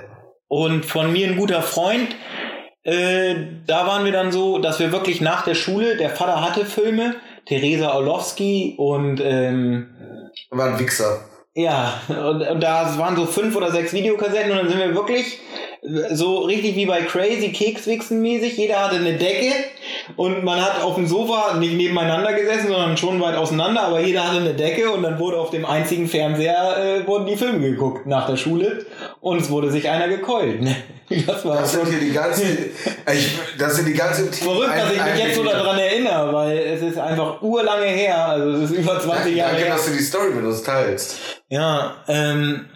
Und 0.49 0.87
von 0.87 1.13
mir 1.13 1.29
ein 1.29 1.37
guter 1.37 1.63
Freund, 1.63 2.17
äh, 2.83 3.35
da 3.67 3.87
waren 3.87 4.05
wir 4.05 4.13
dann 4.13 4.33
so, 4.33 4.59
dass 4.59 4.79
wir 4.81 4.93
wirklich 4.93 5.21
nach 5.21 5.45
der 5.45 5.55
Schule, 5.55 5.97
der 5.97 6.11
Vater 6.11 6.41
hatte 6.41 6.65
Filme, 6.65 7.17
Theresa 7.45 7.93
Orlowski 7.95 8.75
und 8.79 9.21
ähm, 9.23 9.89
War 10.51 10.73
ein 10.73 10.79
Wichser. 10.79 11.21
ja, 11.55 12.01
und, 12.09 12.43
und 12.43 12.61
da 12.63 12.99
waren 12.99 13.17
so 13.17 13.27
fünf 13.27 13.57
oder 13.57 13.71
sechs 13.71 13.93
Videokassetten 13.93 14.53
und 14.53 14.59
dann 14.59 14.69
sind 14.69 14.79
wir 14.79 14.95
wirklich 14.95 15.39
so 15.83 16.39
richtig 16.41 16.77
wie 16.77 16.87
bei 16.87 17.03
Crazy 17.03 17.51
Kekswichsen 17.53 18.21
mäßig. 18.21 18.57
Jeder 18.57 18.85
hatte 18.85 18.97
eine 18.97 19.15
Decke 19.15 19.53
und 20.17 20.45
man 20.45 20.61
hat 20.61 20.83
auf 20.83 20.97
dem 20.97 21.07
Sofa 21.07 21.55
nicht 21.55 21.75
nebeneinander 21.75 22.33
gesessen, 22.33 22.69
sondern 22.69 22.97
schon 22.97 23.21
weit 23.21 23.37
auseinander, 23.37 23.83
aber 23.83 24.01
jeder 24.01 24.27
hatte 24.27 24.39
eine 24.41 24.55
Decke 24.55 24.91
und 24.91 25.03
dann 25.03 25.19
wurde 25.19 25.39
auf 25.39 25.51
dem 25.51 25.65
einzigen 25.65 26.09
Fernseher 26.09 27.03
äh, 27.03 27.07
wurden 27.07 27.27
die 27.27 27.37
Filme 27.37 27.61
geguckt 27.71 28.07
nach 28.07 28.27
der 28.27 28.37
Schule 28.37 28.87
und 29.21 29.41
es 29.41 29.51
wurde 29.51 29.71
sich 29.71 29.89
einer 29.89 30.09
gekeult. 30.09 30.63
Ne? 30.63 30.77
Das 31.27 31.43
war 31.45 31.57
Das 31.57 31.73
sind 31.73 31.89
hier 31.89 32.01
die 32.01 32.13
ganzen, 32.13 32.45
ich, 33.11 33.39
das 33.59 33.77
sind 33.77 33.89
die 33.89 33.95
ganzen 33.95 34.31
verrückt, 34.31 34.77
dass 34.77 34.93
ich 34.93 35.03
mich 35.03 35.25
jetzt 35.25 35.37
so 35.37 35.45
daran 35.45 35.79
erinnere, 35.79 36.35
weil 36.35 36.59
es 36.59 36.83
ist 36.83 36.99
einfach 36.99 37.41
urlange 37.41 37.87
her, 37.87 38.29
also 38.29 38.51
es 38.51 38.71
ist 38.71 38.79
über 38.79 39.01
20 39.01 39.35
Jahre 39.35 39.53
Danke, 39.53 39.67
her. 39.69 39.75
dass 39.75 39.87
du 39.87 39.93
die 39.93 40.03
Story 40.03 40.35
mit 40.35 40.45
uns 40.45 40.63
teilst. 40.63 41.17
Ja, 41.49 41.97
ähm, 42.09 42.67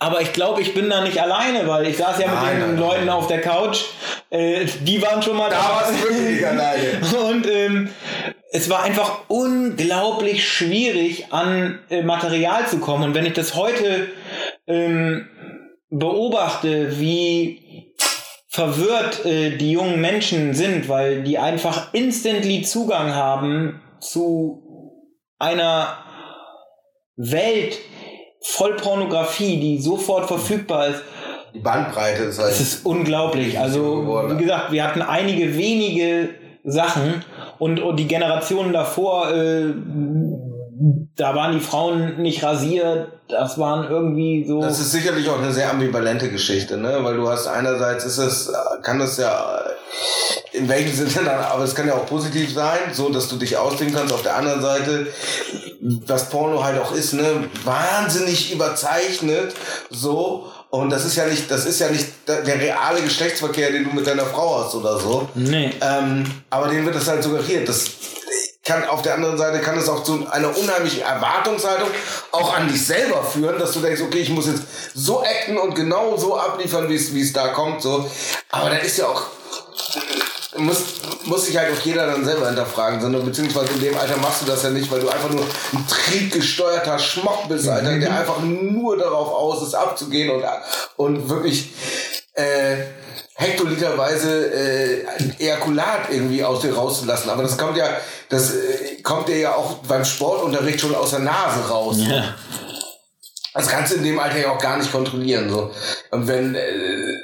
aber 0.00 0.22
ich 0.22 0.32
glaube, 0.32 0.62
ich 0.62 0.72
bin 0.72 0.88
da 0.88 1.02
nicht 1.02 1.20
alleine, 1.20 1.68
weil 1.68 1.86
ich 1.86 1.98
saß 1.98 2.18
ja 2.20 2.28
mit 2.28 2.36
Nein, 2.36 2.58
den 2.58 2.68
nein, 2.70 2.78
Leuten 2.78 3.04
nein. 3.04 3.14
auf 3.14 3.26
der 3.26 3.42
Couch. 3.42 3.84
Äh, 4.30 4.64
die 4.80 5.00
waren 5.02 5.22
schon 5.22 5.36
mal 5.36 5.50
Da 5.50 5.58
warst 5.58 5.90
du 5.90 6.02
wirklich 6.02 6.36
nicht 6.36 6.44
alleine. 6.44 7.00
Und 7.30 7.46
ähm, 7.46 7.90
es 8.50 8.70
war 8.70 8.82
einfach 8.82 9.28
unglaublich 9.28 10.48
schwierig, 10.48 11.32
an 11.32 11.80
äh, 11.90 12.02
Material 12.02 12.66
zu 12.66 12.78
kommen. 12.78 13.04
Und 13.04 13.14
wenn 13.14 13.26
ich 13.26 13.34
das 13.34 13.54
heute 13.54 14.08
ähm, 14.66 15.28
beobachte, 15.90 16.98
wie 16.98 17.92
verwirrt 18.48 19.26
äh, 19.26 19.58
die 19.58 19.72
jungen 19.72 20.00
Menschen 20.00 20.54
sind, 20.54 20.88
weil 20.88 21.24
die 21.24 21.38
einfach 21.38 21.92
instantly 21.92 22.62
Zugang 22.62 23.14
haben 23.14 23.82
zu 24.00 24.62
einer 25.38 25.98
Welt 27.16 27.78
voll 28.42 28.74
Pornografie, 28.74 29.60
die 29.60 29.80
sofort 29.80 30.26
verfügbar 30.26 30.88
ist. 30.88 31.02
Die 31.54 31.58
Bandbreite 31.58 32.24
ist 32.24 32.38
halt. 32.38 32.52
Es 32.52 32.60
ist 32.60 32.86
unglaublich. 32.86 33.58
Also, 33.58 34.24
wie 34.30 34.36
gesagt, 34.36 34.72
wir 34.72 34.84
hatten 34.84 35.02
einige 35.02 35.56
wenige 35.56 36.30
Sachen 36.64 37.24
und, 37.58 37.80
und 37.80 37.96
die 37.96 38.06
Generationen 38.06 38.72
davor, 38.72 39.32
äh, 39.32 39.74
da 41.16 41.34
waren 41.34 41.52
die 41.52 41.60
Frauen 41.60 42.22
nicht 42.22 42.42
rasiert, 42.42 43.08
das 43.28 43.58
waren 43.58 43.88
irgendwie 43.90 44.44
so. 44.46 44.60
Das 44.60 44.80
ist 44.80 44.92
sicherlich 44.92 45.28
auch 45.28 45.38
eine 45.38 45.52
sehr 45.52 45.70
ambivalente 45.70 46.30
Geschichte, 46.30 46.76
ne? 46.76 46.98
Weil 47.02 47.16
du 47.16 47.28
hast 47.28 47.46
einerseits 47.46 48.04
ist 48.04 48.18
es, 48.18 48.52
kann 48.82 48.98
das 48.98 49.18
ja 49.18 49.60
in 50.60 50.68
welchem 50.68 50.94
Sinne 50.94 51.24
dann, 51.24 51.40
aber 51.40 51.64
es 51.64 51.74
kann 51.74 51.88
ja 51.88 51.94
auch 51.94 52.06
positiv 52.06 52.52
sein, 52.52 52.78
so 52.92 53.08
dass 53.08 53.28
du 53.28 53.36
dich 53.36 53.56
ausleben 53.56 53.94
kannst. 53.94 54.12
Auf 54.12 54.22
der 54.22 54.36
anderen 54.36 54.60
Seite, 54.60 55.06
was 55.80 56.28
Porno 56.28 56.62
halt 56.62 56.78
auch 56.80 56.92
ist, 56.92 57.14
ne, 57.14 57.48
wahnsinnig 57.64 58.52
überzeichnet, 58.52 59.54
so. 59.88 60.52
Und 60.68 60.90
das 60.90 61.04
ist 61.04 61.16
ja 61.16 61.26
nicht, 61.26 61.50
das 61.50 61.64
ist 61.64 61.80
ja 61.80 61.88
nicht 61.88 62.06
der 62.28 62.60
reale 62.60 63.00
Geschlechtsverkehr, 63.00 63.72
den 63.72 63.84
du 63.84 63.90
mit 63.90 64.06
deiner 64.06 64.26
Frau 64.26 64.62
hast 64.62 64.74
oder 64.74 65.00
so. 65.00 65.28
nee. 65.34 65.72
Ähm, 65.80 66.24
aber 66.50 66.68
denen 66.68 66.84
wird 66.84 66.94
das 66.94 67.08
halt 67.08 67.24
suggeriert. 67.24 67.68
Das 67.68 67.86
kann 68.62 68.84
auf 68.84 69.02
der 69.02 69.14
anderen 69.14 69.36
Seite 69.38 69.60
kann 69.60 69.76
es 69.78 69.88
auch 69.88 70.04
zu 70.04 70.28
einer 70.30 70.56
unheimlichen 70.56 71.00
Erwartungshaltung 71.00 71.88
auch 72.30 72.54
an 72.54 72.68
dich 72.68 72.86
selber 72.86 73.24
führen, 73.24 73.58
dass 73.58 73.72
du 73.72 73.80
denkst, 73.80 74.02
okay, 74.02 74.20
ich 74.20 74.28
muss 74.28 74.46
jetzt 74.46 74.62
so 74.94 75.22
acten 75.22 75.56
und 75.58 75.74
genau 75.74 76.16
so 76.16 76.36
abliefern, 76.36 76.88
wie 76.88 76.94
es 76.94 77.12
wie 77.14 77.22
es 77.22 77.32
da 77.32 77.48
kommt. 77.48 77.82
So. 77.82 78.08
Aber 78.50 78.70
da 78.70 78.76
ist 78.76 78.98
ja 78.98 79.06
auch 79.06 79.26
muss, 80.56 80.84
muss 81.24 81.46
sich 81.46 81.56
halt 81.56 81.72
auch 81.72 81.84
jeder 81.84 82.06
dann 82.06 82.24
selber 82.24 82.46
hinterfragen, 82.46 83.00
sondern 83.00 83.24
beziehungsweise 83.24 83.72
in 83.74 83.80
dem 83.80 83.96
Alter 83.96 84.16
machst 84.16 84.42
du 84.42 84.46
das 84.46 84.62
ja 84.62 84.70
nicht, 84.70 84.90
weil 84.90 85.00
du 85.00 85.08
einfach 85.08 85.30
nur 85.30 85.44
ein 85.72 85.86
triebgesteuerter 85.86 86.98
Schmock 86.98 87.48
bist, 87.48 87.68
Alter, 87.68 87.98
der 87.98 88.18
einfach 88.18 88.40
nur 88.40 88.96
darauf 88.96 89.28
aus 89.28 89.66
ist, 89.66 89.74
abzugehen 89.74 90.30
und, 90.30 90.44
und 90.96 91.28
wirklich 91.28 91.72
äh, 92.34 92.76
hektoliterweise 93.34 94.52
äh, 94.52 95.04
Ejakulat 95.38 96.10
irgendwie 96.10 96.44
aus 96.44 96.60
dir 96.60 96.74
rauszulassen. 96.74 97.30
Aber 97.30 97.42
das 97.42 97.56
kommt 97.56 97.76
ja, 97.76 97.86
das 98.28 98.54
äh, 98.54 99.00
kommt 99.02 99.28
dir 99.28 99.38
ja 99.38 99.54
auch 99.54 99.78
beim 99.88 100.04
Sportunterricht 100.04 100.80
schon 100.80 100.94
aus 100.94 101.10
der 101.10 101.20
Nase 101.20 101.68
raus. 101.68 101.96
Ja. 101.98 102.34
Das 103.54 103.66
kannst 103.66 103.92
du 103.92 103.96
in 103.96 104.04
dem 104.04 104.18
Alter 104.18 104.38
ja 104.38 104.50
auch 104.52 104.60
gar 104.60 104.76
nicht 104.76 104.92
kontrollieren. 104.92 105.48
So. 105.50 105.70
Und 106.10 106.28
wenn, 106.28 106.54
äh, 106.54 107.14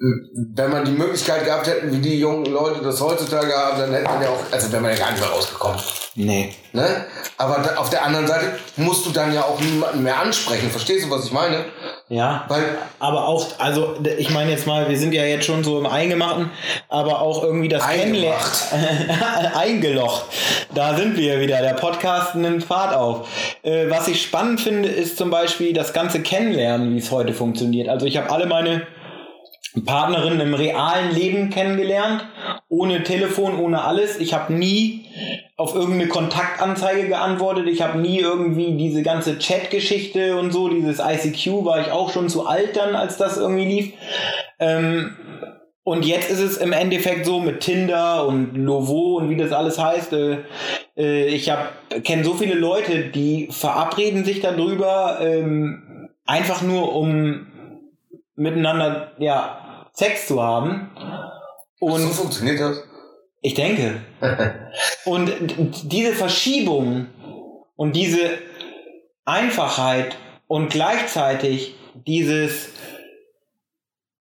wenn 0.00 0.70
man 0.70 0.84
die 0.84 0.92
Möglichkeit 0.92 1.44
gehabt 1.44 1.66
hätten, 1.66 1.90
wie 1.90 1.98
die 1.98 2.20
jungen 2.20 2.46
Leute 2.46 2.82
das 2.82 3.00
heutzutage 3.00 3.52
haben, 3.52 3.80
dann 3.80 3.92
hätte 3.92 4.04
man 4.04 4.22
ja 4.22 4.28
auch, 4.28 4.40
also 4.52 4.70
wäre 4.70 4.80
man 4.80 4.92
ja 4.92 4.98
gar 4.98 5.10
nicht 5.10 5.20
mehr 5.20 5.30
rausgekommen. 5.30 5.80
Nee. 6.14 6.54
Ne? 6.72 7.06
Aber 7.36 7.62
da, 7.62 7.76
auf 7.80 7.90
der 7.90 8.04
anderen 8.04 8.26
Seite 8.26 8.46
musst 8.76 9.06
du 9.06 9.10
dann 9.10 9.32
ja 9.32 9.42
auch 9.42 9.60
niemanden 9.60 10.02
mehr 10.02 10.20
ansprechen. 10.20 10.70
Verstehst 10.70 11.06
du, 11.06 11.10
was 11.10 11.26
ich 11.26 11.32
meine? 11.32 11.64
Ja. 12.08 12.44
Weil 12.48 12.62
Aber 12.98 13.26
auch, 13.26 13.46
also 13.58 13.96
ich 14.18 14.30
meine 14.30 14.50
jetzt 14.50 14.66
mal, 14.66 14.88
wir 14.88 14.98
sind 14.98 15.14
ja 15.14 15.24
jetzt 15.24 15.46
schon 15.46 15.64
so 15.64 15.78
im 15.78 15.86
Eingemachten, 15.86 16.50
aber 16.88 17.20
auch 17.20 17.42
irgendwie 17.42 17.68
das 17.68 17.86
Kennenlernen. 17.86 18.40
Eingelocht. 19.54 20.24
Da 20.74 20.96
sind 20.96 21.16
wir 21.16 21.40
wieder. 21.40 21.60
Der 21.60 21.74
Podcast 21.74 22.34
nimmt 22.34 22.64
Fahrt 22.64 22.94
auf. 22.94 23.28
Äh, 23.62 23.90
was 23.90 24.06
ich 24.08 24.22
spannend 24.22 24.60
finde, 24.60 24.88
ist 24.88 25.18
zum 25.18 25.30
Beispiel 25.30 25.72
das 25.72 25.92
ganze 25.92 26.20
Kennenlernen, 26.20 26.94
wie 26.94 26.98
es 26.98 27.10
heute 27.10 27.32
funktioniert. 27.32 27.88
Also 27.88 28.06
ich 28.06 28.16
habe 28.16 28.30
alle 28.30 28.46
meine 28.46 28.86
Partnerin 29.84 30.40
im 30.40 30.54
realen 30.54 31.14
Leben 31.14 31.50
kennengelernt, 31.50 32.26
ohne 32.68 33.02
Telefon, 33.02 33.58
ohne 33.58 33.82
alles. 33.82 34.18
Ich 34.18 34.34
habe 34.34 34.52
nie 34.52 35.06
auf 35.56 35.74
irgendeine 35.74 36.08
Kontaktanzeige 36.08 37.08
geantwortet. 37.08 37.66
Ich 37.68 37.82
habe 37.82 37.98
nie 37.98 38.20
irgendwie 38.20 38.76
diese 38.76 39.02
ganze 39.02 39.38
Chat-Geschichte 39.38 40.36
und 40.36 40.52
so, 40.52 40.68
dieses 40.68 41.00
ICQ 41.00 41.64
war 41.64 41.80
ich 41.80 41.90
auch 41.90 42.10
schon 42.10 42.28
zu 42.28 42.46
alt 42.46 42.76
dann, 42.76 42.94
als 42.94 43.16
das 43.16 43.36
irgendwie 43.36 43.64
lief. 43.64 43.92
Ähm, 44.60 45.16
und 45.82 46.04
jetzt 46.04 46.30
ist 46.30 46.40
es 46.40 46.58
im 46.58 46.72
Endeffekt 46.72 47.24
so 47.24 47.40
mit 47.40 47.60
Tinder 47.60 48.26
und 48.26 48.54
Lovo 48.56 49.16
und 49.16 49.30
wie 49.30 49.36
das 49.36 49.52
alles 49.52 49.78
heißt. 49.78 50.12
Äh, 50.12 50.38
äh, 50.98 51.26
ich 51.28 51.50
kenne 52.04 52.24
so 52.24 52.34
viele 52.34 52.54
Leute, 52.54 53.04
die 53.04 53.48
verabreden 53.50 54.24
sich 54.24 54.40
darüber, 54.40 55.18
ähm, 55.22 56.10
einfach 56.26 56.60
nur 56.60 56.94
um 56.94 57.46
miteinander 58.36 59.12
ja, 59.18 59.67
Sex 59.98 60.28
zu 60.28 60.40
haben. 60.40 60.90
so 61.80 61.86
Und 61.86 62.12
funktioniert 62.12 62.60
das. 62.60 62.78
ich 63.42 63.54
denke. 63.54 64.00
Und 65.04 65.32
diese 65.92 66.12
Verschiebung 66.12 67.08
und 67.74 67.94
diese 67.94 68.38
Einfachheit 69.24 70.16
und 70.46 70.68
gleichzeitig 70.70 71.74
dieses 72.06 72.68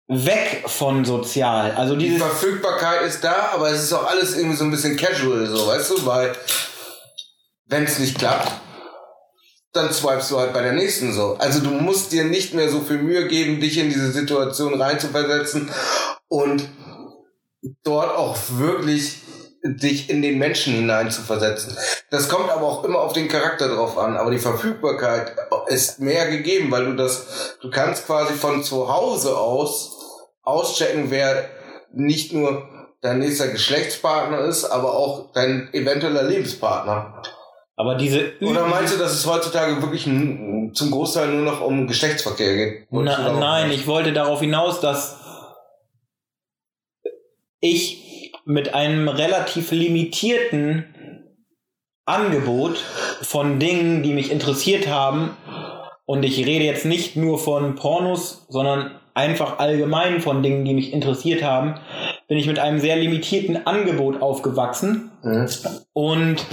Weg 0.08 0.64
von 0.68 1.06
sozial, 1.06 1.72
also 1.72 1.96
Die 1.96 2.18
Verfügbarkeit 2.18 3.02
ist 3.04 3.24
da, 3.24 3.52
aber 3.54 3.70
es 3.70 3.84
ist 3.84 3.94
auch 3.94 4.06
alles 4.10 4.36
irgendwie 4.38 4.56
so 4.56 4.66
ein 4.66 4.72
bisschen 4.72 4.98
casual, 4.98 5.46
so, 5.48 5.68
weißt 5.68 5.92
du, 5.92 6.06
weil 6.06 6.34
wenn 7.68 7.84
es 7.84 8.00
nicht 8.00 8.18
klappt, 8.18 8.52
dann 9.74 9.92
swipest 9.92 10.32
du 10.32 10.40
halt 10.40 10.54
bei 10.54 10.62
der 10.62 10.74
nächsten 10.74 11.12
so. 11.12 11.36
Also 11.40 11.60
du 11.60 11.72
musst 11.72 12.12
dir 12.12 12.24
nicht 12.24 12.54
mehr 12.54 12.70
so 12.70 12.82
viel 12.82 13.00
Mühe 13.00 13.28
geben, 13.28 13.60
dich 13.60 13.78
in 13.78 13.90
diese 13.90 14.12
Situation 14.12 14.80
reinzuversetzen 14.80 15.70
und 16.28 16.70
dort 17.84 18.16
auch 18.16 18.38
wirklich 18.58 19.18
dich 19.64 20.10
in 20.10 20.22
den 20.22 20.38
Menschen 20.38 20.74
hineinzuversetzen. 20.74 21.76
Das 22.10 22.28
kommt 22.28 22.50
aber 22.50 22.68
auch 22.68 22.84
immer 22.84 23.00
auf 23.00 23.14
den 23.14 23.30
Charakter 23.30 23.70
drauf 23.70 23.98
an. 23.98 24.18
Aber 24.18 24.30
die 24.30 24.40
Verfügbarkeit 24.40 25.36
ist 25.68 26.00
mehr 26.00 26.30
gegeben, 26.30 26.70
weil 26.70 26.86
du 26.86 26.96
das, 26.96 27.58
du 27.62 27.70
kannst 27.70 28.06
quasi 28.06 28.34
von 28.34 28.64
zu 28.64 28.94
Hause 28.94 29.38
aus 29.38 29.98
auschecken, 30.44 31.10
wer 31.10 31.50
nicht 31.94 32.34
nur 32.34 32.68
dein 33.02 33.20
nächster 33.20 33.48
Geschlechtspartner 33.48 34.40
ist, 34.40 34.66
aber 34.66 34.94
auch 34.94 35.32
dein 35.32 35.74
eventueller 35.74 36.24
Lebenspartner. 36.24 37.22
Aber 37.76 37.96
diese 37.96 38.34
Oder 38.42 38.68
meinst 38.68 38.94
du, 38.94 39.00
dass 39.00 39.14
es 39.14 39.26
heutzutage 39.26 39.82
wirklich 39.82 40.04
zum 40.04 40.92
Großteil 40.92 41.30
nur 41.30 41.44
noch 41.44 41.62
um 41.62 41.88
Geschlechtsverkehr 41.88 42.56
geht? 42.56 42.88
Na, 42.92 43.34
nein, 43.34 43.72
ich 43.72 43.88
wollte 43.88 44.14
darauf 44.14 44.42
hinaus, 44.42 44.80
dass 44.80 45.20
ich 47.60 48.32
mit 48.46 48.74
einem 48.74 49.08
relativ 49.08 49.72
limitierten 49.72 50.94
Angebot 52.06 52.78
von 53.22 53.60
Dingen, 53.60 54.04
die 54.04 54.14
mich 54.14 54.32
interessiert 54.32 54.88
haben, 54.88 55.38
und 56.06 56.24
ich 56.24 56.38
rede 56.46 56.66
jetzt 56.66 56.86
nicht 56.86 57.16
nur 57.16 57.40
von 57.40 57.76
Pornos, 57.76 58.46
sondern 58.50 59.00
einfach 59.14 59.60
allgemein 59.60 60.20
von 60.20 60.44
Dingen, 60.44 60.66
die 60.66 60.74
mich 60.74 60.92
interessiert 60.92 61.44
haben, 61.44 61.80
bin 62.28 62.38
ich 62.38 62.48
mit 62.48 62.60
einem 62.60 62.80
sehr 62.80 62.96
limitierten 62.96 63.66
Angebot 63.68 64.22
aufgewachsen. 64.22 65.12
Mhm. 65.22 65.48
Und 65.94 66.46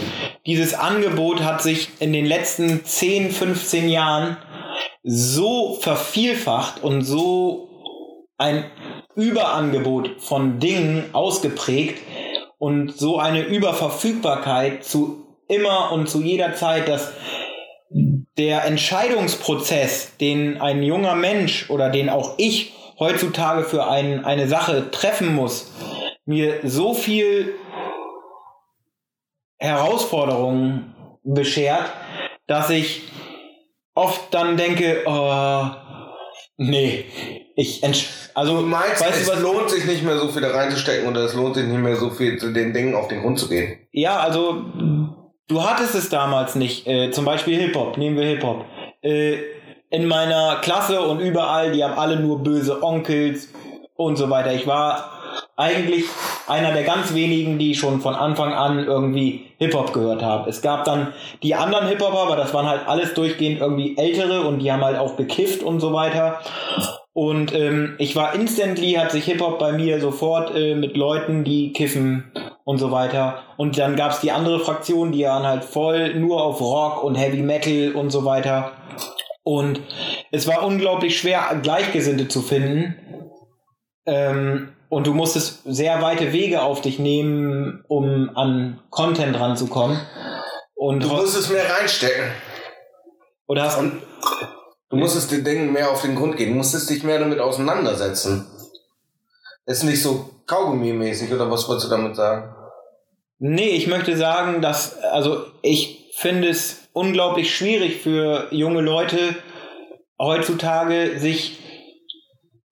dieses 0.47 0.75
Angebot 0.75 1.43
hat 1.43 1.62
sich 1.62 1.91
in 2.01 2.12
den 2.12 2.27
letzten 2.27 2.85
10, 2.85 3.31
15 3.31 3.89
Jahren 3.89 4.37
so 5.03 5.75
vervielfacht 5.81 6.83
und 6.83 7.03
so 7.03 7.68
ein 8.37 8.64
Überangebot 9.14 10.16
von 10.18 10.59
Dingen 10.61 11.05
ausgeprägt 11.12 12.03
und 12.59 12.97
so 12.97 13.18
eine 13.18 13.43
Überverfügbarkeit 13.43 14.85
zu 14.85 15.27
immer 15.49 15.93
und 15.93 16.09
zu 16.09 16.23
jeder 16.23 16.55
Zeit, 16.55 16.89
dass 16.89 17.12
der 18.39 18.64
Entscheidungsprozess, 18.64 20.16
den 20.18 20.61
ein 20.61 20.83
junger 20.83 21.14
Mensch 21.14 21.68
oder 21.68 21.91
den 21.91 22.09
auch 22.09 22.35
ich 22.39 22.73
heutzutage 23.01 23.64
für 23.64 23.88
ein, 23.88 24.24
eine 24.24 24.46
Sache 24.46 24.90
treffen 24.90 25.34
muss, 25.34 25.72
mir 26.26 26.61
so 26.62 26.94
viel 26.94 27.55
Herausforderungen 29.59 30.94
beschert, 31.24 31.90
dass 32.46 32.70
ich 32.70 33.03
oft 33.94 34.32
dann 34.32 34.57
denke, 34.57 35.03
oh, 35.07 35.64
nee, 36.57 37.07
ich 37.57 37.82
also 38.34 38.61
du 38.61 38.66
meinst, 38.66 39.01
weißt 39.01 39.20
es 39.20 39.26
du, 39.26 39.32
was 39.32 39.40
lohnt 39.40 39.70
sich 39.70 39.84
nicht 39.84 40.05
mehr 40.05 40.16
so 40.16 40.28
viel 40.28 40.40
da 40.42 40.51
reinzustecken 40.51 41.09
oder 41.09 41.22
es 41.24 41.34
lohnt 41.34 41.57
sich 41.57 41.66
nicht 41.66 41.80
mehr 41.80 41.96
so 41.96 42.11
viel 42.11 42.38
zu 42.38 42.53
den 42.53 42.72
Dingen 42.72 42.94
auf 42.94 43.09
den 43.09 43.22
Grund 43.22 43.38
zu 43.38 43.48
gehen. 43.48 43.86
Ja, 43.92 44.20
also 44.20 44.64
Du 45.51 45.64
hattest 45.64 45.96
es 45.96 46.09
damals 46.09 46.55
nicht. 46.55 46.86
Äh, 46.86 47.11
zum 47.11 47.24
Beispiel 47.24 47.59
Hip-Hop, 47.59 47.98
nehmen 47.98 48.16
wir 48.16 48.24
Hip-Hop. 48.24 48.66
Äh, 49.03 49.38
in 49.91 50.07
meiner 50.07 50.57
Klasse 50.62 51.01
und 51.01 51.20
überall, 51.20 51.72
die 51.72 51.84
haben 51.84 51.99
alle 51.99 52.18
nur 52.18 52.43
böse 52.43 52.82
Onkels 52.82 53.49
und 53.97 54.16
so 54.16 54.30
weiter. 54.30 54.53
Ich 54.53 54.66
war 54.66 55.11
eigentlich 55.57 56.05
einer 56.47 56.72
der 56.72 56.84
ganz 56.84 57.14
wenigen, 57.14 57.59
die 57.59 57.74
schon 57.74 58.01
von 58.01 58.14
Anfang 58.14 58.55
an 58.55 58.84
irgendwie 58.84 59.47
Hip-Hop 59.59 59.93
gehört 59.93 60.22
haben. 60.22 60.49
Es 60.49 60.62
gab 60.62 60.84
dann 60.84 61.12
die 61.43 61.55
anderen 61.55 61.86
Hip-Hopper, 61.88 62.18
aber 62.18 62.36
das 62.36 62.55
waren 62.55 62.66
halt 62.66 62.88
alles 62.88 63.14
durchgehend 63.14 63.61
irgendwie 63.61 63.97
ältere 63.99 64.43
und 64.43 64.61
die 64.61 64.72
haben 64.72 64.82
halt 64.84 64.99
auch 64.99 65.16
gekifft 65.16 65.62
und 65.62 65.80
so 65.80 65.93
weiter. 65.93 66.41
Und 67.12 67.55
ähm, 67.55 67.97
ich 67.99 68.16
war 68.16 68.34
instantly, 68.34 68.93
hat 68.93 69.11
sich 69.11 69.24
Hip-Hop 69.24 69.59
bei 69.59 69.72
mir 69.72 70.01
sofort 70.01 70.55
äh, 70.55 70.74
mit 70.74 70.97
Leuten, 70.97 71.45
die 71.45 71.72
kiffen 71.72 72.32
und 72.64 72.78
so 72.78 72.93
weiter. 72.93 73.41
Und 73.57 73.76
dann 73.76 73.97
gab 73.97 74.12
es 74.12 74.20
die 74.20 74.32
andere 74.32 74.61
Fraktion, 74.61 75.12
die 75.12 75.24
waren 75.24 75.47
halt 75.47 75.64
voll 75.64 76.14
nur 76.14 76.43
auf 76.43 76.61
Rock 76.61 77.03
und 77.05 77.16
Heavy 77.16 77.43
Metal 77.43 77.93
und 77.93 78.11
so 78.11 78.24
weiter. 78.24 78.72
Und 79.51 79.80
es 80.30 80.46
war 80.46 80.62
unglaublich 80.62 81.18
schwer, 81.18 81.59
Gleichgesinnte 81.61 82.28
zu 82.28 82.40
finden. 82.40 82.94
Ähm, 84.07 84.68
und 84.88 85.09
du 85.09 85.12
musstest 85.12 85.62
sehr 85.64 86.01
weite 86.03 86.32
Wege 86.32 86.62
auf 86.62 86.82
dich 86.82 87.01
nehmen, 87.01 87.82
um 87.88 88.30
an 88.36 88.80
Content 88.90 89.40
ranzukommen. 89.40 90.01
Und 90.76 91.03
du 91.03 91.09
musstest 91.09 91.51
mehr 91.51 91.68
reinstecken. 91.68 92.30
Oder 93.48 93.64
hast 93.64 93.80
und 93.80 94.01
du 94.88 94.96
musstest 94.96 95.32
den 95.32 95.42
Dingen 95.42 95.72
mehr 95.72 95.90
auf 95.90 96.03
den 96.03 96.14
Grund 96.14 96.36
gehen. 96.36 96.51
Du 96.51 96.55
musstest 96.55 96.88
dich 96.88 97.03
mehr 97.03 97.18
damit 97.18 97.40
auseinandersetzen. 97.40 98.46
ist 99.66 99.82
nicht 99.82 100.01
so 100.01 100.30
Kaugummi-mäßig, 100.46 101.34
oder 101.34 101.51
was 101.51 101.68
wolltest 101.68 101.88
du 101.88 101.90
damit 101.90 102.14
sagen? 102.14 102.55
Nee, 103.40 103.70
ich 103.70 103.88
möchte 103.88 104.16
sagen, 104.16 104.62
dass, 104.62 104.96
also 104.98 105.46
ich 105.62 106.12
finde 106.14 106.51
es 106.51 106.80
unglaublich 106.93 107.55
schwierig 107.55 108.01
für 108.01 108.49
junge 108.51 108.80
Leute 108.80 109.18
heutzutage 110.18 111.18
sich 111.18 111.59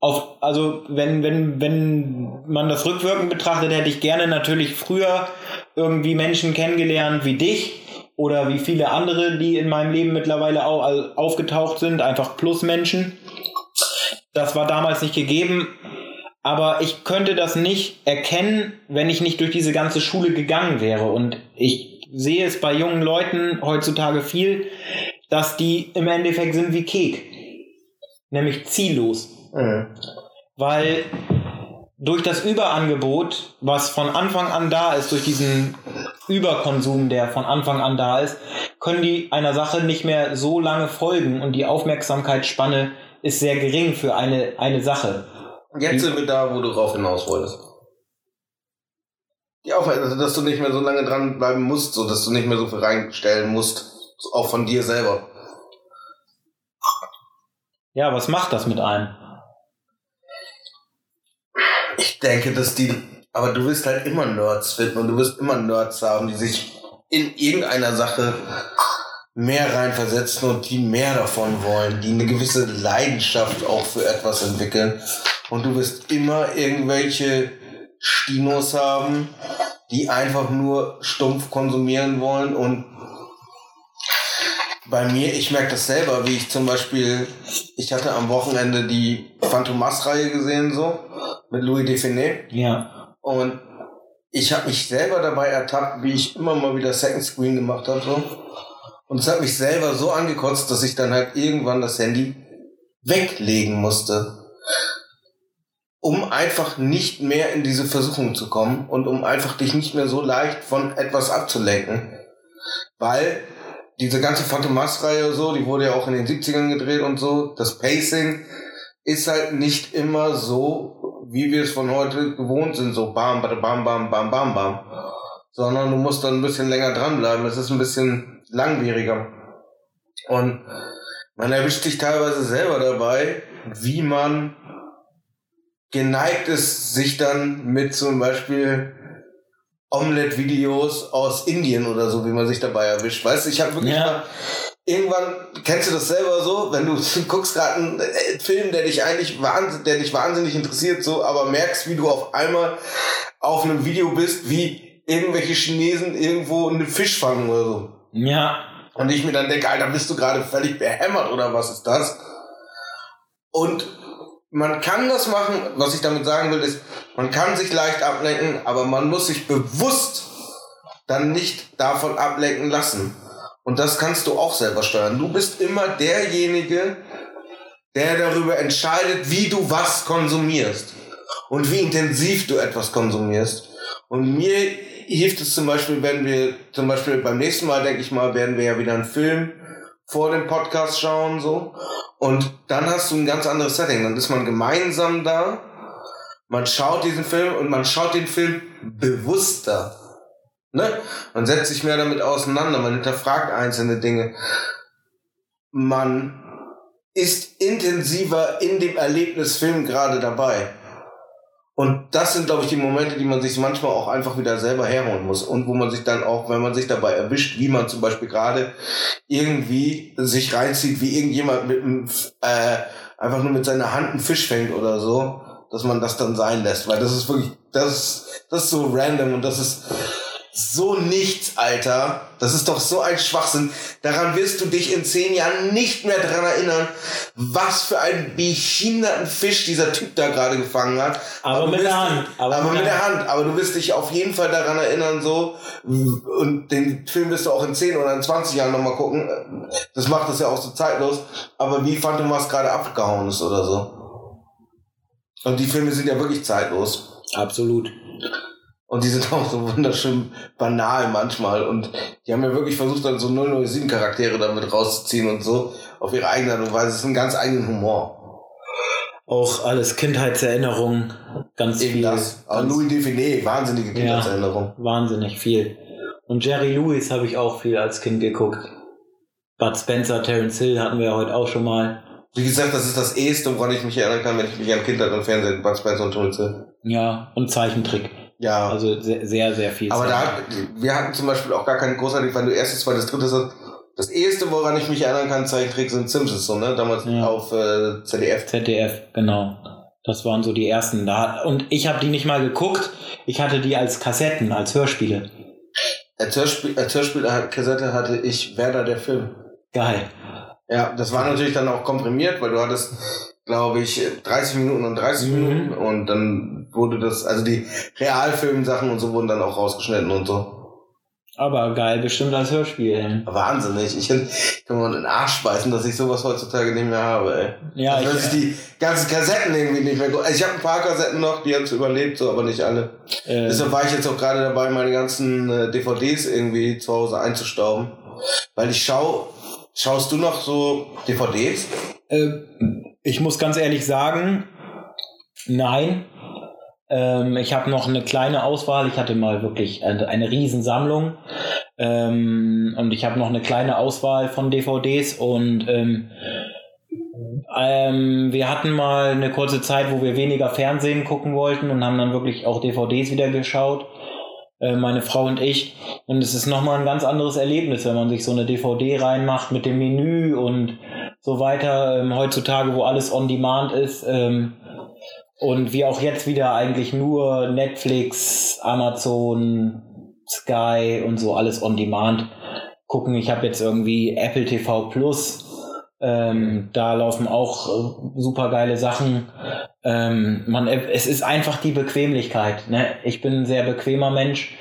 auf, 0.00 0.36
also 0.40 0.84
wenn, 0.88 1.22
wenn, 1.22 1.60
wenn 1.60 2.44
man 2.46 2.68
das 2.68 2.86
rückwirkend 2.86 3.30
betrachtet, 3.30 3.72
hätte 3.72 3.88
ich 3.88 4.00
gerne 4.00 4.26
natürlich 4.26 4.74
früher 4.74 5.28
irgendwie 5.74 6.14
Menschen 6.14 6.54
kennengelernt 6.54 7.24
wie 7.24 7.34
dich 7.34 7.82
oder 8.16 8.48
wie 8.48 8.58
viele 8.58 8.90
andere, 8.90 9.38
die 9.38 9.58
in 9.58 9.68
meinem 9.68 9.92
Leben 9.92 10.12
mittlerweile 10.12 10.66
auch 10.66 11.16
aufgetaucht 11.16 11.78
sind, 11.78 12.00
einfach 12.00 12.36
Plusmenschen. 12.36 13.18
Das 14.34 14.54
war 14.54 14.66
damals 14.66 15.02
nicht 15.02 15.14
gegeben 15.14 15.68
aber 16.48 16.80
ich 16.80 17.04
könnte 17.04 17.34
das 17.34 17.56
nicht 17.56 17.98
erkennen, 18.06 18.72
wenn 18.88 19.10
ich 19.10 19.20
nicht 19.20 19.38
durch 19.40 19.50
diese 19.50 19.72
ganze 19.72 20.00
Schule 20.00 20.32
gegangen 20.32 20.80
wäre. 20.80 21.10
Und 21.10 21.36
ich 21.54 21.87
sehe 22.12 22.46
es 22.46 22.60
bei 22.60 22.72
jungen 22.72 23.02
Leuten 23.02 23.60
heutzutage 23.62 24.22
viel, 24.22 24.66
dass 25.30 25.56
die 25.56 25.90
im 25.94 26.08
Endeffekt 26.08 26.54
sind 26.54 26.72
wie 26.72 26.84
Kek. 26.84 27.24
Nämlich 28.30 28.66
ziellos. 28.66 29.28
Mhm. 29.52 29.88
Weil 30.56 31.04
durch 31.98 32.22
das 32.22 32.44
Überangebot, 32.44 33.54
was 33.60 33.90
von 33.90 34.08
Anfang 34.08 34.46
an 34.46 34.70
da 34.70 34.94
ist, 34.94 35.10
durch 35.10 35.24
diesen 35.24 35.74
Überkonsum, 36.28 37.08
der 37.08 37.28
von 37.28 37.44
Anfang 37.44 37.80
an 37.80 37.96
da 37.96 38.20
ist, 38.20 38.36
können 38.78 39.02
die 39.02 39.28
einer 39.32 39.54
Sache 39.54 39.82
nicht 39.82 40.04
mehr 40.04 40.36
so 40.36 40.60
lange 40.60 40.88
folgen 40.88 41.42
und 41.42 41.52
die 41.52 41.66
Aufmerksamkeitsspanne 41.66 42.92
ist 43.22 43.40
sehr 43.40 43.56
gering 43.56 43.94
für 43.94 44.14
eine, 44.14 44.52
eine 44.58 44.80
Sache. 44.80 45.24
Jetzt 45.78 46.02
sind 46.02 46.16
wir 46.16 46.26
da, 46.26 46.54
wo 46.54 46.60
du 46.60 46.70
drauf 46.70 46.92
hinaus 46.92 47.28
wolltest. 47.28 47.67
Ja, 49.68 49.80
also, 49.80 50.16
dass 50.16 50.32
du 50.32 50.40
nicht 50.40 50.60
mehr 50.60 50.72
so 50.72 50.80
lange 50.80 51.04
dranbleiben 51.04 51.62
musst, 51.62 51.92
so 51.92 52.08
dass 52.08 52.24
du 52.24 52.30
nicht 52.30 52.46
mehr 52.46 52.56
so 52.56 52.68
viel 52.68 52.78
reinstellen 52.78 53.52
musst, 53.52 53.92
auch 54.32 54.48
von 54.48 54.64
dir 54.64 54.82
selber. 54.82 55.28
Ja, 57.92 58.14
was 58.14 58.28
macht 58.28 58.50
das 58.54 58.66
mit 58.66 58.80
einem? 58.80 59.14
Ich 61.98 62.18
denke, 62.18 62.54
dass 62.54 62.76
die, 62.76 62.94
aber 63.34 63.52
du 63.52 63.66
wirst 63.66 63.84
halt 63.84 64.06
immer 64.06 64.24
Nerds 64.24 64.72
finden 64.72 65.00
und 65.00 65.08
du 65.08 65.18
wirst 65.18 65.38
immer 65.38 65.56
Nerds 65.56 66.00
haben, 66.00 66.28
die 66.28 66.36
sich 66.36 66.80
in 67.10 67.34
irgendeiner 67.36 67.94
Sache 67.94 68.32
mehr 69.34 69.74
reinversetzen 69.74 70.48
und 70.48 70.70
die 70.70 70.78
mehr 70.78 71.12
davon 71.12 71.62
wollen, 71.62 72.00
die 72.00 72.12
eine 72.12 72.24
gewisse 72.24 72.64
Leidenschaft 72.64 73.66
auch 73.66 73.84
für 73.84 74.08
etwas 74.08 74.40
entwickeln. 74.44 75.02
Und 75.50 75.66
du 75.66 75.74
wirst 75.74 76.10
immer 76.10 76.54
irgendwelche 76.56 77.57
Stinos 77.98 78.74
haben, 78.74 79.28
die 79.90 80.08
einfach 80.08 80.50
nur 80.50 80.98
stumpf 81.00 81.50
konsumieren 81.50 82.20
wollen 82.20 82.54
und 82.54 82.84
bei 84.90 85.04
mir, 85.06 85.32
ich 85.34 85.50
merke 85.50 85.72
das 85.72 85.86
selber, 85.86 86.26
wie 86.26 86.36
ich 86.36 86.48
zum 86.48 86.64
Beispiel, 86.64 87.26
ich 87.76 87.92
hatte 87.92 88.12
am 88.12 88.28
Wochenende 88.30 88.86
die 88.86 89.36
Phantomas-Reihe 89.42 90.30
gesehen, 90.30 90.72
so, 90.72 90.98
mit 91.50 91.62
Louis 91.62 91.84
Define. 91.84 92.44
Ja. 92.50 93.14
Und 93.20 93.60
ich 94.30 94.52
habe 94.52 94.68
mich 94.68 94.88
selber 94.88 95.20
dabei 95.20 95.48
ertappt, 95.48 96.02
wie 96.02 96.12
ich 96.12 96.36
immer 96.36 96.54
mal 96.54 96.74
wieder 96.74 96.94
Second 96.94 97.22
Screen 97.22 97.56
gemacht 97.56 97.86
habe, 97.86 98.00
so. 98.00 98.22
Und 99.08 99.20
es 99.20 99.28
hat 99.28 99.40
mich 99.40 99.56
selber 99.56 99.94
so 99.94 100.10
angekotzt, 100.10 100.70
dass 100.70 100.82
ich 100.82 100.94
dann 100.94 101.12
halt 101.12 101.36
irgendwann 101.36 101.80
das 101.80 101.98
Handy 101.98 102.34
weglegen 103.02 103.74
musste 103.80 104.37
um 106.00 106.30
einfach 106.30 106.78
nicht 106.78 107.20
mehr 107.22 107.52
in 107.52 107.62
diese 107.62 107.84
Versuchung 107.84 108.34
zu 108.34 108.48
kommen 108.48 108.88
und 108.88 109.06
um 109.06 109.24
einfach 109.24 109.56
dich 109.56 109.74
nicht 109.74 109.94
mehr 109.94 110.08
so 110.08 110.20
leicht 110.20 110.62
von 110.62 110.96
etwas 110.96 111.30
abzulenken. 111.30 112.18
Weil 112.98 113.42
diese 114.00 114.20
ganze 114.20 114.44
Phantomas-Reihe 114.44 115.32
so, 115.32 115.54
die 115.54 115.66
wurde 115.66 115.86
ja 115.86 115.94
auch 115.94 116.06
in 116.06 116.14
den 116.14 116.26
70ern 116.26 116.68
gedreht 116.68 117.00
und 117.00 117.18
so, 117.18 117.54
das 117.56 117.78
Pacing 117.78 118.46
ist 119.04 119.26
halt 119.26 119.54
nicht 119.54 119.94
immer 119.94 120.34
so, 120.34 121.26
wie 121.30 121.50
wir 121.50 121.62
es 121.62 121.72
von 121.72 121.90
heute 121.90 122.36
gewohnt 122.36 122.76
sind, 122.76 122.94
so 122.94 123.12
bam, 123.12 123.42
bam, 123.42 123.60
bam, 123.60 123.84
bam, 123.84 124.30
bam, 124.30 124.54
bam. 124.54 124.80
Sondern 125.52 125.90
du 125.90 125.96
musst 125.96 126.22
dann 126.22 126.34
ein 126.34 126.42
bisschen 126.42 126.68
länger 126.68 126.94
dranbleiben. 126.94 127.44
Es 127.46 127.56
ist 127.56 127.70
ein 127.70 127.78
bisschen 127.78 128.44
langwieriger. 128.50 129.26
Und 130.28 130.64
man 131.36 131.52
erwischt 131.52 131.82
sich 131.82 131.98
teilweise 131.98 132.44
selber 132.44 132.78
dabei, 132.78 133.42
wie 133.74 134.02
man 134.02 134.56
geneigt 135.90 136.48
ist, 136.48 136.94
sich 136.94 137.16
dann 137.16 137.66
mit 137.66 137.94
zum 137.94 138.18
Beispiel 138.18 138.94
Omelette-Videos 139.90 141.12
aus 141.12 141.46
Indien 141.46 141.86
oder 141.86 142.10
so, 142.10 142.24
wie 142.26 142.30
man 142.30 142.46
sich 142.46 142.60
dabei 142.60 142.86
erwischt. 142.86 143.24
Weißt 143.24 143.46
du, 143.46 143.50
ich 143.50 143.60
habe 143.60 143.74
wirklich 143.74 143.94
ja. 143.94 144.04
mal 144.04 144.22
irgendwann, 144.84 145.34
kennst 145.64 145.90
du 145.90 145.94
das 145.94 146.08
selber 146.08 146.42
so, 146.42 146.72
wenn 146.72 146.86
du 146.86 146.98
guckst 147.28 147.54
gerade 147.54 147.74
einen 147.74 148.00
äh, 148.00 148.38
Film, 148.38 148.70
der 148.72 148.82
dich 148.82 149.02
eigentlich 149.02 149.40
wahnsinnig, 149.40 149.84
der 149.84 149.98
dich 149.98 150.12
wahnsinnig 150.12 150.54
interessiert, 150.54 151.02
so, 151.02 151.24
aber 151.24 151.46
merkst, 151.46 151.88
wie 151.88 151.96
du 151.96 152.08
auf 152.08 152.34
einmal 152.34 152.78
auf 153.40 153.64
einem 153.64 153.84
Video 153.84 154.10
bist, 154.10 154.50
wie 154.50 155.02
irgendwelche 155.06 155.54
Chinesen 155.54 156.14
irgendwo 156.14 156.68
einen 156.68 156.86
Fisch 156.86 157.18
fangen 157.18 157.48
oder 157.48 157.64
so. 157.64 157.92
Ja. 158.12 158.64
Und 158.94 159.10
ich 159.10 159.24
mir 159.24 159.32
dann 159.32 159.48
denke, 159.48 159.68
Alter, 159.68 159.88
bist 159.88 160.10
du 160.10 160.16
gerade 160.16 160.42
völlig 160.42 160.78
behämmert 160.78 161.30
oder 161.32 161.54
was 161.54 161.70
ist 161.70 161.84
das? 161.84 162.18
Und 163.50 163.86
man 164.50 164.80
kann 164.80 165.08
das 165.08 165.26
machen, 165.28 165.54
was 165.76 165.94
ich 165.94 166.00
damit 166.00 166.24
sagen 166.24 166.50
will, 166.50 166.60
ist, 166.60 166.80
man 167.16 167.30
kann 167.30 167.56
sich 167.56 167.72
leicht 167.72 168.02
ablenken, 168.02 168.60
aber 168.64 168.84
man 168.84 169.08
muss 169.08 169.26
sich 169.26 169.46
bewusst 169.46 170.24
dann 171.06 171.32
nicht 171.32 171.80
davon 171.80 172.18
ablenken 172.18 172.70
lassen. 172.70 173.14
Und 173.62 173.78
das 173.78 173.98
kannst 173.98 174.26
du 174.26 174.38
auch 174.38 174.54
selber 174.54 174.82
steuern. 174.82 175.18
Du 175.18 175.28
bist 175.28 175.60
immer 175.60 175.88
derjenige, 175.88 176.96
der 177.94 178.16
darüber 178.16 178.58
entscheidet, 178.58 179.30
wie 179.30 179.48
du 179.48 179.70
was 179.70 180.04
konsumierst 180.04 180.94
und 181.50 181.70
wie 181.70 181.80
intensiv 181.80 182.46
du 182.46 182.56
etwas 182.56 182.92
konsumierst. 182.92 183.68
Und 184.08 184.36
mir 184.36 184.70
hilft 185.06 185.40
es 185.40 185.54
zum 185.54 185.66
Beispiel, 185.66 186.02
wenn 186.02 186.24
wir 186.24 186.54
zum 186.72 186.88
Beispiel 186.88 187.18
beim 187.18 187.38
nächsten 187.38 187.66
Mal, 187.66 187.82
denke 187.82 188.00
ich 188.00 188.10
mal, 188.10 188.34
werden 188.34 188.56
wir 188.56 188.64
ja 188.64 188.78
wieder 188.78 188.94
einen 188.94 189.04
Film 189.04 189.52
vor 190.08 190.30
dem 190.30 190.46
Podcast 190.46 191.00
schauen, 191.00 191.40
so. 191.40 191.74
Und 192.18 192.52
dann 192.66 192.86
hast 192.86 193.10
du 193.10 193.16
ein 193.16 193.26
ganz 193.26 193.46
anderes 193.46 193.76
Setting. 193.76 194.02
Dann 194.02 194.16
ist 194.16 194.30
man 194.30 194.44
gemeinsam 194.44 195.22
da, 195.22 195.62
man 196.48 196.66
schaut 196.66 197.04
diesen 197.04 197.24
Film 197.24 197.56
und 197.56 197.68
man 197.68 197.84
schaut 197.84 198.14
den 198.14 198.26
Film 198.26 198.62
bewusster. 198.82 199.94
Ne? 200.72 201.00
Man 201.34 201.46
setzt 201.46 201.72
sich 201.72 201.84
mehr 201.84 201.98
damit 201.98 202.22
auseinander, 202.22 202.78
man 202.78 202.94
hinterfragt 202.94 203.52
einzelne 203.52 204.00
Dinge. 204.00 204.34
Man 205.70 206.42
ist 207.12 207.60
intensiver 207.60 208.62
in 208.62 208.80
dem 208.80 208.96
Erlebnisfilm 208.96 209.86
gerade 209.86 210.20
dabei. 210.20 210.70
Und 211.78 212.06
das 212.10 212.32
sind, 212.32 212.46
glaube 212.46 212.64
ich, 212.64 212.70
die 212.70 212.76
Momente, 212.76 213.20
die 213.20 213.24
man 213.24 213.40
sich 213.40 213.56
manchmal 213.56 213.92
auch 213.92 214.08
einfach 214.08 214.36
wieder 214.36 214.58
selber 214.58 214.84
herholen 214.84 215.24
muss. 215.24 215.44
Und 215.44 215.68
wo 215.68 215.74
man 215.74 215.92
sich 215.92 216.02
dann 216.02 216.24
auch, 216.24 216.50
wenn 216.50 216.60
man 216.60 216.74
sich 216.74 216.88
dabei 216.88 217.12
erwischt, 217.12 217.60
wie 217.60 217.68
man 217.68 217.88
zum 217.88 218.00
Beispiel 218.00 218.26
gerade 218.26 218.72
irgendwie 219.28 220.12
sich 220.16 220.52
reinzieht, 220.52 221.00
wie 221.00 221.16
irgendjemand 221.16 221.68
mit 221.68 221.80
einem, 221.80 222.08
äh, 222.40 222.78
einfach 223.16 223.44
nur 223.44 223.52
mit 223.52 223.64
seiner 223.64 223.94
Hand 223.94 224.10
einen 224.10 224.18
Fisch 224.18 224.48
fängt 224.48 224.74
oder 224.74 224.98
so, 224.98 225.40
dass 225.70 225.84
man 225.84 226.00
das 226.00 226.16
dann 226.16 226.34
sein 226.34 226.64
lässt. 226.64 226.88
Weil 226.88 226.98
das 226.98 227.12
ist 227.12 227.28
wirklich, 227.28 227.52
das, 227.70 228.26
das 228.50 228.64
ist 228.64 228.70
so 228.70 228.86
random 228.92 229.34
und 229.34 229.44
das 229.44 229.60
ist, 229.60 229.84
so 230.58 230.96
nichts, 230.96 231.52
Alter. 231.56 232.22
Das 232.40 232.52
ist 232.52 232.66
doch 232.68 232.80
so 232.80 233.00
ein 233.00 233.16
Schwachsinn. 233.16 233.70
Daran 234.02 234.34
wirst 234.34 234.60
du 234.60 234.66
dich 234.66 234.92
in 234.92 235.04
zehn 235.04 235.32
Jahren 235.34 235.72
nicht 235.72 236.04
mehr 236.04 236.18
daran 236.18 236.44
erinnern, 236.44 236.88
was 237.36 237.84
für 237.84 238.00
einen 238.00 238.34
behinderten 238.34 239.26
Fisch 239.26 239.66
dieser 239.66 239.92
Typ 239.92 240.16
da 240.16 240.28
gerade 240.30 240.56
gefangen 240.56 241.00
hat. 241.00 241.20
Aber, 241.42 241.58
aber 241.58 241.66
mit 241.68 241.82
der 241.82 241.96
Hand. 241.96 242.28
Aber, 242.38 242.56
aber 242.56 242.72
mit 242.72 242.84
der 242.84 243.06
Hand. 243.06 243.28
Aber 243.28 243.44
du 243.44 243.56
wirst 243.56 243.76
dich 243.76 243.92
auf 243.92 244.10
jeden 244.10 244.34
Fall 244.34 244.50
daran 244.50 244.78
erinnern, 244.78 245.22
so. 245.22 245.54
Und 245.84 246.68
den 246.72 247.06
Film 247.06 247.30
wirst 247.30 247.46
du 247.46 247.52
auch 247.52 247.62
in 247.62 247.76
10 247.76 247.96
oder 247.96 248.14
in 248.14 248.22
20 248.22 248.56
Jahren 248.56 248.72
nochmal 248.72 248.96
gucken. 248.96 249.28
Das 249.94 250.08
macht 250.08 250.28
das 250.28 250.40
ja 250.40 250.48
auch 250.48 250.60
so 250.60 250.70
zeitlos. 250.70 251.20
Aber 251.56 251.84
wie 251.84 251.94
du, 251.94 252.30
was 252.30 252.48
gerade 252.48 252.72
abgehauen 252.72 253.28
ist 253.28 253.40
oder 253.42 253.64
so. 253.64 253.94
Und 255.44 255.60
die 255.60 255.66
Filme 255.66 255.92
sind 255.92 256.08
ja 256.08 256.18
wirklich 256.18 256.44
zeitlos. 256.44 257.22
Absolut. 257.34 257.88
Und 258.88 259.04
die 259.04 259.08
sind 259.08 259.32
auch 259.32 259.48
so 259.48 259.68
wunderschön 259.68 260.32
banal 260.58 261.08
manchmal. 261.12 261.68
Und 261.68 261.90
die 262.26 262.32
haben 262.32 262.42
ja 262.42 262.52
wirklich 262.52 262.76
versucht, 262.76 263.04
dann 263.04 263.18
so 263.20 263.28
007 263.28 263.86
Charaktere 263.86 264.38
damit 264.38 264.72
rauszuziehen 264.72 265.28
und 265.30 265.44
so 265.44 265.72
auf 266.00 266.12
ihre 266.12 266.28
eigene 266.28 266.54
Art 266.54 266.60
und 266.60 266.72
Weise. 266.72 266.88
Es 266.88 266.96
ist 266.96 267.04
ein 267.04 267.14
ganz 267.14 267.36
eigenen 267.36 267.68
Humor. 267.68 268.16
Auch 269.26 269.66
alles 269.66 269.96
Kindheitserinnerungen, 269.96 271.12
ganz 271.54 271.82
Eben 271.82 271.92
viel. 271.92 272.02
Das. 272.02 272.46
Ganz 272.48 272.72
Louis 272.72 272.88
Define, 272.88 273.44
wahnsinnige 273.44 273.92
Kindheitserinnerung. 273.92 274.72
Ja, 274.78 274.84
wahnsinnig 274.84 275.38
viel. 275.38 275.76
Und 276.26 276.44
Jerry 276.44 276.74
Lewis 276.74 277.10
habe 277.10 277.26
ich 277.26 277.36
auch 277.36 277.60
viel 277.60 277.76
als 277.76 278.00
Kind 278.00 278.20
geguckt. 278.20 278.58
Bud 279.58 279.76
Spencer, 279.76 280.22
Terence 280.22 280.58
Hill 280.58 280.80
hatten 280.80 280.98
wir 280.98 281.06
ja 281.06 281.14
heute 281.14 281.34
auch 281.34 281.46
schon 281.46 281.64
mal. 281.64 282.02
Wie 282.34 282.44
gesagt, 282.44 282.72
das 282.72 282.86
ist 282.86 282.96
das 282.96 283.16
Eheste, 283.16 283.58
woran 283.58 283.72
ich 283.72 283.84
mich 283.84 283.98
erinnern 283.98 284.22
kann, 284.22 284.38
wenn 284.38 284.46
ich 284.46 284.58
mich 284.58 284.72
an 284.72 284.82
Kindheit 284.82 285.12
und 285.12 285.24
Fernsehen, 285.24 285.62
Bud 285.62 285.76
Spencer 285.76 286.04
und 286.04 286.12
Terence 286.12 286.36
Hill. 286.38 286.66
Ja, 286.84 287.32
und 287.34 287.50
Zeichentrick. 287.50 288.10
Ja. 288.38 288.68
Also 288.68 289.00
sehr, 289.00 289.26
sehr, 289.26 289.54
sehr 289.54 289.72
viel. 289.72 289.92
Aber 289.92 290.06
da, 290.06 290.38
wir 290.76 290.94
hatten 290.94 291.12
zum 291.12 291.26
Beispiel 291.26 291.52
auch 291.52 291.66
gar 291.66 291.78
keine 291.78 291.96
großartig, 291.96 292.34
weil 292.34 292.46
du 292.46 292.52
erstes, 292.52 292.80
zweites, 292.80 293.06
drittes, 293.06 293.32
das 293.96 294.10
erste, 294.10 294.50
woran 294.52 294.76
ich 294.76 294.88
mich 294.88 295.02
erinnern 295.02 295.28
kann, 295.28 295.46
Zeichentrick 295.46 295.90
sind 295.90 296.08
Simpsons, 296.08 296.46
so, 296.46 296.54
ne? 296.54 296.76
Damals 296.76 297.04
ja. 297.04 297.26
auf 297.26 297.52
äh, 297.52 298.04
ZDF. 298.04 298.46
ZDF, 298.46 299.12
genau. 299.12 299.56
Das 300.04 300.24
waren 300.24 300.44
so 300.44 300.52
die 300.52 300.68
ersten. 300.68 301.04
Da, 301.04 301.42
und 301.42 301.66
ich 301.68 301.88
habe 301.88 301.98
die 301.98 302.06
nicht 302.06 302.24
mal 302.24 302.40
geguckt. 302.40 302.90
Ich 303.26 303.40
hatte 303.40 303.60
die 303.60 303.76
als 303.76 303.98
Kassetten, 303.98 304.52
als 304.52 304.74
Hörspiele. 304.74 305.30
Als, 306.16 306.36
Hörspiel, 306.36 306.78
als 306.78 306.94
Hörspielkassette 306.94 307.92
hatte 307.92 308.18
ich 308.18 308.56
Werder 308.56 308.84
der 308.84 308.98
Film. 308.98 309.34
Geil. 309.72 310.02
Ja, 310.68 310.94
das 310.96 311.12
war 311.12 311.28
natürlich 311.28 311.54
dann 311.54 311.66
auch 311.66 311.82
komprimiert, 311.82 312.40
weil 312.40 312.50
du 312.50 312.60
hattest 312.60 312.94
glaube 313.48 313.80
ich, 313.80 314.00
30 314.22 314.56
Minuten 314.56 314.84
und 314.84 314.94
30 314.94 315.30
mhm. 315.30 315.34
Minuten 315.34 315.74
und 315.74 316.06
dann 316.06 316.68
wurde 316.70 316.98
das, 316.98 317.24
also 317.24 317.42
die 317.42 317.66
Realfilmsachen 317.98 318.90
und 318.90 319.00
so 319.00 319.12
wurden 319.12 319.26
dann 319.26 319.42
auch 319.42 319.56
rausgeschnitten 319.56 320.10
und 320.10 320.26
so. 320.26 320.54
Aber 321.36 321.72
geil, 321.72 322.00
bestimmt 322.00 322.34
als 322.34 322.50
Hörspiel. 322.50 323.22
Wahnsinnig. 323.24 323.96
Ich 323.96 324.08
kann 324.08 324.28
mir 324.68 324.90
den 324.90 325.06
Arsch 325.06 325.42
beißen, 325.44 325.70
dass 325.70 325.86
ich 325.86 325.96
sowas 325.96 326.24
heutzutage 326.24 326.74
nicht 326.74 326.88
mehr 326.88 327.02
habe, 327.02 327.56
ey. 327.74 327.84
Ja, 327.84 327.94
also, 327.94 328.18
ich, 328.18 328.24
ich 328.24 328.30
die 328.30 328.56
ganzen 328.80 329.08
Kassetten 329.08 329.54
irgendwie 329.54 329.84
nicht 329.84 329.98
mehr. 329.98 330.08
Also 330.08 330.34
ich 330.34 330.42
habe 330.42 330.54
ein 330.54 330.60
paar 330.60 330.82
Kassetten 330.82 331.20
noch, 331.20 331.44
die 331.44 331.54
haben 331.54 331.62
es 331.62 331.72
überlebt, 331.72 332.18
so, 332.18 332.30
aber 332.30 332.42
nicht 332.42 332.60
alle. 332.60 332.90
Äh, 333.24 333.46
Deshalb 333.46 333.70
war 333.70 333.84
ich 333.84 333.92
jetzt 333.92 334.08
auch 334.08 334.18
gerade 334.18 334.40
dabei, 334.42 334.68
meine 334.70 334.90
ganzen 334.90 335.48
äh, 335.48 335.70
DVDs 335.70 336.26
irgendwie 336.26 336.78
zu 336.78 336.92
Hause 336.92 337.20
einzustauben. 337.20 337.92
Weil 338.56 338.70
ich 338.70 338.84
schau, 338.84 339.32
schaust 339.78 340.12
du 340.12 340.16
noch 340.16 340.40
so 340.40 340.88
DVDs? 341.06 341.68
Äh, 342.08 342.28
ich 343.02 343.20
muss 343.20 343.38
ganz 343.38 343.56
ehrlich 343.56 343.86
sagen, 343.86 344.44
nein. 345.46 346.04
Ähm, 346.90 347.36
ich 347.36 347.52
habe 347.52 347.70
noch 347.70 347.86
eine 347.86 348.02
kleine 348.02 348.44
Auswahl. 348.44 348.88
Ich 348.88 348.96
hatte 348.96 349.14
mal 349.14 349.42
wirklich 349.42 349.84
eine, 349.84 350.08
eine 350.08 350.30
Riesensammlung. 350.30 351.14
Ähm, 351.78 352.74
und 352.76 352.92
ich 352.92 353.04
habe 353.04 353.18
noch 353.18 353.28
eine 353.28 353.40
kleine 353.40 353.78
Auswahl 353.78 354.28
von 354.28 354.50
DVDs 354.50 355.14
und 355.14 355.66
ähm, 355.68 356.10
ähm, 357.56 358.32
wir 358.32 358.50
hatten 358.50 358.70
mal 358.70 359.10
eine 359.10 359.30
kurze 359.30 359.60
Zeit, 359.60 359.90
wo 359.90 360.02
wir 360.02 360.16
weniger 360.16 360.50
Fernsehen 360.50 361.04
gucken 361.04 361.34
wollten 361.34 361.70
und 361.70 361.84
haben 361.84 361.98
dann 361.98 362.12
wirklich 362.12 362.46
auch 362.46 362.60
DVDs 362.60 363.10
wieder 363.10 363.28
geschaut. 363.28 363.86
Äh, 364.60 364.76
meine 364.76 365.02
Frau 365.02 365.24
und 365.24 365.40
ich. 365.40 365.76
Und 366.06 366.22
es 366.22 366.34
ist 366.34 366.46
nochmal 366.46 366.78
ein 366.78 366.84
ganz 366.84 367.04
anderes 367.04 367.36
Erlebnis, 367.36 367.84
wenn 367.84 367.94
man 367.94 368.08
sich 368.08 368.24
so 368.24 368.32
eine 368.32 368.44
DVD 368.44 369.00
reinmacht 369.00 369.52
mit 369.52 369.66
dem 369.66 369.78
Menü 369.78 370.34
und 370.34 370.78
so 371.20 371.38
weiter. 371.38 372.00
Ähm, 372.00 372.16
heutzutage, 372.16 372.74
wo 372.74 372.82
alles 372.82 373.12
on 373.12 373.28
demand 373.28 373.72
ist. 373.72 374.04
Ähm, 374.08 374.54
und 375.40 375.72
wie 375.72 375.84
auch 375.84 376.00
jetzt 376.00 376.26
wieder 376.26 376.54
eigentlich 376.54 376.92
nur 376.92 377.48
Netflix, 377.48 378.58
Amazon, 378.62 379.82
Sky 380.28 381.04
und 381.06 381.18
so 381.18 381.34
alles 381.34 381.62
on 381.62 381.76
demand 381.76 382.26
gucken. 382.86 383.14
Ich 383.14 383.30
habe 383.30 383.46
jetzt 383.46 383.60
irgendwie 383.60 384.16
Apple 384.16 384.44
TV 384.44 384.88
Plus. 384.88 385.44
Ähm, 386.00 386.70
da 386.72 386.94
laufen 386.94 387.26
auch 387.28 387.68
äh, 387.68 388.20
super 388.20 388.50
geile 388.50 388.76
Sachen. 388.76 389.28
Ähm, 389.88 390.42
man, 390.46 390.68
es 390.68 391.06
ist 391.06 391.22
einfach 391.22 391.62
die 391.62 391.72
Bequemlichkeit. 391.72 392.68
Ne? 392.68 392.88
Ich 393.04 393.22
bin 393.22 393.32
ein 393.32 393.46
sehr 393.46 393.62
bequemer 393.62 394.10
Mensch. 394.10 394.54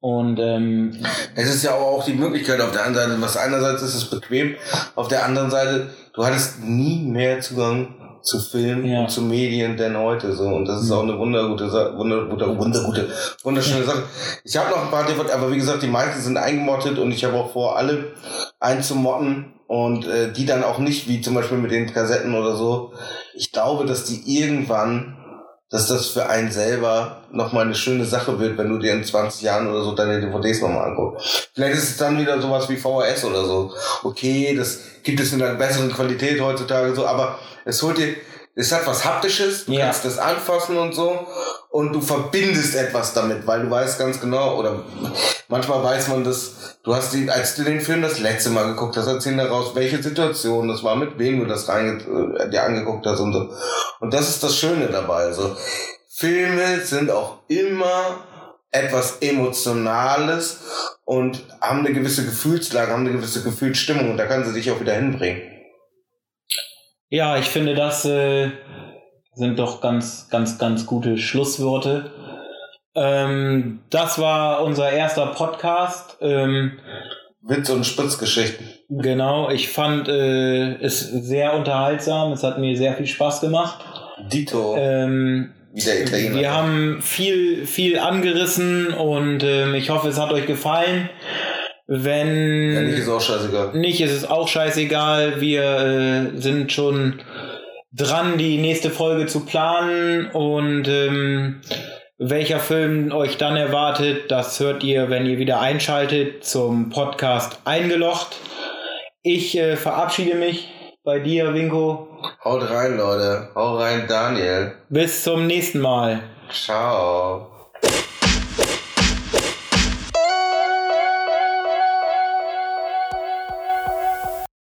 Und 0.00 0.40
ähm, 0.40 0.98
es 1.36 1.54
ist 1.54 1.62
ja 1.62 1.74
auch 1.74 2.04
die 2.04 2.12
Möglichkeit 2.12 2.60
auf 2.60 2.72
der 2.72 2.84
anderen 2.84 3.10
Seite, 3.10 3.22
was 3.22 3.36
einerseits 3.36 3.82
ist 3.82 3.94
es 3.94 4.10
bequem, 4.10 4.56
auf 4.96 5.06
der 5.06 5.24
anderen 5.24 5.50
Seite, 5.50 5.90
du 6.12 6.26
hattest 6.26 6.62
nie 6.62 7.04
mehr 7.04 7.40
Zugang 7.40 8.18
zu 8.20 8.40
Filmen 8.40 8.84
ja. 8.84 9.00
und 9.00 9.10
zu 9.10 9.22
Medien 9.22 9.76
denn 9.76 9.96
heute 9.96 10.32
so 10.32 10.44
und 10.44 10.66
das 10.66 10.82
ist 10.82 10.90
auch 10.90 11.02
eine 11.02 11.18
wundergute 11.18 11.70
wunder, 11.96 12.30
wunder, 12.30 12.58
wundergute 12.58 13.08
wunderschöne 13.42 13.84
Sache. 13.84 14.02
Ich 14.44 14.56
habe 14.56 14.70
noch 14.70 14.84
ein 14.84 14.90
paar 14.90 15.06
DVD, 15.06 15.32
aber 15.32 15.50
wie 15.52 15.56
gesagt, 15.56 15.82
die 15.82 15.88
meisten 15.88 16.20
sind 16.20 16.36
eingemottet 16.36 16.98
und 16.98 17.10
ich 17.12 17.24
habe 17.24 17.36
auch 17.36 17.52
vor 17.52 17.76
alle 17.76 18.12
einzumotten 18.60 19.53
und 19.66 20.06
äh, 20.06 20.32
die 20.32 20.46
dann 20.46 20.64
auch 20.64 20.78
nicht 20.78 21.08
wie 21.08 21.20
zum 21.20 21.34
Beispiel 21.34 21.58
mit 21.58 21.70
den 21.70 21.92
Kassetten 21.92 22.34
oder 22.34 22.56
so. 22.56 22.92
Ich 23.34 23.52
glaube, 23.52 23.86
dass 23.86 24.04
die 24.04 24.22
irgendwann 24.38 25.16
dass 25.74 25.88
das 25.88 26.06
für 26.06 26.28
einen 26.28 26.52
selber 26.52 27.22
nochmal 27.32 27.64
eine 27.64 27.74
schöne 27.74 28.04
Sache 28.04 28.38
wird, 28.38 28.56
wenn 28.56 28.68
du 28.68 28.78
dir 28.78 28.92
in 28.92 29.02
20 29.02 29.42
Jahren 29.42 29.68
oder 29.68 29.82
so 29.82 29.92
deine 29.92 30.20
DVDs 30.20 30.60
nochmal 30.60 30.90
anguckst. 30.90 31.50
Vielleicht 31.52 31.74
ist 31.74 31.90
es 31.90 31.96
dann 31.96 32.16
wieder 32.16 32.40
sowas 32.40 32.68
wie 32.68 32.76
VHS 32.76 33.24
oder 33.24 33.44
so. 33.44 33.72
Okay, 34.04 34.54
das 34.56 34.78
gibt 35.02 35.18
es 35.18 35.32
in 35.32 35.42
einer 35.42 35.56
besseren 35.56 35.90
Qualität 35.90 36.40
heutzutage 36.40 36.94
so, 36.94 37.06
aber 37.06 37.40
es 37.64 37.82
holt 37.82 37.98
dir, 37.98 38.14
es 38.56 38.72
hat 38.72 38.86
was 38.86 39.04
Haptisches, 39.04 39.66
du 39.66 39.72
ja. 39.72 39.86
kannst 39.86 40.04
das 40.04 40.18
anfassen 40.18 40.76
und 40.76 40.94
so 40.94 41.26
und 41.70 41.92
du 41.92 42.00
verbindest 42.00 42.76
etwas 42.76 43.12
damit, 43.12 43.46
weil 43.46 43.62
du 43.62 43.70
weißt 43.70 43.98
ganz 43.98 44.20
genau, 44.20 44.56
oder 44.58 44.84
manchmal 45.48 45.82
weiß 45.82 46.08
man 46.08 46.22
das, 46.22 46.78
du 46.84 46.94
hast 46.94 47.12
die, 47.12 47.28
als 47.28 47.56
du 47.56 47.64
den 47.64 47.80
Film 47.80 48.02
das 48.02 48.20
letzte 48.20 48.50
Mal 48.50 48.68
geguckt 48.68 48.96
hast, 48.96 49.08
erzähl 49.08 49.36
daraus, 49.36 49.74
welche 49.74 50.00
Situation 50.00 50.68
das 50.68 50.84
war, 50.84 50.94
mit 50.94 51.18
wem 51.18 51.40
du 51.40 51.46
das 51.46 51.68
rein, 51.68 52.00
äh, 52.38 52.48
dir 52.48 52.62
angeguckt 52.62 53.04
hast 53.06 53.20
und 53.20 53.32
so. 53.32 53.52
Und 53.98 54.14
das 54.14 54.28
ist 54.28 54.42
das 54.42 54.56
Schöne 54.56 54.86
dabei. 54.86 55.24
Also, 55.24 55.56
Filme 56.08 56.80
sind 56.80 57.10
auch 57.10 57.38
immer 57.48 58.20
etwas 58.70 59.18
Emotionales 59.20 60.60
und 61.04 61.44
haben 61.60 61.80
eine 61.80 61.92
gewisse 61.92 62.24
Gefühlslage, 62.24 62.92
haben 62.92 63.06
eine 63.06 63.16
gewisse 63.16 63.42
Gefühlsstimmung 63.42 64.10
und 64.10 64.16
da 64.16 64.26
kann 64.26 64.44
sie 64.44 64.52
dich 64.52 64.70
auch 64.70 64.80
wieder 64.80 64.94
hinbringen. 64.94 65.53
Ja, 67.08 67.36
ich 67.36 67.46
finde 67.46 67.74
das 67.74 68.04
äh, 68.04 68.50
sind 69.34 69.58
doch 69.58 69.80
ganz, 69.80 70.28
ganz, 70.30 70.58
ganz 70.58 70.86
gute 70.86 71.18
Schlussworte. 71.18 72.10
Ähm, 72.94 73.80
das 73.90 74.18
war 74.18 74.62
unser 74.62 74.90
erster 74.90 75.26
Podcast. 75.26 76.16
Ähm, 76.20 76.78
Witz 77.42 77.68
und 77.68 77.84
Spitzgeschichten. 77.84 78.68
Genau, 78.88 79.50
ich 79.50 79.68
fand 79.68 80.08
äh, 80.08 80.74
es 80.76 81.00
sehr 81.00 81.54
unterhaltsam. 81.54 82.32
Es 82.32 82.42
hat 82.42 82.58
mir 82.58 82.76
sehr 82.76 82.94
viel 82.94 83.06
Spaß 83.06 83.40
gemacht. 83.40 83.84
Dito. 84.32 84.76
Ähm, 84.78 85.52
wir 85.72 86.54
haben 86.54 87.02
viel, 87.02 87.66
viel 87.66 87.98
angerissen 87.98 88.94
und 88.94 89.42
ähm, 89.42 89.74
ich 89.74 89.90
hoffe, 89.90 90.08
es 90.08 90.20
hat 90.20 90.32
euch 90.32 90.46
gefallen. 90.46 91.10
Wenn 91.86 92.72
ja, 92.72 92.80
nicht 92.82 92.98
ist 92.98 93.08
auch 93.08 93.20
scheißegal. 93.20 93.74
Nicht 93.74 94.00
ist 94.00 94.12
es 94.12 94.24
auch 94.28 94.48
scheißegal. 94.48 95.40
Wir 95.40 95.62
äh, 95.62 96.40
sind 96.40 96.72
schon 96.72 97.20
dran, 97.92 98.38
die 98.38 98.58
nächste 98.58 98.90
Folge 98.90 99.26
zu 99.26 99.44
planen 99.44 100.26
und 100.30 100.88
ähm, 100.88 101.60
welcher 102.18 102.58
Film 102.58 103.12
euch 103.12 103.36
dann 103.36 103.56
erwartet, 103.56 104.30
das 104.30 104.58
hört 104.60 104.82
ihr, 104.82 105.10
wenn 105.10 105.26
ihr 105.26 105.38
wieder 105.38 105.60
einschaltet 105.60 106.44
zum 106.44 106.90
Podcast 106.90 107.58
Eingelocht. 107.64 108.36
Ich 109.22 109.56
äh, 109.56 109.76
verabschiede 109.76 110.36
mich 110.36 110.68
bei 111.04 111.18
dir, 111.18 111.52
Winko. 111.54 112.08
Haut 112.44 112.70
rein, 112.70 112.96
Leute. 112.96 113.48
Haut 113.54 113.80
rein, 113.80 114.06
Daniel. 114.08 114.72
Bis 114.88 115.22
zum 115.22 115.46
nächsten 115.46 115.80
Mal. 115.80 116.20
Ciao. 116.50 117.53